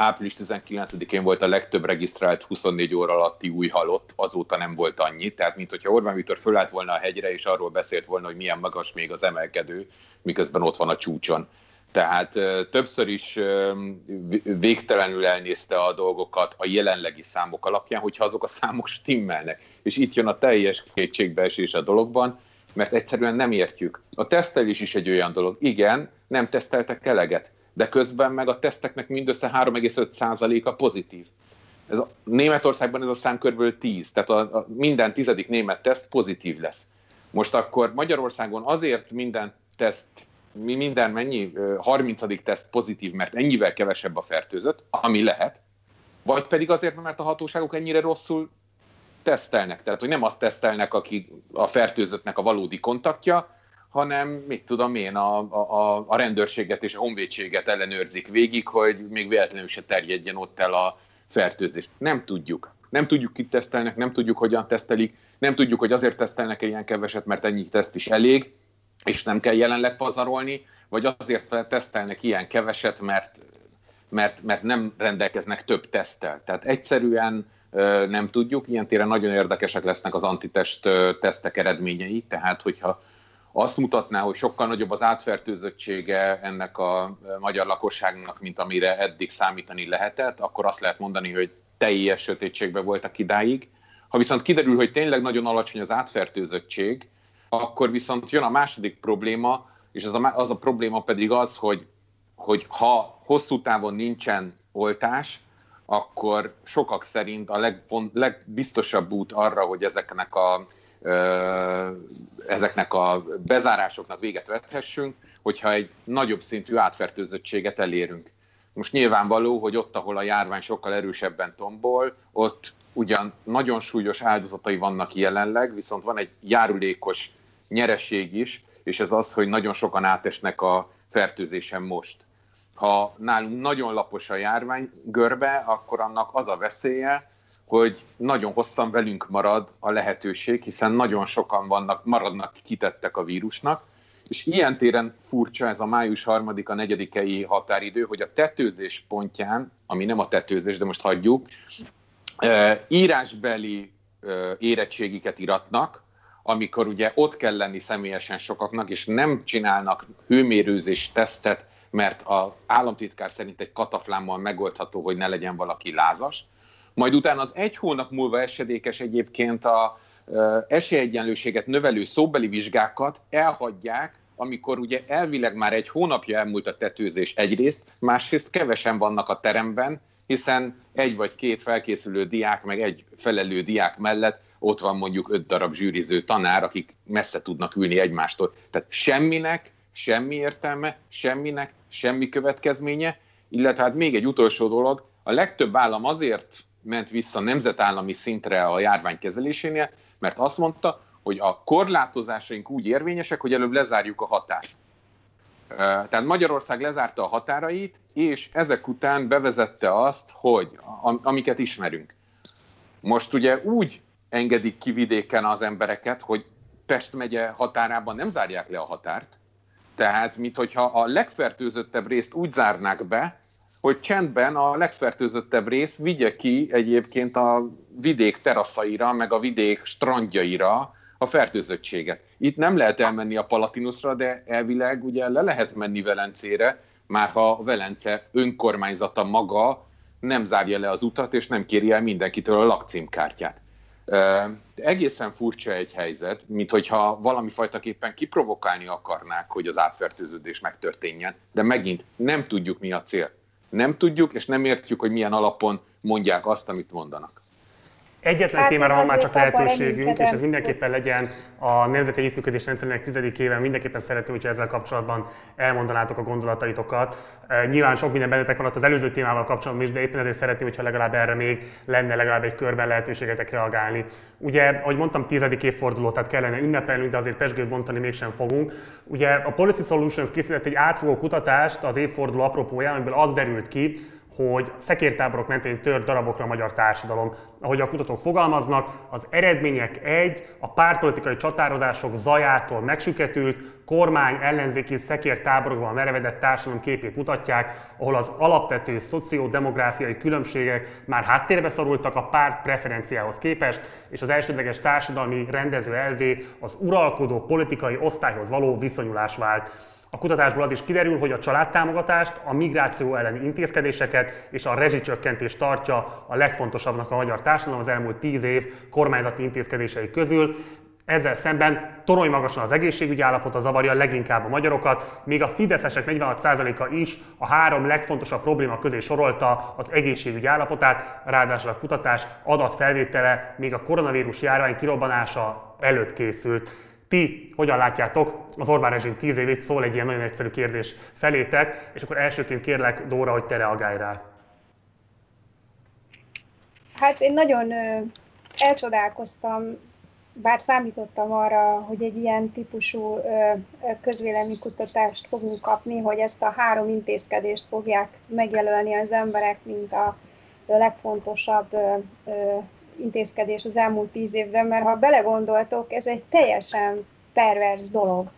április 0.01 0.35
19-én 0.45 1.23
volt 1.23 1.43
a 1.43 1.49
legtöbb 1.49 1.85
regisztrált 1.85 2.43
24 2.43 2.95
óra 2.95 3.15
alatti 3.15 3.49
új 3.49 3.69
halott, 3.69 4.13
azóta 4.17 4.57
nem 4.57 4.75
volt 4.75 5.01
annyi. 5.01 5.35
Tehát, 5.35 5.57
mint 5.57 5.71
hogyha 5.71 5.91
Orbán 5.91 6.15
Viktor 6.15 6.39
fölállt 6.39 6.71
volna 6.71 6.93
a 6.93 6.99
hegyre, 6.99 7.33
és 7.33 7.45
arról 7.45 7.71
beszélt 7.71 8.07
volna, 8.07 8.27
hogy 8.27 8.37
milyen 8.37 8.59
magas 8.59 8.93
még 8.93 9.13
az 9.13 9.23
emelkedő, 9.23 9.89
miközben 10.23 10.63
ott 10.63 10.77
van 10.77 10.89
a 10.89 10.97
csúcson. 10.97 11.49
Tehát 11.93 12.33
többször 12.71 13.09
is 13.09 13.39
végtelenül 14.43 15.27
elnézte 15.27 15.77
a 15.77 15.93
dolgokat 15.93 16.55
a 16.57 16.67
jelenlegi 16.67 17.23
számok 17.23 17.67
alapján, 17.67 18.01
hogyha 18.01 18.25
azok 18.25 18.43
a 18.43 18.47
számok 18.47 18.87
stimmelnek. 18.87 19.63
És 19.83 19.97
itt 19.97 20.15
jön 20.15 20.27
a 20.27 20.39
teljes 20.39 20.85
kétségbeesés 20.95 21.75
a 21.75 21.81
dologban, 21.81 22.39
mert 22.75 22.93
egyszerűen 22.93 23.35
nem 23.35 23.53
értjük. 23.53 24.03
A 24.15 24.27
tesztelés 24.27 24.81
is 24.81 24.95
egy 24.95 25.11
olyan 25.11 25.33
dolog. 25.33 25.57
Igen, 25.61 26.11
nem 26.27 26.49
teszteltek 26.49 27.07
eleget, 27.07 27.51
de 27.73 27.89
közben 27.89 28.33
meg 28.33 28.49
a 28.49 28.59
teszteknek 28.59 29.09
mindössze 29.09 29.51
3,5%-a 29.55 30.73
pozitív. 30.73 31.27
Ez 31.89 31.99
a, 31.99 32.11
Németországban 32.25 33.03
ez 33.03 33.09
a 33.09 33.15
szám 33.15 33.39
kb. 33.39 33.79
10, 33.79 34.13
tehát 34.13 34.31
a, 34.31 34.39
a 34.39 34.67
minden 34.69 35.15
tizedik 35.15 35.49
német 35.49 35.83
teszt 35.83 36.07
pozitív 36.09 36.59
lesz. 36.59 36.83
Most 37.31 37.55
akkor 37.55 37.95
Magyarországon 37.95 38.63
azért 38.65 39.11
minden 39.11 39.55
teszt, 39.77 40.07
mi 40.53 40.75
minden 40.75 41.11
mennyi, 41.11 41.53
30. 41.79 42.43
teszt 42.43 42.67
pozitív, 42.71 43.13
mert 43.13 43.35
ennyivel 43.35 43.73
kevesebb 43.73 44.17
a 44.17 44.23
fertőzött, 44.23 44.83
ami 44.91 45.23
lehet, 45.23 45.61
vagy 46.23 46.47
pedig 46.47 46.71
azért, 46.71 47.03
mert 47.03 47.21
a 47.21 47.23
hatóságok 47.23 47.75
ennyire 47.75 48.01
rosszul 48.01 48.51
tesztelnek. 49.23 49.83
Tehát, 49.83 50.01
hogy 50.01 50.09
nem 50.09 50.23
azt 50.23 50.39
tesztelnek, 50.39 50.95
aki 50.95 51.33
a 51.53 51.67
fertőzöttnek 51.67 52.39
a 52.39 52.43
valódi 52.43 52.81
kontaktja, 52.81 53.60
hanem 53.91 54.29
mit 54.29 54.65
tudom 54.65 54.95
én, 54.95 55.17
a, 55.17 55.39
a, 55.39 56.05
a 56.07 56.17
rendőrséget 56.17 56.83
és 56.83 56.95
a 56.95 56.99
honvédséget 56.99 57.69
ellenőrzik 57.69 58.29
végig, 58.29 58.69
hogy 58.69 59.09
még 59.09 59.29
véletlenül 59.29 59.67
se 59.67 59.83
terjedjen 59.83 60.37
ott 60.37 60.61
el 60.61 60.73
a 60.73 60.99
fertőzés. 61.29 61.89
Nem 61.99 62.25
tudjuk. 62.25 62.75
Nem 62.89 63.07
tudjuk, 63.07 63.33
kit 63.33 63.51
tesztelnek, 63.51 63.97
nem 63.97 64.13
tudjuk, 64.13 64.39
hogyan 64.39 64.67
tesztelik, 64.69 65.17
nem 65.39 65.55
tudjuk, 65.55 65.81
hogy 65.81 65.93
azért 65.93 66.17
tesztelnek 66.17 66.63
ilyen 66.63 66.85
keveset, 66.85 67.27
mert 67.27 67.45
ennyi 67.45 67.69
teszt 67.69 67.95
is 67.95 68.07
elég, 68.07 68.53
és 69.05 69.23
nem 69.23 69.41
kell 69.41 69.55
jelenleg 69.55 69.97
pazarolni, 69.97 70.67
vagy 70.89 71.15
azért 71.19 71.67
tesztelnek 71.69 72.23
ilyen 72.23 72.49
keveset, 72.49 73.01
mert, 73.01 73.39
mert, 74.09 74.43
mert 74.43 74.63
nem 74.63 74.95
rendelkeznek 74.99 75.65
több 75.65 75.89
tesztel. 75.89 76.43
Tehát 76.45 76.65
egyszerűen 76.65 77.47
nem 78.09 78.31
tudjuk. 78.31 78.69
Ilyen 78.69 78.87
téren 78.87 79.09
nagyon 79.09 79.33
érdekesek 79.33 79.85
lesznek 79.85 80.15
az 80.15 80.23
antitest 80.23 80.89
tesztek 81.21 81.57
eredményei, 81.57 82.25
tehát 82.29 82.63
hogyha 82.63 83.03
azt 83.53 83.77
mutatná, 83.77 84.21
hogy 84.21 84.35
sokkal 84.35 84.67
nagyobb 84.67 84.91
az 84.91 85.03
átfertőzöttsége 85.03 86.41
ennek 86.43 86.79
a 86.79 87.19
magyar 87.41 87.67
lakosságnak, 87.67 88.41
mint 88.41 88.59
amire 88.59 88.99
eddig 88.99 89.31
számítani 89.31 89.89
lehetett, 89.89 90.41
akkor 90.41 90.67
azt 90.67 90.81
lehet 90.81 90.99
mondani, 90.99 91.33
hogy 91.33 91.51
teljes 91.79 92.23
sötétségben 92.23 92.85
voltak 92.85 93.19
idáig. 93.19 93.69
Ha 94.09 94.19
viszont 94.19 94.43
kiderül, 94.43 94.77
hogy 94.77 94.91
tényleg 94.91 95.23
nagyon 95.23 95.47
alacsony 95.47 95.81
az 95.81 95.91
átfertőzöttség, 95.91 97.09
akkor 97.49 97.91
viszont 97.91 98.31
jön 98.31 98.43
a 98.43 98.51
második 98.51 99.01
probléma, 99.01 99.71
és 99.93 100.05
az 100.05 100.15
a, 100.15 100.33
az 100.35 100.51
a 100.51 100.57
probléma 100.57 101.03
pedig 101.03 101.31
az, 101.31 101.57
hogy, 101.57 101.87
hogy 102.35 102.67
ha 102.69 103.19
hosszú 103.25 103.63
távon 103.63 103.95
nincsen 103.95 104.59
oltás, 104.73 105.41
akkor 105.87 106.55
sokak 106.65 107.05
szerint 107.05 107.51
a 107.51 107.75
legbiztosabb 108.13 109.13
út 109.13 109.33
arra, 109.33 109.65
hogy 109.65 109.85
ezeknek 109.85 110.35
a, 110.35 110.67
ezeknek 112.47 112.95
a 112.95 113.25
bezárásoknak 113.47 114.21
véget 114.21 114.47
vethessünk, 114.47 115.15
hogyha 115.43 115.73
egy 115.73 115.91
nagyobb 116.05 116.43
szintű 116.43 116.77
átfertőzöttséget 116.77 117.79
elérünk. 117.79 118.31
Most 118.73 118.93
nyilvánvaló, 118.93 119.59
hogy 119.59 119.77
ott, 119.77 119.97
ahol 119.97 120.17
a 120.17 120.23
járvány 120.23 120.61
sokkal 120.61 120.93
erősebben 120.95 121.55
tombol, 121.57 122.17
ott 122.33 122.73
ugyan 122.93 123.33
nagyon 123.43 123.81
súlyos 123.81 124.23
áldozatai 124.23 124.77
vannak 124.77 125.15
jelenleg, 125.15 125.75
viszont 125.75 126.05
van 126.05 126.19
egy 126.19 126.31
járulékos 126.41 127.31
nyereség 127.69 128.35
is, 128.35 128.65
és 128.83 129.01
ez 129.01 129.13
az, 129.13 129.33
hogy 129.33 129.49
nagyon 129.49 129.73
sokan 129.73 130.05
átesnek 130.05 130.61
a 130.61 130.91
fertőzésen 131.09 131.83
most 131.83 132.17
ha 132.81 133.15
nálunk 133.17 133.61
nagyon 133.61 133.95
lapos 133.95 134.31
a 134.31 134.35
járvány 134.35 134.91
görbe, 135.05 135.63
akkor 135.67 136.01
annak 136.01 136.31
az 136.33 136.49
a 136.49 136.57
veszélye, 136.57 137.31
hogy 137.71 138.05
nagyon 138.17 138.53
hosszan 138.53 138.91
velünk 138.91 139.29
marad 139.29 139.69
a 139.79 139.91
lehetőség, 139.91 140.63
hiszen 140.63 140.93
nagyon 140.93 141.25
sokan 141.25 141.69
vannak, 141.69 142.05
maradnak 142.05 142.53
kitettek 142.65 143.17
a 143.17 143.25
vírusnak, 143.25 143.83
és 144.29 144.47
ilyen 144.47 144.79
téren 144.79 145.15
furcsa 145.21 145.69
ez 145.69 145.81
a 145.81 145.87
május 145.87 146.25
3-a 146.27 146.75
4 146.75 147.45
határidő, 147.49 148.03
hogy 148.03 148.21
a 148.21 148.33
tetőzés 148.33 149.05
pontján, 149.09 149.73
ami 149.87 150.05
nem 150.05 150.19
a 150.19 150.29
tetőzés, 150.29 150.79
de 150.79 150.85
most 150.85 151.01
hagyjuk, 151.01 151.47
írásbeli 152.89 153.93
érettségiket 154.59 155.39
iratnak, 155.39 156.03
amikor 156.43 156.87
ugye 156.87 157.13
ott 157.15 157.37
kell 157.37 157.57
lenni 157.57 157.79
személyesen 157.79 158.39
sokaknak, 158.39 158.91
és 158.91 159.07
nem 159.07 159.45
csinálnak 159.45 160.07
hőmérőzés 160.27 161.13
tesztet 161.13 161.69
mert 161.91 162.23
az 162.25 162.51
államtitkár 162.67 163.31
szerint 163.31 163.61
egy 163.61 163.73
kataflámmal 163.73 164.39
megoldható, 164.39 165.01
hogy 165.01 165.17
ne 165.17 165.29
legyen 165.29 165.57
valaki 165.57 165.93
lázas. 165.93 166.45
Majd 166.95 167.15
utána 167.15 167.41
az 167.41 167.53
egy 167.55 167.77
hónap 167.77 168.11
múlva 168.11 168.41
esedékes 168.41 169.01
egyébként 169.01 169.65
a 169.65 169.99
esélyegyenlőséget 170.69 171.67
növelő 171.67 172.05
szóbeli 172.05 172.49
vizsgákat 172.49 173.21
elhagyják, 173.31 174.19
amikor 174.37 174.79
ugye 174.79 175.01
elvileg 175.07 175.55
már 175.55 175.73
egy 175.73 175.89
hónapja 175.89 176.39
elmúlt 176.39 176.67
a 176.67 176.77
tetőzés 176.77 177.35
egyrészt, 177.35 177.83
másrészt 177.99 178.51
kevesen 178.51 178.99
vannak 178.99 179.29
a 179.29 179.41
teremben, 179.41 180.01
hiszen 180.27 180.83
egy 180.93 181.17
vagy 181.17 181.35
két 181.35 181.63
felkészülő 181.63 182.25
diák, 182.25 182.65
meg 182.65 182.81
egy 182.81 183.05
felelő 183.17 183.61
diák 183.61 183.99
mellett 183.99 184.43
ott 184.59 184.81
van 184.81 184.97
mondjuk 184.97 185.33
öt 185.33 185.47
darab 185.47 185.75
zsűriző 185.75 186.23
tanár, 186.25 186.63
akik 186.63 186.95
messze 187.05 187.43
tudnak 187.43 187.77
ülni 187.77 187.99
egymástól. 187.99 188.55
Tehát 188.71 188.87
semminek 188.91 189.73
semmi 189.93 190.35
értelme, 190.35 190.99
semminek, 191.09 191.75
semmi 191.89 192.29
következménye, 192.29 193.21
illetve 193.49 193.83
hát 193.83 193.95
még 193.95 194.15
egy 194.15 194.27
utolsó 194.27 194.69
dolog, 194.69 195.09
a 195.23 195.33
legtöbb 195.33 195.77
állam 195.77 196.05
azért 196.05 196.65
ment 196.83 197.11
vissza 197.11 197.41
nemzetállami 197.41 198.13
szintre 198.13 198.65
a 198.65 198.81
járvány 198.81 199.19
kezelésénél, 199.19 199.91
mert 200.19 200.39
azt 200.39 200.59
mondta, 200.59 201.01
hogy 201.23 201.39
a 201.39 201.63
korlátozásaink 201.65 202.71
úgy 202.71 202.87
érvényesek, 202.87 203.41
hogy 203.41 203.53
előbb 203.53 203.73
lezárjuk 203.73 204.21
a 204.21 204.27
határt. 204.27 204.71
Tehát 206.09 206.25
Magyarország 206.25 206.81
lezárta 206.81 207.25
a 207.25 207.29
határait, 207.29 208.01
és 208.13 208.49
ezek 208.53 208.89
után 208.89 209.29
bevezette 209.29 210.03
azt, 210.03 210.31
hogy 210.33 210.79
amiket 211.23 211.59
ismerünk. 211.59 212.15
Most 213.01 213.33
ugye 213.33 213.59
úgy 213.59 214.03
engedik 214.29 214.79
ki 214.79 214.93
vidéken 214.93 215.45
az 215.45 215.63
embereket, 215.63 216.23
hogy 216.23 216.47
Pest 216.87 217.13
megye 217.13 217.49
határában 217.49 218.17
nem 218.17 218.31
zárják 218.31 218.69
le 218.69 218.79
a 218.79 218.85
határt, 218.85 219.39
tehát, 219.95 220.37
mintha 220.37 220.83
a 220.83 221.07
legfertőzöttebb 221.07 222.07
részt 222.07 222.35
úgy 222.35 222.53
zárnák 222.53 223.05
be, 223.05 223.40
hogy 223.81 224.01
csendben 224.01 224.57
a 224.57 224.77
legfertőzöttebb 224.77 225.69
rész 225.69 225.97
vigye 225.97 226.37
ki 226.37 226.69
egyébként 226.73 227.37
a 227.37 227.69
vidék 228.01 228.37
teraszaira, 228.37 229.13
meg 229.13 229.33
a 229.33 229.39
vidék 229.39 229.85
strandjaira 229.85 230.95
a 231.19 231.27
fertőzöttséget. 231.27 232.21
Itt 232.39 232.57
nem 232.57 232.77
lehet 232.77 233.01
elmenni 233.01 233.37
a 233.37 233.45
Palatinusra, 233.45 234.15
de 234.15 234.43
elvileg 234.47 235.05
ugye 235.05 235.29
le 235.29 235.43
lehet 235.43 235.75
menni 235.75 236.03
Velencére, 236.03 236.83
már 237.07 237.29
ha 237.29 237.63
Velence 237.63 238.29
önkormányzata 238.33 239.25
maga 239.25 239.87
nem 240.21 240.45
zárja 240.45 240.79
le 240.79 240.91
az 240.91 241.03
utat, 241.03 241.35
és 241.35 241.47
nem 241.47 241.67
kéri 241.67 241.93
el 241.93 242.03
mindenkitől 242.03 242.61
a 242.61 242.65
lakcímkártyát. 242.65 243.61
Egészen 244.75 245.33
furcsa 245.33 245.73
egy 245.73 245.93
helyzet, 245.93 246.43
mint 246.47 246.71
hogyha 246.71 247.21
valami 247.21 247.51
fajtaképpen 247.51 248.15
kiprovokálni 248.15 248.87
akarnák, 248.87 249.51
hogy 249.51 249.67
az 249.67 249.79
átfertőződés 249.79 250.61
megtörténjen, 250.61 251.35
de 251.53 251.63
megint 251.63 252.05
nem 252.17 252.47
tudjuk 252.47 252.79
mi 252.79 252.93
a 252.93 253.03
cél. 253.03 253.31
Nem 253.71 253.97
tudjuk, 253.97 254.33
és 254.33 254.47
nem 254.47 254.65
értjük, 254.65 255.01
hogy 255.01 255.11
milyen 255.11 255.33
alapon 255.33 255.81
mondják 256.01 256.47
azt, 256.47 256.69
amit 256.69 256.93
mondanak. 256.93 257.40
Egyetlen 258.21 258.61
hát 258.61 258.71
témára 258.71 258.95
van 258.95 259.07
már 259.07 259.19
csak 259.19 259.35
lehetőségünk, 259.35 260.19
és 260.19 260.31
ez 260.31 260.41
mindenképpen 260.41 260.91
legyen 260.91 261.29
a 261.59 261.87
Nemzeti 261.87 262.21
Együttműködés 262.21 262.67
Rendszerének 262.67 263.03
tizedik 263.03 263.39
éve, 263.39 263.59
mindenképpen 263.59 264.01
szeretném, 264.01 264.35
hogyha 264.35 264.49
ezzel 264.49 264.67
kapcsolatban 264.67 265.27
elmondanátok 265.57 266.19
a 266.19 266.23
gondolataitokat. 266.23 267.39
Nyilván 267.71 267.97
sok 267.97 268.11
minden 268.11 268.29
bennetek 268.29 268.57
van 268.57 268.67
ott 268.67 268.77
az 268.77 268.85
előző 268.85 269.11
témával 269.11 269.45
kapcsolatban 269.45 269.87
is, 269.87 269.93
de 269.93 270.01
éppen 270.01 270.19
ezért 270.19 270.37
szeretném, 270.37 270.69
hogyha 270.69 270.83
legalább 270.83 271.15
erre 271.15 271.35
még 271.35 271.65
lenne 271.85 272.15
legalább 272.15 272.45
egy 272.45 272.55
körben 272.55 272.89
lehetőségetek 272.89 273.51
reagálni. 273.51 274.05
Ugye, 274.39 274.69
ahogy 274.69 274.97
mondtam, 274.97 275.27
tizedik 275.27 275.63
évforduló, 275.63 276.11
tehát 276.11 276.29
kellene 276.29 276.59
ünnepelni, 276.59 277.09
de 277.09 277.17
azért 277.17 277.37
pesgőt 277.37 277.69
bontani 277.69 277.99
mégsem 277.99 278.31
fogunk. 278.31 278.73
Ugye 279.05 279.29
a 279.29 279.51
Policy 279.51 279.83
Solutions 279.83 280.31
készített 280.31 280.67
egy 280.67 280.75
átfogó 280.75 281.17
kutatást 281.17 281.85
az 281.85 281.97
évforduló 281.97 282.43
apropóján, 282.43 282.95
amiből 282.95 283.15
az 283.15 283.33
derült 283.33 283.69
ki, 283.69 283.95
hogy 284.37 284.73
szekértáborok 284.77 285.49
mentén 285.49 285.83
tört 285.83 286.05
darabokra 286.05 286.45
a 286.45 286.47
magyar 286.47 286.73
társadalom. 286.73 287.35
Ahogy 287.61 287.81
a 287.81 287.89
kutatók 287.89 288.21
fogalmaznak, 288.21 288.89
az 289.11 289.27
eredmények 289.31 290.05
egy, 290.05 290.49
a 290.59 290.73
pártpolitikai 290.73 291.37
csatározások 291.37 292.15
zajától 292.15 292.81
megsüketült, 292.81 293.57
kormány 293.85 294.39
ellenzéki 294.43 294.97
szekértáborokban 294.97 295.95
merevedett 295.95 296.41
társadalom 296.41 296.81
képét 296.81 297.17
mutatják, 297.17 297.91
ahol 297.97 298.15
az 298.15 298.33
alapvető 298.39 298.99
szociodemográfiai 298.99 300.17
különbségek 300.17 301.03
már 301.05 301.25
háttérbe 301.25 301.69
szorultak 301.69 302.17
a 302.17 302.29
párt 302.29 302.63
preferenciához 302.63 303.39
képest, 303.39 304.07
és 304.09 304.23
az 304.23 304.31
elsődleges 304.31 304.81
társadalmi 304.81 305.47
rendező 305.51 305.95
elvé 305.95 306.47
az 306.61 306.77
uralkodó 306.81 307.45
politikai 307.45 307.99
osztályhoz 308.01 308.51
való 308.51 308.79
viszonyulás 308.79 309.37
vált. 309.37 309.71
A 310.11 310.19
kutatásból 310.19 310.63
az 310.63 310.71
is 310.71 310.85
kiderül, 310.85 311.19
hogy 311.19 311.33
a 311.33 311.39
családtámogatást, 311.39 312.41
a 312.45 312.55
migráció 312.55 313.15
elleni 313.15 313.45
intézkedéseket 313.45 314.49
és 314.51 314.67
a 314.67 314.75
rezsicsökkentést 314.75 315.59
tartja 315.59 316.25
a 316.27 316.37
legfontosabbnak 316.37 317.11
a 317.11 317.17
magyar 317.17 317.43
társadalom 317.43 317.81
az 317.81 317.89
elmúlt 317.89 318.17
tíz 318.17 318.45
év 318.45 318.89
kormányzati 318.91 319.43
intézkedései 319.43 320.11
közül. 320.11 320.55
Ezzel 321.05 321.35
szemben 321.35 322.03
torony 322.05 322.31
magasan 322.31 322.63
az 322.63 322.73
egészségügyi 322.73 323.21
állapota 323.21 323.61
zavarja 323.61 323.93
leginkább 323.93 324.45
a 324.45 324.49
magyarokat, 324.49 325.21
még 325.25 325.43
a 325.43 325.49
fideszesek 325.49 326.05
46%-a 326.07 326.95
is 326.95 327.19
a 327.39 327.47
három 327.47 327.87
legfontosabb 327.87 328.41
probléma 328.41 328.79
közé 328.79 329.01
sorolta 329.01 329.75
az 329.77 329.93
egészségügyi 329.93 330.47
állapotát, 330.47 331.23
ráadásul 331.25 331.71
a 331.71 331.79
kutatás 331.79 332.27
adatfelvétele 332.43 333.55
még 333.59 333.75
a 333.75 333.83
koronavírus 333.83 334.43
járvány 334.43 334.77
kirobbanása 334.77 335.75
előtt 335.81 336.13
készült. 336.13 336.90
Ti 337.11 337.53
hogyan 337.57 337.79
látjátok 337.79 338.49
az 338.59 338.69
Orbán 338.69 338.91
rezsim 338.91 339.17
10 339.17 339.37
évét? 339.37 339.61
Szól 339.61 339.85
egy 339.85 339.95
ilyen 339.95 340.07
nagyon 340.07 340.21
egyszerű 340.21 340.51
kérdés 340.51 340.95
felétek, 341.13 341.91
és 341.95 342.03
akkor 342.03 342.19
elsőként 342.19 342.61
kérlek, 342.61 343.07
Dóra, 343.07 343.33
hogy 343.33 343.45
te 343.45 343.57
reagálj 343.57 343.97
rá. 343.97 344.23
Hát 346.95 347.21
én 347.21 347.33
nagyon 347.33 347.73
elcsodálkoztam 348.59 349.79
bár 350.33 350.61
számítottam 350.61 351.33
arra, 351.33 351.81
hogy 351.81 352.03
egy 352.03 352.17
ilyen 352.17 352.51
típusú 352.51 353.21
közvéleménykutatást 354.01 355.27
fogunk 355.27 355.61
kapni, 355.61 355.99
hogy 355.99 356.19
ezt 356.19 356.43
a 356.43 356.55
három 356.57 356.89
intézkedést 356.89 357.65
fogják 357.65 358.09
megjelölni 358.27 358.95
az 358.95 359.13
emberek, 359.13 359.59
mint 359.63 359.93
a 359.93 360.17
legfontosabb 360.67 361.77
intézkedés 363.03 363.65
az 363.65 363.77
elmúlt 363.77 364.09
tíz 364.09 364.35
évben, 364.35 364.67
mert 364.67 364.85
ha 364.85 364.97
belegondoltok, 364.97 365.93
ez 365.93 366.07
egy 366.07 366.23
teljesen 366.23 367.07
pervers 367.33 367.91
dolog. 367.91 368.31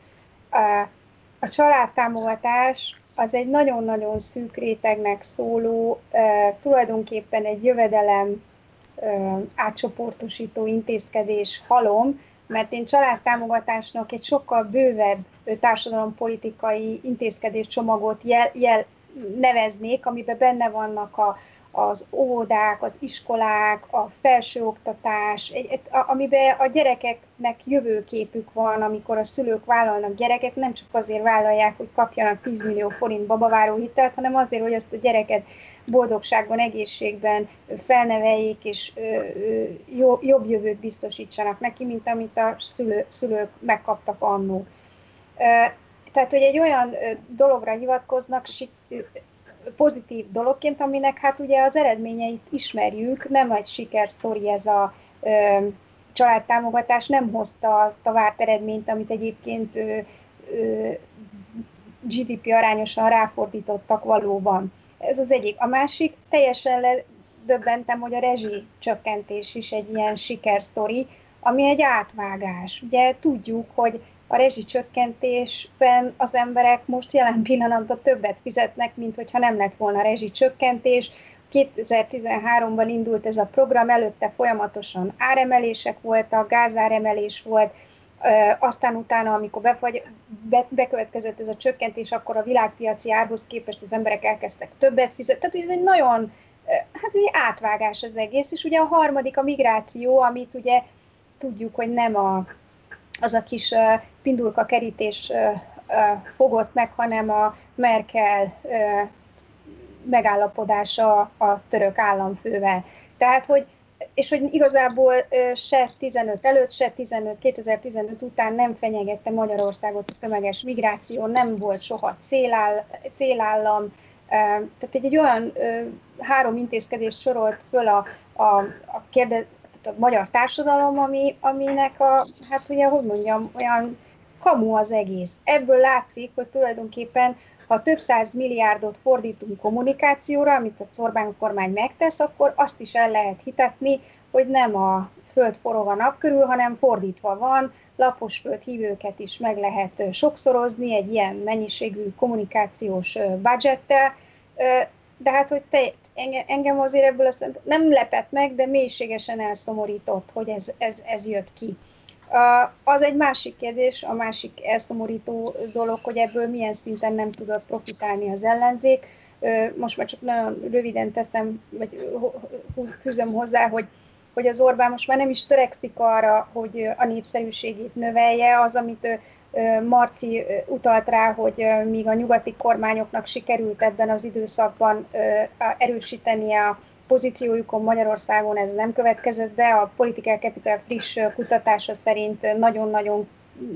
A 1.38 1.48
családtámogatás 1.48 3.00
az 3.14 3.34
egy 3.34 3.48
nagyon-nagyon 3.48 4.18
szűk 4.18 4.56
rétegnek 4.56 5.22
szóló, 5.22 6.00
tulajdonképpen 6.60 7.44
egy 7.44 7.64
jövedelem 7.64 8.42
átcsoportosító 9.54 10.66
intézkedés 10.66 11.62
halom, 11.68 12.20
mert 12.46 12.72
én 12.72 12.84
családtámogatásnak 12.84 14.12
egy 14.12 14.22
sokkal 14.22 14.62
bővebb 14.62 15.18
társadalompolitikai 15.60 17.00
intézkedés 17.02 17.66
csomagot 17.66 18.22
jel, 18.22 18.50
jel, 18.54 18.84
neveznék, 19.38 20.06
amiben 20.06 20.38
benne 20.38 20.68
vannak 20.70 21.18
a, 21.18 21.38
az 21.72 22.06
óvodák, 22.10 22.82
az 22.82 22.96
iskolák, 22.98 23.92
a 23.92 24.08
felsőoktatás, 24.20 25.50
egy, 25.50 25.66
egy, 25.70 25.80
amiben 25.90 26.56
a 26.58 26.66
gyerekeknek 26.66 27.66
jövőképük 27.66 28.52
van, 28.52 28.82
amikor 28.82 29.18
a 29.18 29.24
szülők 29.24 29.64
vállalnak 29.64 30.14
gyereket, 30.14 30.56
nem 30.56 30.72
csak 30.72 30.88
azért 30.90 31.22
vállalják, 31.22 31.76
hogy 31.76 31.88
kapjanak 31.94 32.40
10 32.40 32.62
millió 32.62 32.88
forint 32.88 33.26
babaváró 33.26 33.76
hitelt, 33.76 34.14
hanem 34.14 34.36
azért, 34.36 34.62
hogy 34.62 34.72
ezt 34.72 34.92
a 34.92 34.96
gyereket 34.96 35.42
boldogságban, 35.84 36.58
egészségben 36.58 37.48
felneveljék, 37.78 38.64
és 38.64 38.92
jobb 40.20 40.50
jövőt 40.50 40.78
biztosítsanak 40.78 41.60
neki, 41.60 41.84
mint 41.84 42.08
amit 42.08 42.38
a 42.38 42.54
szülő, 42.58 43.04
szülők 43.08 43.50
megkaptak 43.58 44.16
annó. 44.18 44.66
Tehát, 46.12 46.30
hogy 46.30 46.42
egy 46.42 46.58
olyan 46.58 46.94
dologra 47.26 47.72
hivatkoznak, 47.72 48.46
pozitív 49.76 50.30
dologként, 50.30 50.80
aminek 50.80 51.18
hát 51.18 51.40
ugye 51.40 51.62
az 51.62 51.76
eredményeit 51.76 52.42
ismerjük, 52.50 53.28
nem 53.28 53.52
egy 53.52 53.66
sikersztori 53.66 54.50
ez 54.50 54.66
a 54.66 54.94
családtámogatás, 56.12 57.08
nem 57.08 57.32
hozta 57.32 57.80
azt 57.80 58.06
a 58.06 58.12
várt 58.12 58.40
eredményt, 58.40 58.88
amit 58.88 59.10
egyébként 59.10 59.78
GDP 62.00 62.46
arányosan 62.46 63.08
ráfordítottak 63.08 64.04
valóban. 64.04 64.72
Ez 64.98 65.18
az 65.18 65.32
egyik. 65.32 65.56
A 65.58 65.66
másik, 65.66 66.16
teljesen 66.28 66.80
ledöbbentem, 66.80 68.00
hogy 68.00 68.14
a 68.14 68.18
rezsi 68.18 68.66
csökkentés 68.78 69.54
is 69.54 69.72
egy 69.72 69.94
ilyen 69.94 70.16
sikersztori, 70.16 71.06
ami 71.40 71.64
egy 71.64 71.82
átvágás. 71.82 72.82
Ugye 72.82 73.14
tudjuk, 73.20 73.66
hogy 73.74 74.02
a 74.32 74.36
rezsicsökkentésben 74.36 76.14
az 76.16 76.34
emberek 76.34 76.86
most 76.86 77.12
jelen 77.12 77.42
pillanatban 77.42 78.00
többet 78.02 78.38
fizetnek, 78.42 78.96
mint 78.96 79.16
hogyha 79.16 79.38
nem 79.38 79.56
lett 79.56 79.74
volna 79.74 80.02
rezsicsökkentés. 80.02 81.10
2013-ban 81.52 82.84
indult 82.88 83.26
ez 83.26 83.36
a 83.36 83.48
program, 83.52 83.90
előtte 83.90 84.30
folyamatosan 84.36 85.14
áremelések 85.18 86.00
voltak, 86.00 86.48
gázáremelés 86.48 87.42
volt, 87.42 87.74
aztán 88.58 88.94
utána, 88.94 89.34
amikor 89.34 89.62
befagy, 89.62 90.02
be, 90.42 90.66
bekövetkezett 90.68 91.40
ez 91.40 91.48
a 91.48 91.56
csökkentés, 91.56 92.12
akkor 92.12 92.36
a 92.36 92.42
világpiaci 92.42 93.12
árhoz 93.12 93.46
képest 93.46 93.82
az 93.82 93.92
emberek 93.92 94.24
elkezdtek 94.24 94.68
többet 94.78 95.12
fizetni. 95.12 95.40
Tehát 95.40 95.66
ez 95.68 95.76
egy 95.76 95.82
nagyon, 95.82 96.32
hát 96.92 97.12
egy 97.12 97.30
átvágás 97.32 98.02
az 98.02 98.16
egész, 98.16 98.52
és 98.52 98.64
ugye 98.64 98.78
a 98.78 98.84
harmadik 98.84 99.38
a 99.38 99.42
migráció, 99.42 100.20
amit 100.20 100.54
ugye 100.54 100.82
tudjuk, 101.38 101.74
hogy 101.74 101.92
nem 101.92 102.16
a, 102.16 102.46
az 103.20 103.34
a 103.34 103.42
kis 103.42 103.74
pindulka 104.22 104.64
kerítés 104.64 105.32
fogott 106.36 106.74
meg, 106.74 106.92
hanem 106.96 107.30
a 107.30 107.56
Merkel 107.74 108.54
megállapodása 110.04 111.20
a 111.20 111.60
török 111.68 111.98
államfővel. 111.98 112.84
Tehát, 113.16 113.46
hogy 113.46 113.66
és 114.14 114.28
hogy 114.28 114.54
igazából 114.54 115.14
se 115.54 115.90
15 115.98 116.46
előtt, 116.46 116.70
se 116.70 116.90
15, 116.90 117.38
2015 117.38 118.22
után 118.22 118.54
nem 118.54 118.74
fenyegette 118.74 119.30
Magyarországot 119.30 120.10
a 120.10 120.18
tömeges 120.20 120.62
migráció, 120.62 121.26
nem 121.26 121.56
volt 121.56 121.80
soha 121.80 122.16
céláll, 122.26 122.84
célállam, 123.12 123.92
tehát 124.28 124.94
egy, 124.94 125.04
egy 125.04 125.18
olyan 125.18 125.52
három 126.18 126.56
intézkedést 126.56 127.20
sorolt 127.20 127.64
föl 127.70 127.88
a, 127.88 128.06
a, 128.32 128.56
a, 128.86 129.02
kérde, 129.10 129.46
a 129.86 129.94
magyar 129.98 130.28
társadalom, 130.30 130.98
ami, 130.98 131.36
aminek 131.40 132.00
a, 132.00 132.26
hát 132.50 132.68
ugye, 132.68 132.86
hogy 132.86 133.04
mondjam, 133.04 133.50
olyan 133.54 133.98
kamu 134.40 134.74
az 134.76 134.92
egész. 134.92 135.40
Ebből 135.44 135.78
látszik, 135.78 136.30
hogy 136.34 136.46
tulajdonképpen 136.46 137.36
ha 137.72 137.82
több 137.82 137.98
száz 137.98 138.32
milliárdot 138.34 138.98
fordítunk 139.02 139.60
kommunikációra, 139.60 140.54
amit 140.54 140.80
a 140.80 141.02
Orbán 141.02 141.36
kormány 141.38 141.70
megtesz, 141.72 142.20
akkor 142.20 142.52
azt 142.56 142.80
is 142.80 142.94
el 142.94 143.10
lehet 143.10 143.42
hitetni, 143.42 144.00
hogy 144.30 144.48
nem 144.48 144.76
a 144.76 145.10
föld 145.32 145.56
forog 145.62 145.88
a 145.88 145.94
nap 145.94 146.18
körül, 146.18 146.44
hanem 146.44 146.76
fordítva 146.76 147.38
van, 147.38 147.72
lapos 147.96 148.38
föld 148.38 148.62
hívőket 148.62 149.18
is 149.18 149.38
meg 149.38 149.58
lehet 149.58 150.14
sokszorozni 150.14 150.94
egy 150.94 151.12
ilyen 151.12 151.34
mennyiségű 151.34 152.14
kommunikációs 152.16 153.18
budgettel, 153.42 154.14
de 155.16 155.30
hát, 155.30 155.48
hogy 155.48 155.62
te, 155.62 155.92
engem 156.46 156.80
azért 156.80 157.04
ebből 157.04 157.26
azt 157.26 157.60
nem 157.62 157.92
lepett 157.92 158.30
meg, 158.30 158.54
de 158.54 158.66
mélységesen 158.66 159.40
elszomorított, 159.40 160.30
hogy 160.32 160.48
ez, 160.48 160.72
ez, 160.78 161.02
ez 161.06 161.26
jött 161.26 161.52
ki. 161.52 161.76
Az 162.84 163.02
egy 163.02 163.16
másik 163.16 163.56
kérdés, 163.56 164.02
a 164.02 164.12
másik 164.12 164.66
elszomorító 164.66 165.54
dolog, 165.72 165.98
hogy 166.02 166.16
ebből 166.16 166.46
milyen 166.46 166.74
szinten 166.74 167.12
nem 167.12 167.32
tudott 167.32 167.64
profitálni 167.66 168.30
az 168.30 168.44
ellenzék. 168.44 169.06
Most 169.76 169.96
már 169.96 170.06
csak 170.06 170.20
nagyon 170.20 170.68
röviden 170.70 171.12
teszem, 171.12 171.62
vagy 171.70 172.12
fűzöm 173.02 173.32
hozzá, 173.32 173.68
hogy 173.68 173.84
hogy 174.34 174.46
az 174.46 174.60
Orbán 174.60 174.90
most 174.90 175.08
már 175.08 175.18
nem 175.18 175.30
is 175.30 175.46
törekszik 175.46 175.92
arra, 175.94 176.48
hogy 176.52 176.88
a 176.96 177.04
népszerűségét 177.04 177.94
növelje, 177.94 178.60
az, 178.60 178.76
amit 178.76 179.06
Marci 179.88 180.44
utalt 180.66 181.08
rá, 181.08 181.32
hogy 181.32 181.66
míg 181.90 182.06
a 182.06 182.14
nyugati 182.14 182.54
kormányoknak 182.58 183.26
sikerült 183.26 183.82
ebben 183.82 184.10
az 184.10 184.24
időszakban 184.24 185.06
erősíteni 185.78 186.54
a 186.54 186.78
pozíciójukon 187.06 187.82
Magyarországon 187.82 188.56
ez 188.56 188.72
nem 188.72 188.92
következett 188.92 189.50
be. 189.50 189.74
A 189.74 189.90
Political 189.96 190.36
Capital 190.36 190.78
friss 190.78 191.18
kutatása 191.34 191.94
szerint 191.94 192.58
nagyon-nagyon 192.58 193.28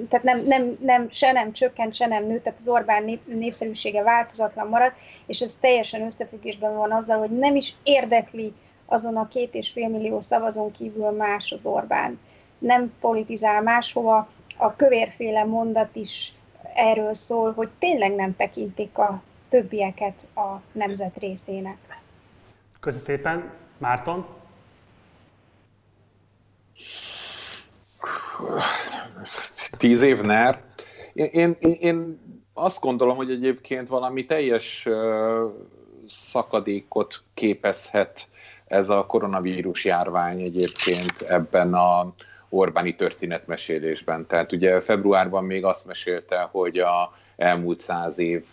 tehát 0.08 0.24
nem, 0.24 0.46
nem, 0.46 0.76
nem, 0.80 1.06
se 1.10 1.32
nem 1.32 1.52
csökkent, 1.52 1.94
se 1.94 2.06
nem 2.06 2.26
nőtt, 2.26 2.42
tehát 2.42 2.58
az 2.58 2.68
Orbán 2.68 3.04
nép, 3.04 3.26
népszerűsége 3.26 4.02
változatlan 4.02 4.68
maradt, 4.68 4.96
és 5.26 5.40
ez 5.40 5.56
teljesen 5.56 6.02
összefüggésben 6.02 6.76
van 6.76 6.92
azzal, 6.92 7.18
hogy 7.18 7.30
nem 7.30 7.56
is 7.56 7.74
érdekli 7.82 8.52
azon 8.86 9.16
a 9.16 9.28
két 9.28 9.54
és 9.54 9.70
fél 9.70 9.88
millió 9.88 10.20
szavazón 10.20 10.70
kívül 10.70 11.10
más 11.10 11.52
az 11.52 11.66
Orbán. 11.66 12.20
Nem 12.58 12.92
politizál 13.00 13.62
máshova, 13.62 14.28
a 14.56 14.76
kövérféle 14.76 15.44
mondat 15.44 15.96
is 15.96 16.34
erről 16.74 17.14
szól, 17.14 17.52
hogy 17.52 17.68
tényleg 17.78 18.14
nem 18.14 18.36
tekintik 18.36 18.98
a 18.98 19.22
többieket 19.48 20.28
a 20.34 20.60
nemzet 20.72 21.18
részének. 21.18 21.76
Köszönöm 22.80 23.06
szépen. 23.06 23.52
Márton? 23.78 24.26
Tíz 29.76 30.02
év 30.02 30.20
NER. 30.20 30.62
Én, 31.12 31.56
én, 31.60 31.76
én 31.80 32.20
azt 32.52 32.80
gondolom, 32.80 33.16
hogy 33.16 33.30
egyébként 33.30 33.88
valami 33.88 34.24
teljes 34.24 34.88
szakadékot 36.08 37.22
képezhet 37.34 38.28
ez 38.66 38.88
a 38.88 39.06
koronavírus 39.06 39.84
járvány 39.84 40.40
egyébként 40.40 41.20
ebben 41.20 41.74
a 41.74 42.14
Orbáni 42.48 42.94
történetmesélésben. 42.94 44.26
Tehát 44.26 44.52
ugye 44.52 44.80
februárban 44.80 45.44
még 45.44 45.64
azt 45.64 45.86
mesélte, 45.86 46.48
hogy 46.50 46.78
a 46.78 47.12
elmúlt 47.36 47.80
száz 47.80 48.18
év 48.18 48.44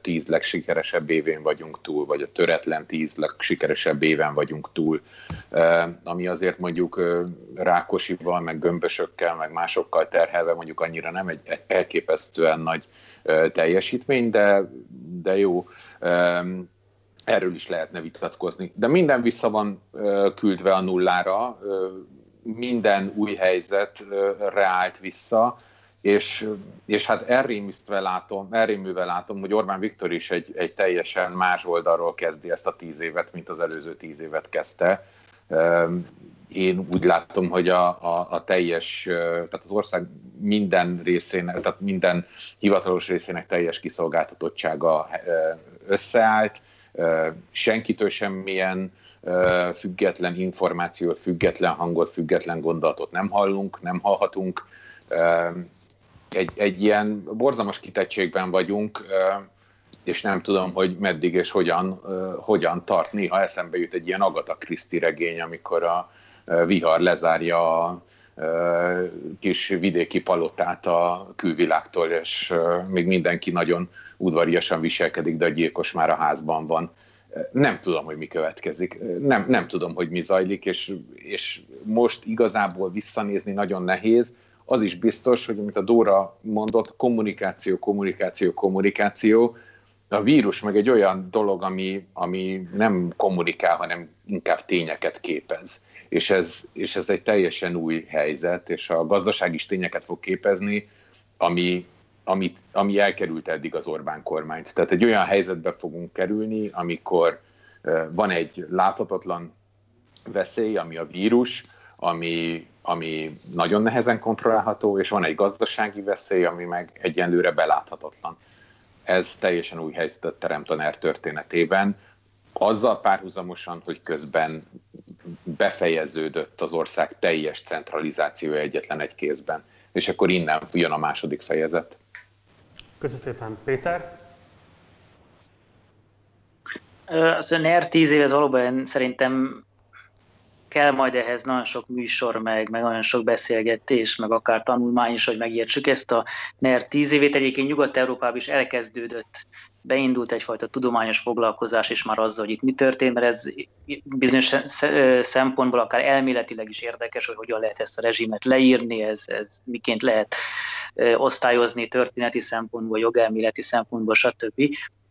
tíz 0.00 0.28
legsikeresebb 0.28 1.10
évén 1.10 1.42
vagyunk 1.42 1.80
túl, 1.80 2.06
vagy 2.06 2.22
a 2.22 2.32
töretlen 2.32 2.86
tíz 2.86 3.16
legsikeresebb 3.16 4.02
éven 4.02 4.34
vagyunk 4.34 4.68
túl, 4.72 5.00
ami 6.04 6.26
azért 6.26 6.58
mondjuk 6.58 7.00
Rákosival, 7.54 8.40
meg 8.40 8.58
gömbösökkel, 8.58 9.34
meg 9.34 9.52
másokkal 9.52 10.08
terhelve 10.08 10.54
mondjuk 10.54 10.80
annyira 10.80 11.10
nem 11.10 11.28
egy 11.28 11.60
elképesztően 11.66 12.60
nagy 12.60 12.84
teljesítmény, 13.52 14.30
de, 14.30 14.70
de 15.22 15.38
jó 15.38 15.68
erről 17.24 17.54
is 17.54 17.68
lehetne 17.68 18.00
vitatkozni. 18.00 18.72
De 18.74 18.88
minden 18.88 19.22
vissza 19.22 19.50
van 19.50 19.82
küldve 20.34 20.74
a 20.74 20.80
nullára, 20.80 21.58
minden 22.42 23.12
új 23.14 23.34
helyzet 23.34 24.04
reált 24.54 24.98
vissza, 24.98 25.58
és, 26.00 26.48
és 26.86 27.06
hát 27.06 27.28
elréművel 27.28 28.02
látom, 28.02 28.48
elréművel 28.50 29.06
látom, 29.06 29.40
hogy 29.40 29.54
Orbán 29.54 29.80
Viktor 29.80 30.12
is 30.12 30.30
egy, 30.30 30.52
egy 30.56 30.74
teljesen 30.74 31.32
más 31.32 31.64
oldalról 31.64 32.14
kezdi 32.14 32.50
ezt 32.50 32.66
a 32.66 32.76
tíz 32.76 33.00
évet, 33.00 33.32
mint 33.32 33.48
az 33.48 33.60
előző 33.60 33.96
tíz 33.96 34.20
évet 34.20 34.48
kezdte. 34.48 35.06
Én 36.48 36.86
úgy 36.92 37.04
látom, 37.04 37.50
hogy 37.50 37.68
a, 37.68 37.88
a, 37.88 38.26
a 38.30 38.44
teljes, 38.44 39.02
tehát 39.04 39.60
az 39.64 39.70
ország 39.70 40.06
minden 40.40 41.00
részének, 41.04 41.60
tehát 41.60 41.80
minden 41.80 42.26
hivatalos 42.58 43.08
részének 43.08 43.46
teljes 43.46 43.80
kiszolgáltatottsága 43.80 45.08
összeállt, 45.86 46.60
senkitől 47.50 48.08
semmilyen 48.08 48.92
független 49.74 50.36
információt, 50.36 51.18
független 51.18 51.72
hangot, 51.72 52.10
független 52.10 52.60
gondolatot 52.60 53.10
nem 53.10 53.28
hallunk, 53.28 53.80
nem 53.80 53.98
hallhatunk. 53.98 54.66
Egy, 56.28 56.50
egy 56.54 56.82
ilyen 56.82 57.24
borzalmas 57.24 57.80
kitettségben 57.80 58.50
vagyunk, 58.50 59.04
és 60.04 60.22
nem 60.22 60.42
tudom, 60.42 60.72
hogy 60.72 60.96
meddig 60.98 61.34
és 61.34 61.50
hogyan, 61.50 62.00
hogyan 62.40 62.84
tart. 62.84 63.12
Néha 63.12 63.40
eszembe 63.40 63.78
jut 63.78 63.94
egy 63.94 64.06
ilyen 64.06 64.20
Agatha 64.20 64.54
Christie 64.54 65.00
regény, 65.00 65.40
amikor 65.40 65.82
a 65.82 66.10
vihar 66.66 67.00
lezárja 67.00 67.84
a 67.84 68.02
kis 69.40 69.68
vidéki 69.68 70.20
palotát 70.20 70.86
a 70.86 71.32
külvilágtól, 71.36 72.08
és 72.08 72.54
még 72.88 73.06
mindenki 73.06 73.50
nagyon 73.50 73.90
udvariasan 74.16 74.80
viselkedik, 74.80 75.36
de 75.36 75.44
a 75.44 75.48
gyilkos 75.48 75.92
már 75.92 76.10
a 76.10 76.14
házban 76.14 76.66
van. 76.66 76.90
Nem 77.52 77.80
tudom, 77.80 78.04
hogy 78.04 78.16
mi 78.16 78.26
következik, 78.26 78.98
nem, 79.20 79.44
nem 79.48 79.68
tudom, 79.68 79.94
hogy 79.94 80.10
mi 80.10 80.20
zajlik, 80.22 80.64
és, 80.64 80.96
és 81.14 81.60
most 81.82 82.24
igazából 82.24 82.90
visszanézni 82.90 83.52
nagyon 83.52 83.82
nehéz. 83.82 84.34
Az 84.64 84.82
is 84.82 84.96
biztos, 84.96 85.46
hogy 85.46 85.58
amit 85.58 85.76
a 85.76 85.82
Dóra 85.82 86.38
mondott, 86.40 86.96
kommunikáció, 86.96 87.78
kommunikáció, 87.78 88.52
kommunikáció, 88.52 89.56
a 90.08 90.22
vírus 90.22 90.60
meg 90.60 90.76
egy 90.76 90.90
olyan 90.90 91.28
dolog, 91.30 91.62
ami, 91.62 92.06
ami 92.12 92.68
nem 92.74 93.12
kommunikál, 93.16 93.76
hanem 93.76 94.08
inkább 94.26 94.64
tényeket 94.64 95.20
képez. 95.20 95.84
És 96.08 96.30
ez, 96.30 96.64
és 96.72 96.96
ez 96.96 97.08
egy 97.08 97.22
teljesen 97.22 97.74
új 97.76 98.04
helyzet, 98.08 98.70
és 98.70 98.90
a 98.90 99.06
gazdaság 99.06 99.54
is 99.54 99.66
tényeket 99.66 100.04
fog 100.04 100.20
képezni, 100.20 100.88
ami, 101.36 101.86
amit, 102.24 102.58
ami 102.72 102.98
elkerült 102.98 103.48
eddig 103.48 103.74
az 103.74 103.86
Orbán 103.86 104.22
kormányt. 104.22 104.74
Tehát 104.74 104.90
egy 104.90 105.04
olyan 105.04 105.24
helyzetbe 105.24 105.72
fogunk 105.72 106.12
kerülni, 106.12 106.70
amikor 106.72 107.40
van 108.10 108.30
egy 108.30 108.66
láthatatlan 108.70 109.52
veszély, 110.32 110.76
ami 110.76 110.96
a 110.96 111.06
vírus, 111.06 111.64
ami, 111.96 112.66
ami 112.82 113.40
nagyon 113.52 113.82
nehezen 113.82 114.18
kontrollálható, 114.18 114.98
és 114.98 115.08
van 115.08 115.24
egy 115.24 115.34
gazdasági 115.34 116.02
veszély, 116.02 116.44
ami 116.44 116.64
meg 116.64 116.98
egyenlőre 117.00 117.50
beláthatatlan. 117.50 118.36
Ez 119.02 119.36
teljesen 119.38 119.80
új 119.80 119.92
helyzetet 119.92 120.38
teremt 120.38 120.70
a 120.70 120.74
NER 120.74 120.98
történetében, 120.98 121.96
azzal 122.52 123.00
párhuzamosan, 123.00 123.82
hogy 123.84 124.02
közben 124.02 124.62
befejeződött 125.42 126.60
az 126.60 126.72
ország 126.72 127.18
teljes 127.18 127.62
centralizációja 127.62 128.60
egyetlen 128.60 129.00
egy 129.00 129.14
kézben. 129.14 129.62
És 129.92 130.08
akkor 130.08 130.30
innen 130.30 130.62
jön 130.72 130.90
a 130.90 130.96
második 130.96 131.42
fejezet. 131.42 131.96
Köszönöm 133.02 133.22
szépen. 133.22 133.58
Péter? 133.64 134.20
Az 137.38 137.50
NER 137.50 137.88
10 137.88 138.10
év, 138.10 138.20
ez 138.20 138.32
valóban 138.32 138.86
szerintem 138.86 139.64
kell 140.68 140.90
majd 140.90 141.14
ehhez 141.14 141.42
nagyon 141.42 141.64
sok 141.64 141.88
műsor, 141.88 142.36
meg, 142.36 142.70
meg 142.70 142.82
nagyon 142.82 143.02
sok 143.02 143.24
beszélgetés, 143.24 144.16
meg 144.16 144.30
akár 144.30 144.62
tanulmány 144.62 145.12
is, 145.12 145.24
hogy 145.24 145.36
megértsük 145.36 145.86
ezt 145.86 146.10
a 146.10 146.24
NER 146.58 146.88
10 146.88 147.12
évét. 147.12 147.34
Egyébként 147.34 147.68
Nyugat-Európában 147.68 148.36
is 148.36 148.48
elkezdődött, 148.48 149.46
beindult 149.82 150.32
egyfajta 150.32 150.66
tudományos 150.66 151.18
foglalkozás 151.18 151.90
is 151.90 152.02
már 152.02 152.18
azzal, 152.18 152.44
hogy 152.44 152.54
itt 152.54 152.62
mi 152.62 152.72
történt, 152.72 153.14
mert 153.14 153.26
ez 153.26 153.42
bizonyos 154.04 154.54
szempontból 155.20 155.80
akár 155.80 156.04
elméletileg 156.04 156.68
is 156.68 156.80
érdekes, 156.80 157.26
hogy 157.26 157.36
hogyan 157.36 157.60
lehet 157.60 157.80
ezt 157.80 157.98
a 157.98 158.02
rezsimet 158.02 158.44
leírni, 158.44 159.02
ez, 159.02 159.22
ez 159.24 159.48
miként 159.64 160.02
lehet 160.02 160.34
osztályozni 161.16 161.88
történeti 161.88 162.40
szempontból, 162.40 162.98
jogelméleti 162.98 163.62
szempontból, 163.62 164.14
stb. 164.14 164.58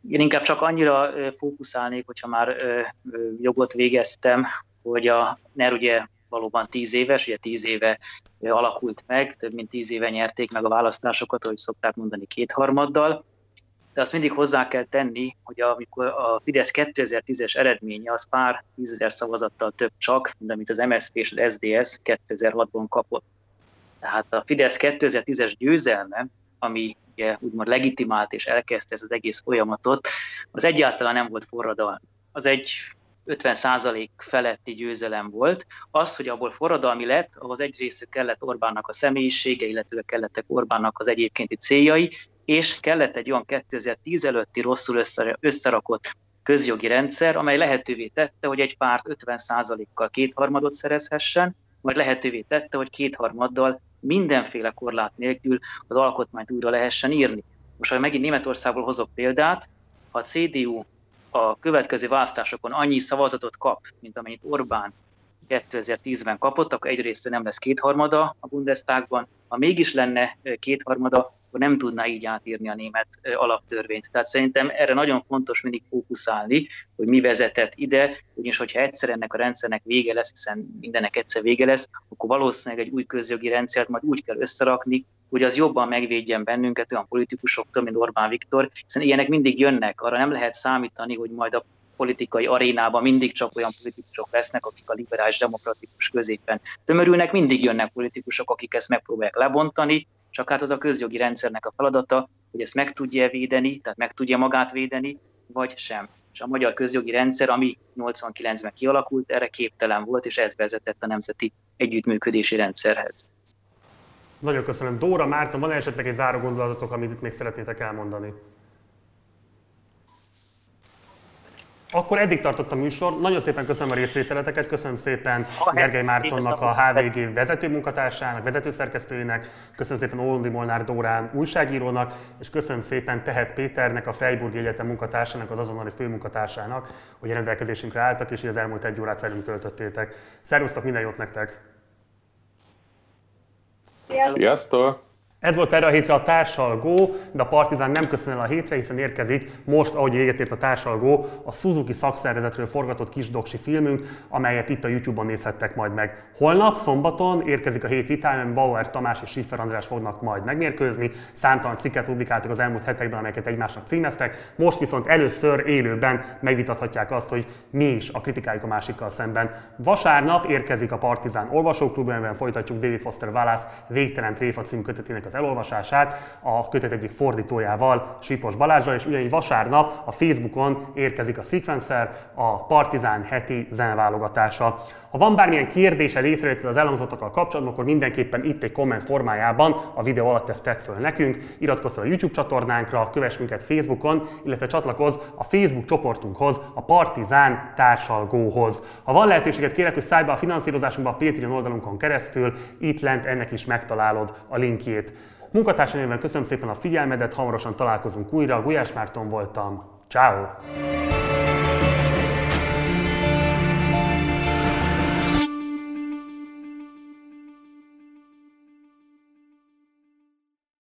Én 0.09 0.19
inkább 0.19 0.41
csak 0.41 0.61
annyira 0.61 1.13
fókuszálnék, 1.37 2.05
hogyha 2.05 2.27
már 2.27 2.55
jogot 3.41 3.73
végeztem, 3.73 4.45
hogy 4.83 5.07
a 5.07 5.39
NER 5.53 5.73
ugye 5.73 6.05
valóban 6.29 6.67
tíz 6.69 6.93
éves, 6.93 7.27
ugye 7.27 7.37
tíz 7.37 7.65
éve 7.65 7.99
alakult 8.39 9.03
meg, 9.07 9.35
több 9.35 9.53
mint 9.53 9.69
tíz 9.69 9.91
éve 9.91 10.09
nyerték 10.09 10.51
meg 10.51 10.65
a 10.65 10.69
választásokat, 10.69 11.45
ahogy 11.45 11.57
szokták 11.57 11.95
mondani, 11.95 12.25
kétharmaddal, 12.25 13.25
de 13.93 14.01
azt 14.01 14.11
mindig 14.11 14.31
hozzá 14.31 14.67
kell 14.67 14.85
tenni, 14.85 15.35
hogy 15.43 15.61
amikor 15.61 16.05
a 16.05 16.41
Fidesz 16.43 16.71
2010-es 16.73 17.55
eredménye 17.55 18.11
az 18.11 18.29
pár 18.29 18.63
tízezer 18.75 19.11
szavazattal 19.11 19.71
több 19.71 19.91
csak, 19.97 20.33
mint 20.37 20.51
amit 20.51 20.69
az 20.69 20.77
MSZP 20.77 21.15
és 21.15 21.31
az 21.31 21.53
SDS 21.53 21.99
2006-ban 22.03 22.85
kapott. 22.89 23.23
Tehát 23.99 24.25
a 24.29 24.43
Fidesz 24.45 24.77
2010-es 24.79 25.53
győzelme, 25.57 26.27
ami 26.59 26.97
ugye 27.13 27.37
úgymond 27.39 27.67
legitimált 27.67 28.33
és 28.33 28.45
elkezdte 28.45 28.95
ez 28.95 29.01
az 29.01 29.11
egész 29.11 29.41
folyamatot, 29.41 30.07
az 30.51 30.63
egyáltalán 30.63 31.13
nem 31.13 31.27
volt 31.27 31.45
forradalmi. 31.45 32.05
Az 32.31 32.45
egy 32.45 32.71
50% 33.25 34.09
feletti 34.17 34.73
győzelem 34.73 35.29
volt. 35.29 35.65
Az, 35.91 36.15
hogy 36.15 36.27
abból 36.27 36.51
forradalmi 36.51 37.05
lett, 37.05 37.31
ahhoz 37.35 37.59
egyrészt 37.59 38.07
kellett 38.09 38.43
Orbánnak 38.43 38.87
a 38.87 38.93
személyisége, 38.93 39.65
illetve 39.65 40.01
kellettek 40.01 40.43
Orbánnak 40.47 40.99
az 40.99 41.07
egyébkénti 41.07 41.55
céljai, 41.55 42.11
és 42.45 42.79
kellett 42.79 43.15
egy 43.15 43.31
olyan 43.31 43.45
2010 43.45 44.25
előtti 44.25 44.61
rosszul 44.61 45.01
összerakott 45.39 46.15
közjogi 46.43 46.87
rendszer, 46.87 47.35
amely 47.35 47.57
lehetővé 47.57 48.07
tette, 48.07 48.47
hogy 48.47 48.59
egy 48.59 48.77
párt 48.77 49.05
50%-kal 49.07 50.09
kétharmadot 50.09 50.73
szerezhessen, 50.73 51.55
majd 51.81 51.97
lehetővé 51.97 52.41
tette, 52.41 52.77
hogy 52.77 52.89
kétharmaddal 52.89 53.81
mindenféle 53.99 54.69
korlát 54.69 55.11
nélkül 55.15 55.57
az 55.87 55.95
alkotmányt 55.95 56.51
újra 56.51 56.69
lehessen 56.69 57.11
írni. 57.11 57.43
Most, 57.77 57.91
ha 57.91 57.99
megint 57.99 58.23
Németországból 58.23 58.83
hozok 58.83 59.09
példát, 59.15 59.69
ha 60.11 60.19
a 60.19 60.23
CDU 60.23 60.83
a 61.29 61.59
következő 61.59 62.07
választásokon 62.07 62.71
annyi 62.71 62.99
szavazatot 62.99 63.57
kap, 63.57 63.79
mint 63.99 64.17
amennyit 64.17 64.41
Orbán 64.43 64.93
2010-ben 65.49 66.37
kapott, 66.37 66.73
akkor 66.73 66.91
egyrészt 66.91 67.29
nem 67.29 67.43
lesz 67.43 67.57
kétharmada 67.57 68.35
a 68.39 68.47
Bundestagban, 68.47 69.27
ha 69.47 69.57
mégis 69.57 69.93
lenne 69.93 70.37
kétharmada, 70.59 71.33
akkor 71.51 71.67
nem 71.67 71.77
tudná 71.77 72.05
így 72.05 72.25
átírni 72.25 72.69
a 72.69 72.75
német 72.75 73.07
alaptörvényt. 73.33 74.11
Tehát 74.11 74.27
szerintem 74.27 74.69
erre 74.77 74.93
nagyon 74.93 75.23
fontos 75.27 75.61
mindig 75.61 75.81
fókuszálni, 75.89 76.67
hogy 76.95 77.09
mi 77.09 77.21
vezetett 77.21 77.71
ide, 77.75 78.17
ugyanis 78.33 78.57
hogyha 78.57 78.79
egyszer 78.79 79.09
ennek 79.09 79.33
a 79.33 79.37
rendszernek 79.37 79.81
vége 79.83 80.13
lesz, 80.13 80.31
hiszen 80.31 80.77
mindennek 80.79 81.15
egyszer 81.15 81.41
vége 81.41 81.65
lesz, 81.65 81.89
akkor 82.09 82.29
valószínűleg 82.29 82.85
egy 82.85 82.93
új 82.93 83.05
közjogi 83.05 83.47
rendszert 83.47 83.87
majd 83.87 84.03
úgy 84.03 84.23
kell 84.23 84.39
összerakni, 84.39 85.05
hogy 85.29 85.43
az 85.43 85.55
jobban 85.55 85.87
megvédjen 85.87 86.43
bennünket 86.43 86.91
olyan 86.91 87.07
politikusoktól, 87.07 87.83
mint 87.83 87.95
Orbán 87.95 88.29
Viktor, 88.29 88.69
hiszen 88.85 89.01
ilyenek 89.01 89.27
mindig 89.27 89.59
jönnek, 89.59 90.01
arra 90.01 90.17
nem 90.17 90.31
lehet 90.31 90.53
számítani, 90.53 91.15
hogy 91.15 91.29
majd 91.29 91.53
a 91.53 91.65
politikai 91.95 92.45
arénában 92.45 93.01
mindig 93.01 93.33
csak 93.33 93.55
olyan 93.55 93.71
politikusok 93.81 94.27
lesznek, 94.31 94.65
akik 94.65 94.89
a 94.89 94.93
liberális 94.93 95.37
demokratikus 95.37 96.09
középen 96.09 96.61
tömörülnek, 96.85 97.31
mindig 97.31 97.63
jönnek 97.63 97.91
politikusok, 97.91 98.49
akik 98.49 98.73
ezt 98.73 98.89
megpróbálják 98.89 99.35
lebontani, 99.35 100.07
csak 100.31 100.49
hát 100.49 100.61
az 100.61 100.71
a 100.71 100.77
közjogi 100.77 101.17
rendszernek 101.17 101.65
a 101.65 101.73
feladata, 101.75 102.29
hogy 102.51 102.61
ezt 102.61 102.75
meg 102.75 102.91
tudja 102.91 103.29
védeni, 103.29 103.79
tehát 103.79 103.97
meg 103.97 104.11
tudja 104.11 104.37
magát 104.37 104.71
védeni, 104.71 105.17
vagy 105.47 105.77
sem. 105.77 106.07
És 106.33 106.41
a 106.41 106.47
magyar 106.47 106.73
közjogi 106.73 107.11
rendszer, 107.11 107.49
ami 107.49 107.77
89-ben 107.97 108.73
kialakult, 108.73 109.31
erre 109.31 109.47
képtelen 109.47 110.03
volt, 110.03 110.25
és 110.25 110.37
ez 110.37 110.55
vezetett 110.55 110.97
a 110.99 111.07
nemzeti 111.07 111.51
együttműködési 111.77 112.55
rendszerhez. 112.55 113.25
Nagyon 114.39 114.63
köszönöm. 114.63 114.99
Dóra, 114.99 115.25
Márton, 115.25 115.59
van 115.59 115.71
esetleg 115.71 116.07
egy 116.07 116.13
záró 116.13 116.39
gondolatotok, 116.39 116.91
amit 116.91 117.11
itt 117.11 117.21
még 117.21 117.31
szeretnétek 117.31 117.79
elmondani? 117.79 118.33
Akkor 121.91 122.19
eddig 122.19 122.39
tartott 122.39 122.71
a 122.71 122.75
műsor. 122.75 123.19
Nagyon 123.19 123.39
szépen 123.39 123.65
köszönöm 123.65 123.91
a 123.91 123.95
részvételeteket, 123.95 124.67
köszönöm 124.67 124.95
szépen 124.95 125.45
Gergely 125.73 126.03
Mártonnak, 126.03 126.61
a 126.61 126.75
HVG 126.81 127.33
vezető 127.33 127.69
munkatársának, 127.69 128.43
vezetőszerkesztőjének, 128.43 129.47
köszönöm 129.75 129.99
szépen 129.99 130.19
Olondi 130.19 130.49
Molnár 130.49 130.83
Dórán 130.83 131.29
újságírónak, 131.33 132.13
és 132.39 132.49
köszönöm 132.49 132.81
szépen 132.81 133.23
Tehet 133.23 133.53
Péternek, 133.53 134.07
a 134.07 134.13
Freiburg 134.13 134.55
Egyetem 134.55 134.87
munkatársának, 134.87 135.51
az 135.51 135.59
azonnali 135.59 135.89
főmunkatársának, 135.95 136.87
hogy 137.19 137.29
rendelkezésünkre 137.29 138.01
álltak, 138.01 138.31
és 138.31 138.39
hogy 138.39 138.49
az 138.49 138.57
elmúlt 138.57 138.83
egy 138.83 138.99
órát 138.99 139.21
velünk 139.21 139.43
töltöttétek. 139.43 140.15
Szervusztok, 140.41 140.83
minden 140.83 141.01
jót 141.01 141.17
nektek! 141.17 141.61
Sziasztok! 144.07 145.10
Ez 145.41 145.55
volt 145.55 145.73
erre 145.73 145.85
a 145.85 145.89
hétre 145.89 146.13
a 146.13 146.21
társalgó, 146.21 147.15
de 147.31 147.41
a 147.41 147.45
Partizán 147.45 147.91
nem 147.91 148.07
köszön 148.07 148.33
el 148.33 148.39
a 148.39 148.45
hétre, 148.45 148.75
hiszen 148.75 148.97
érkezik 148.97 149.51
most, 149.65 149.93
ahogy 149.93 150.11
véget 150.11 150.39
ért 150.39 150.51
a 150.51 150.57
társalgó, 150.57 151.25
a 151.43 151.51
Suzuki 151.51 151.93
szakszervezetről 151.93 152.65
forgatott 152.65 153.09
kis 153.09 153.29
doksi 153.29 153.57
filmünk, 153.57 154.25
amelyet 154.29 154.69
itt 154.69 154.83
a 154.83 154.87
YouTube-on 154.87 155.25
nézhettek 155.25 155.75
majd 155.75 155.93
meg. 155.93 156.25
Holnap, 156.37 156.75
szombaton 156.75 157.47
érkezik 157.47 157.83
a 157.83 157.87
hét 157.87 158.07
vitáján, 158.07 158.53
Bauer 158.53 158.89
Tamás 158.89 159.21
és 159.21 159.29
Schiffer 159.29 159.59
András 159.59 159.85
fognak 159.85 160.21
majd 160.21 160.43
megmérkőzni. 160.43 161.11
Számtalan 161.31 161.77
cikket 161.77 162.05
publikáltak 162.05 162.51
az 162.51 162.59
elmúlt 162.59 162.83
hetekben, 162.83 163.17
amelyeket 163.19 163.47
egymásnak 163.47 163.87
címeztek. 163.87 164.53
Most 164.55 164.79
viszont 164.79 165.07
először 165.07 165.67
élőben 165.67 166.23
megvitathatják 166.39 167.11
azt, 167.11 167.29
hogy 167.29 167.47
mi 167.69 167.85
is 167.85 168.09
a 168.09 168.21
kritikájuk 168.21 168.63
a 168.63 168.67
másikkal 168.67 169.09
szemben. 169.09 169.51
Vasárnap 169.75 170.45
érkezik 170.45 170.91
a 170.91 170.97
Partizán 170.97 171.47
olvasóklub, 171.51 172.09
amiben 172.09 172.33
folytatjuk 172.33 172.79
David 172.79 173.01
Foster 173.01 173.29
Wallace 173.29 173.67
végtelen 173.87 174.33
tréfa 174.33 174.61
című 174.61 174.81
kötetének 174.81 175.29
elolvasását 175.35 176.37
a 176.41 176.69
kötet 176.69 176.91
egyik 176.91 177.11
fordítójával, 177.11 178.17
Sipos 178.21 178.55
Balázsral, 178.55 178.95
és 178.95 179.05
ugyanígy 179.05 179.29
vasárnap 179.29 179.93
a 180.05 180.11
Facebookon 180.11 180.87
érkezik 180.93 181.37
a 181.37 181.41
Sequencer, 181.41 182.11
a 182.33 182.65
Partizán 182.65 183.23
heti 183.23 183.67
zenválogatása. 183.71 184.83
Ha 185.11 185.17
van 185.17 185.35
bármilyen 185.35 185.67
kérdése 185.67 186.25
észrevétel 186.25 186.69
az 186.69 186.77
elhangzottakkal 186.77 187.31
kapcsolatban, 187.31 187.73
akkor 187.73 187.85
mindenképpen 187.85 188.45
itt 188.45 188.63
egy 188.63 188.71
komment 188.71 189.03
formájában 189.03 189.75
a 189.93 190.03
videó 190.03 190.27
alatt 190.27 190.49
ezt 190.49 190.63
tett 190.63 190.81
föl 190.81 190.95
nekünk. 190.95 191.37
Iratkozz 191.59 191.93
fel 191.93 192.03
a 192.03 192.07
YouTube 192.07 192.33
csatornánkra, 192.33 193.09
kövess 193.11 193.37
minket 193.37 193.63
Facebookon, 193.63 194.27
illetve 194.45 194.67
csatlakozz 194.67 195.15
a 195.35 195.43
Facebook 195.43 195.85
csoportunkhoz, 195.85 196.61
a 196.73 196.83
Partizán 196.83 197.71
társalgóhoz. 197.75 198.83
Ha 199.03 199.13
van 199.13 199.27
lehetőséget, 199.27 199.71
kérek, 199.71 199.93
hogy 199.93 200.03
szállj 200.03 200.25
be 200.25 200.31
a 200.31 200.35
finanszírozásunkba 200.35 201.09
a 201.11 201.15
Patreon 201.15 201.51
oldalunkon 201.51 201.97
keresztül, 201.97 202.53
itt 202.79 202.99
lent 202.99 203.25
ennek 203.25 203.51
is 203.51 203.65
megtalálod 203.65 204.33
a 204.47 204.57
linkjét. 204.57 205.13
Munkatársaimban 205.51 206.19
köszönöm 206.19 206.47
szépen 206.47 206.69
a 206.69 206.73
figyelmedet, 206.73 207.33
hamarosan 207.33 207.75
találkozunk 207.75 208.33
újra. 208.33 208.61
Gulyás 208.61 208.93
Márton 208.93 209.27
voltam. 209.27 209.81
Ciao. 210.07 210.45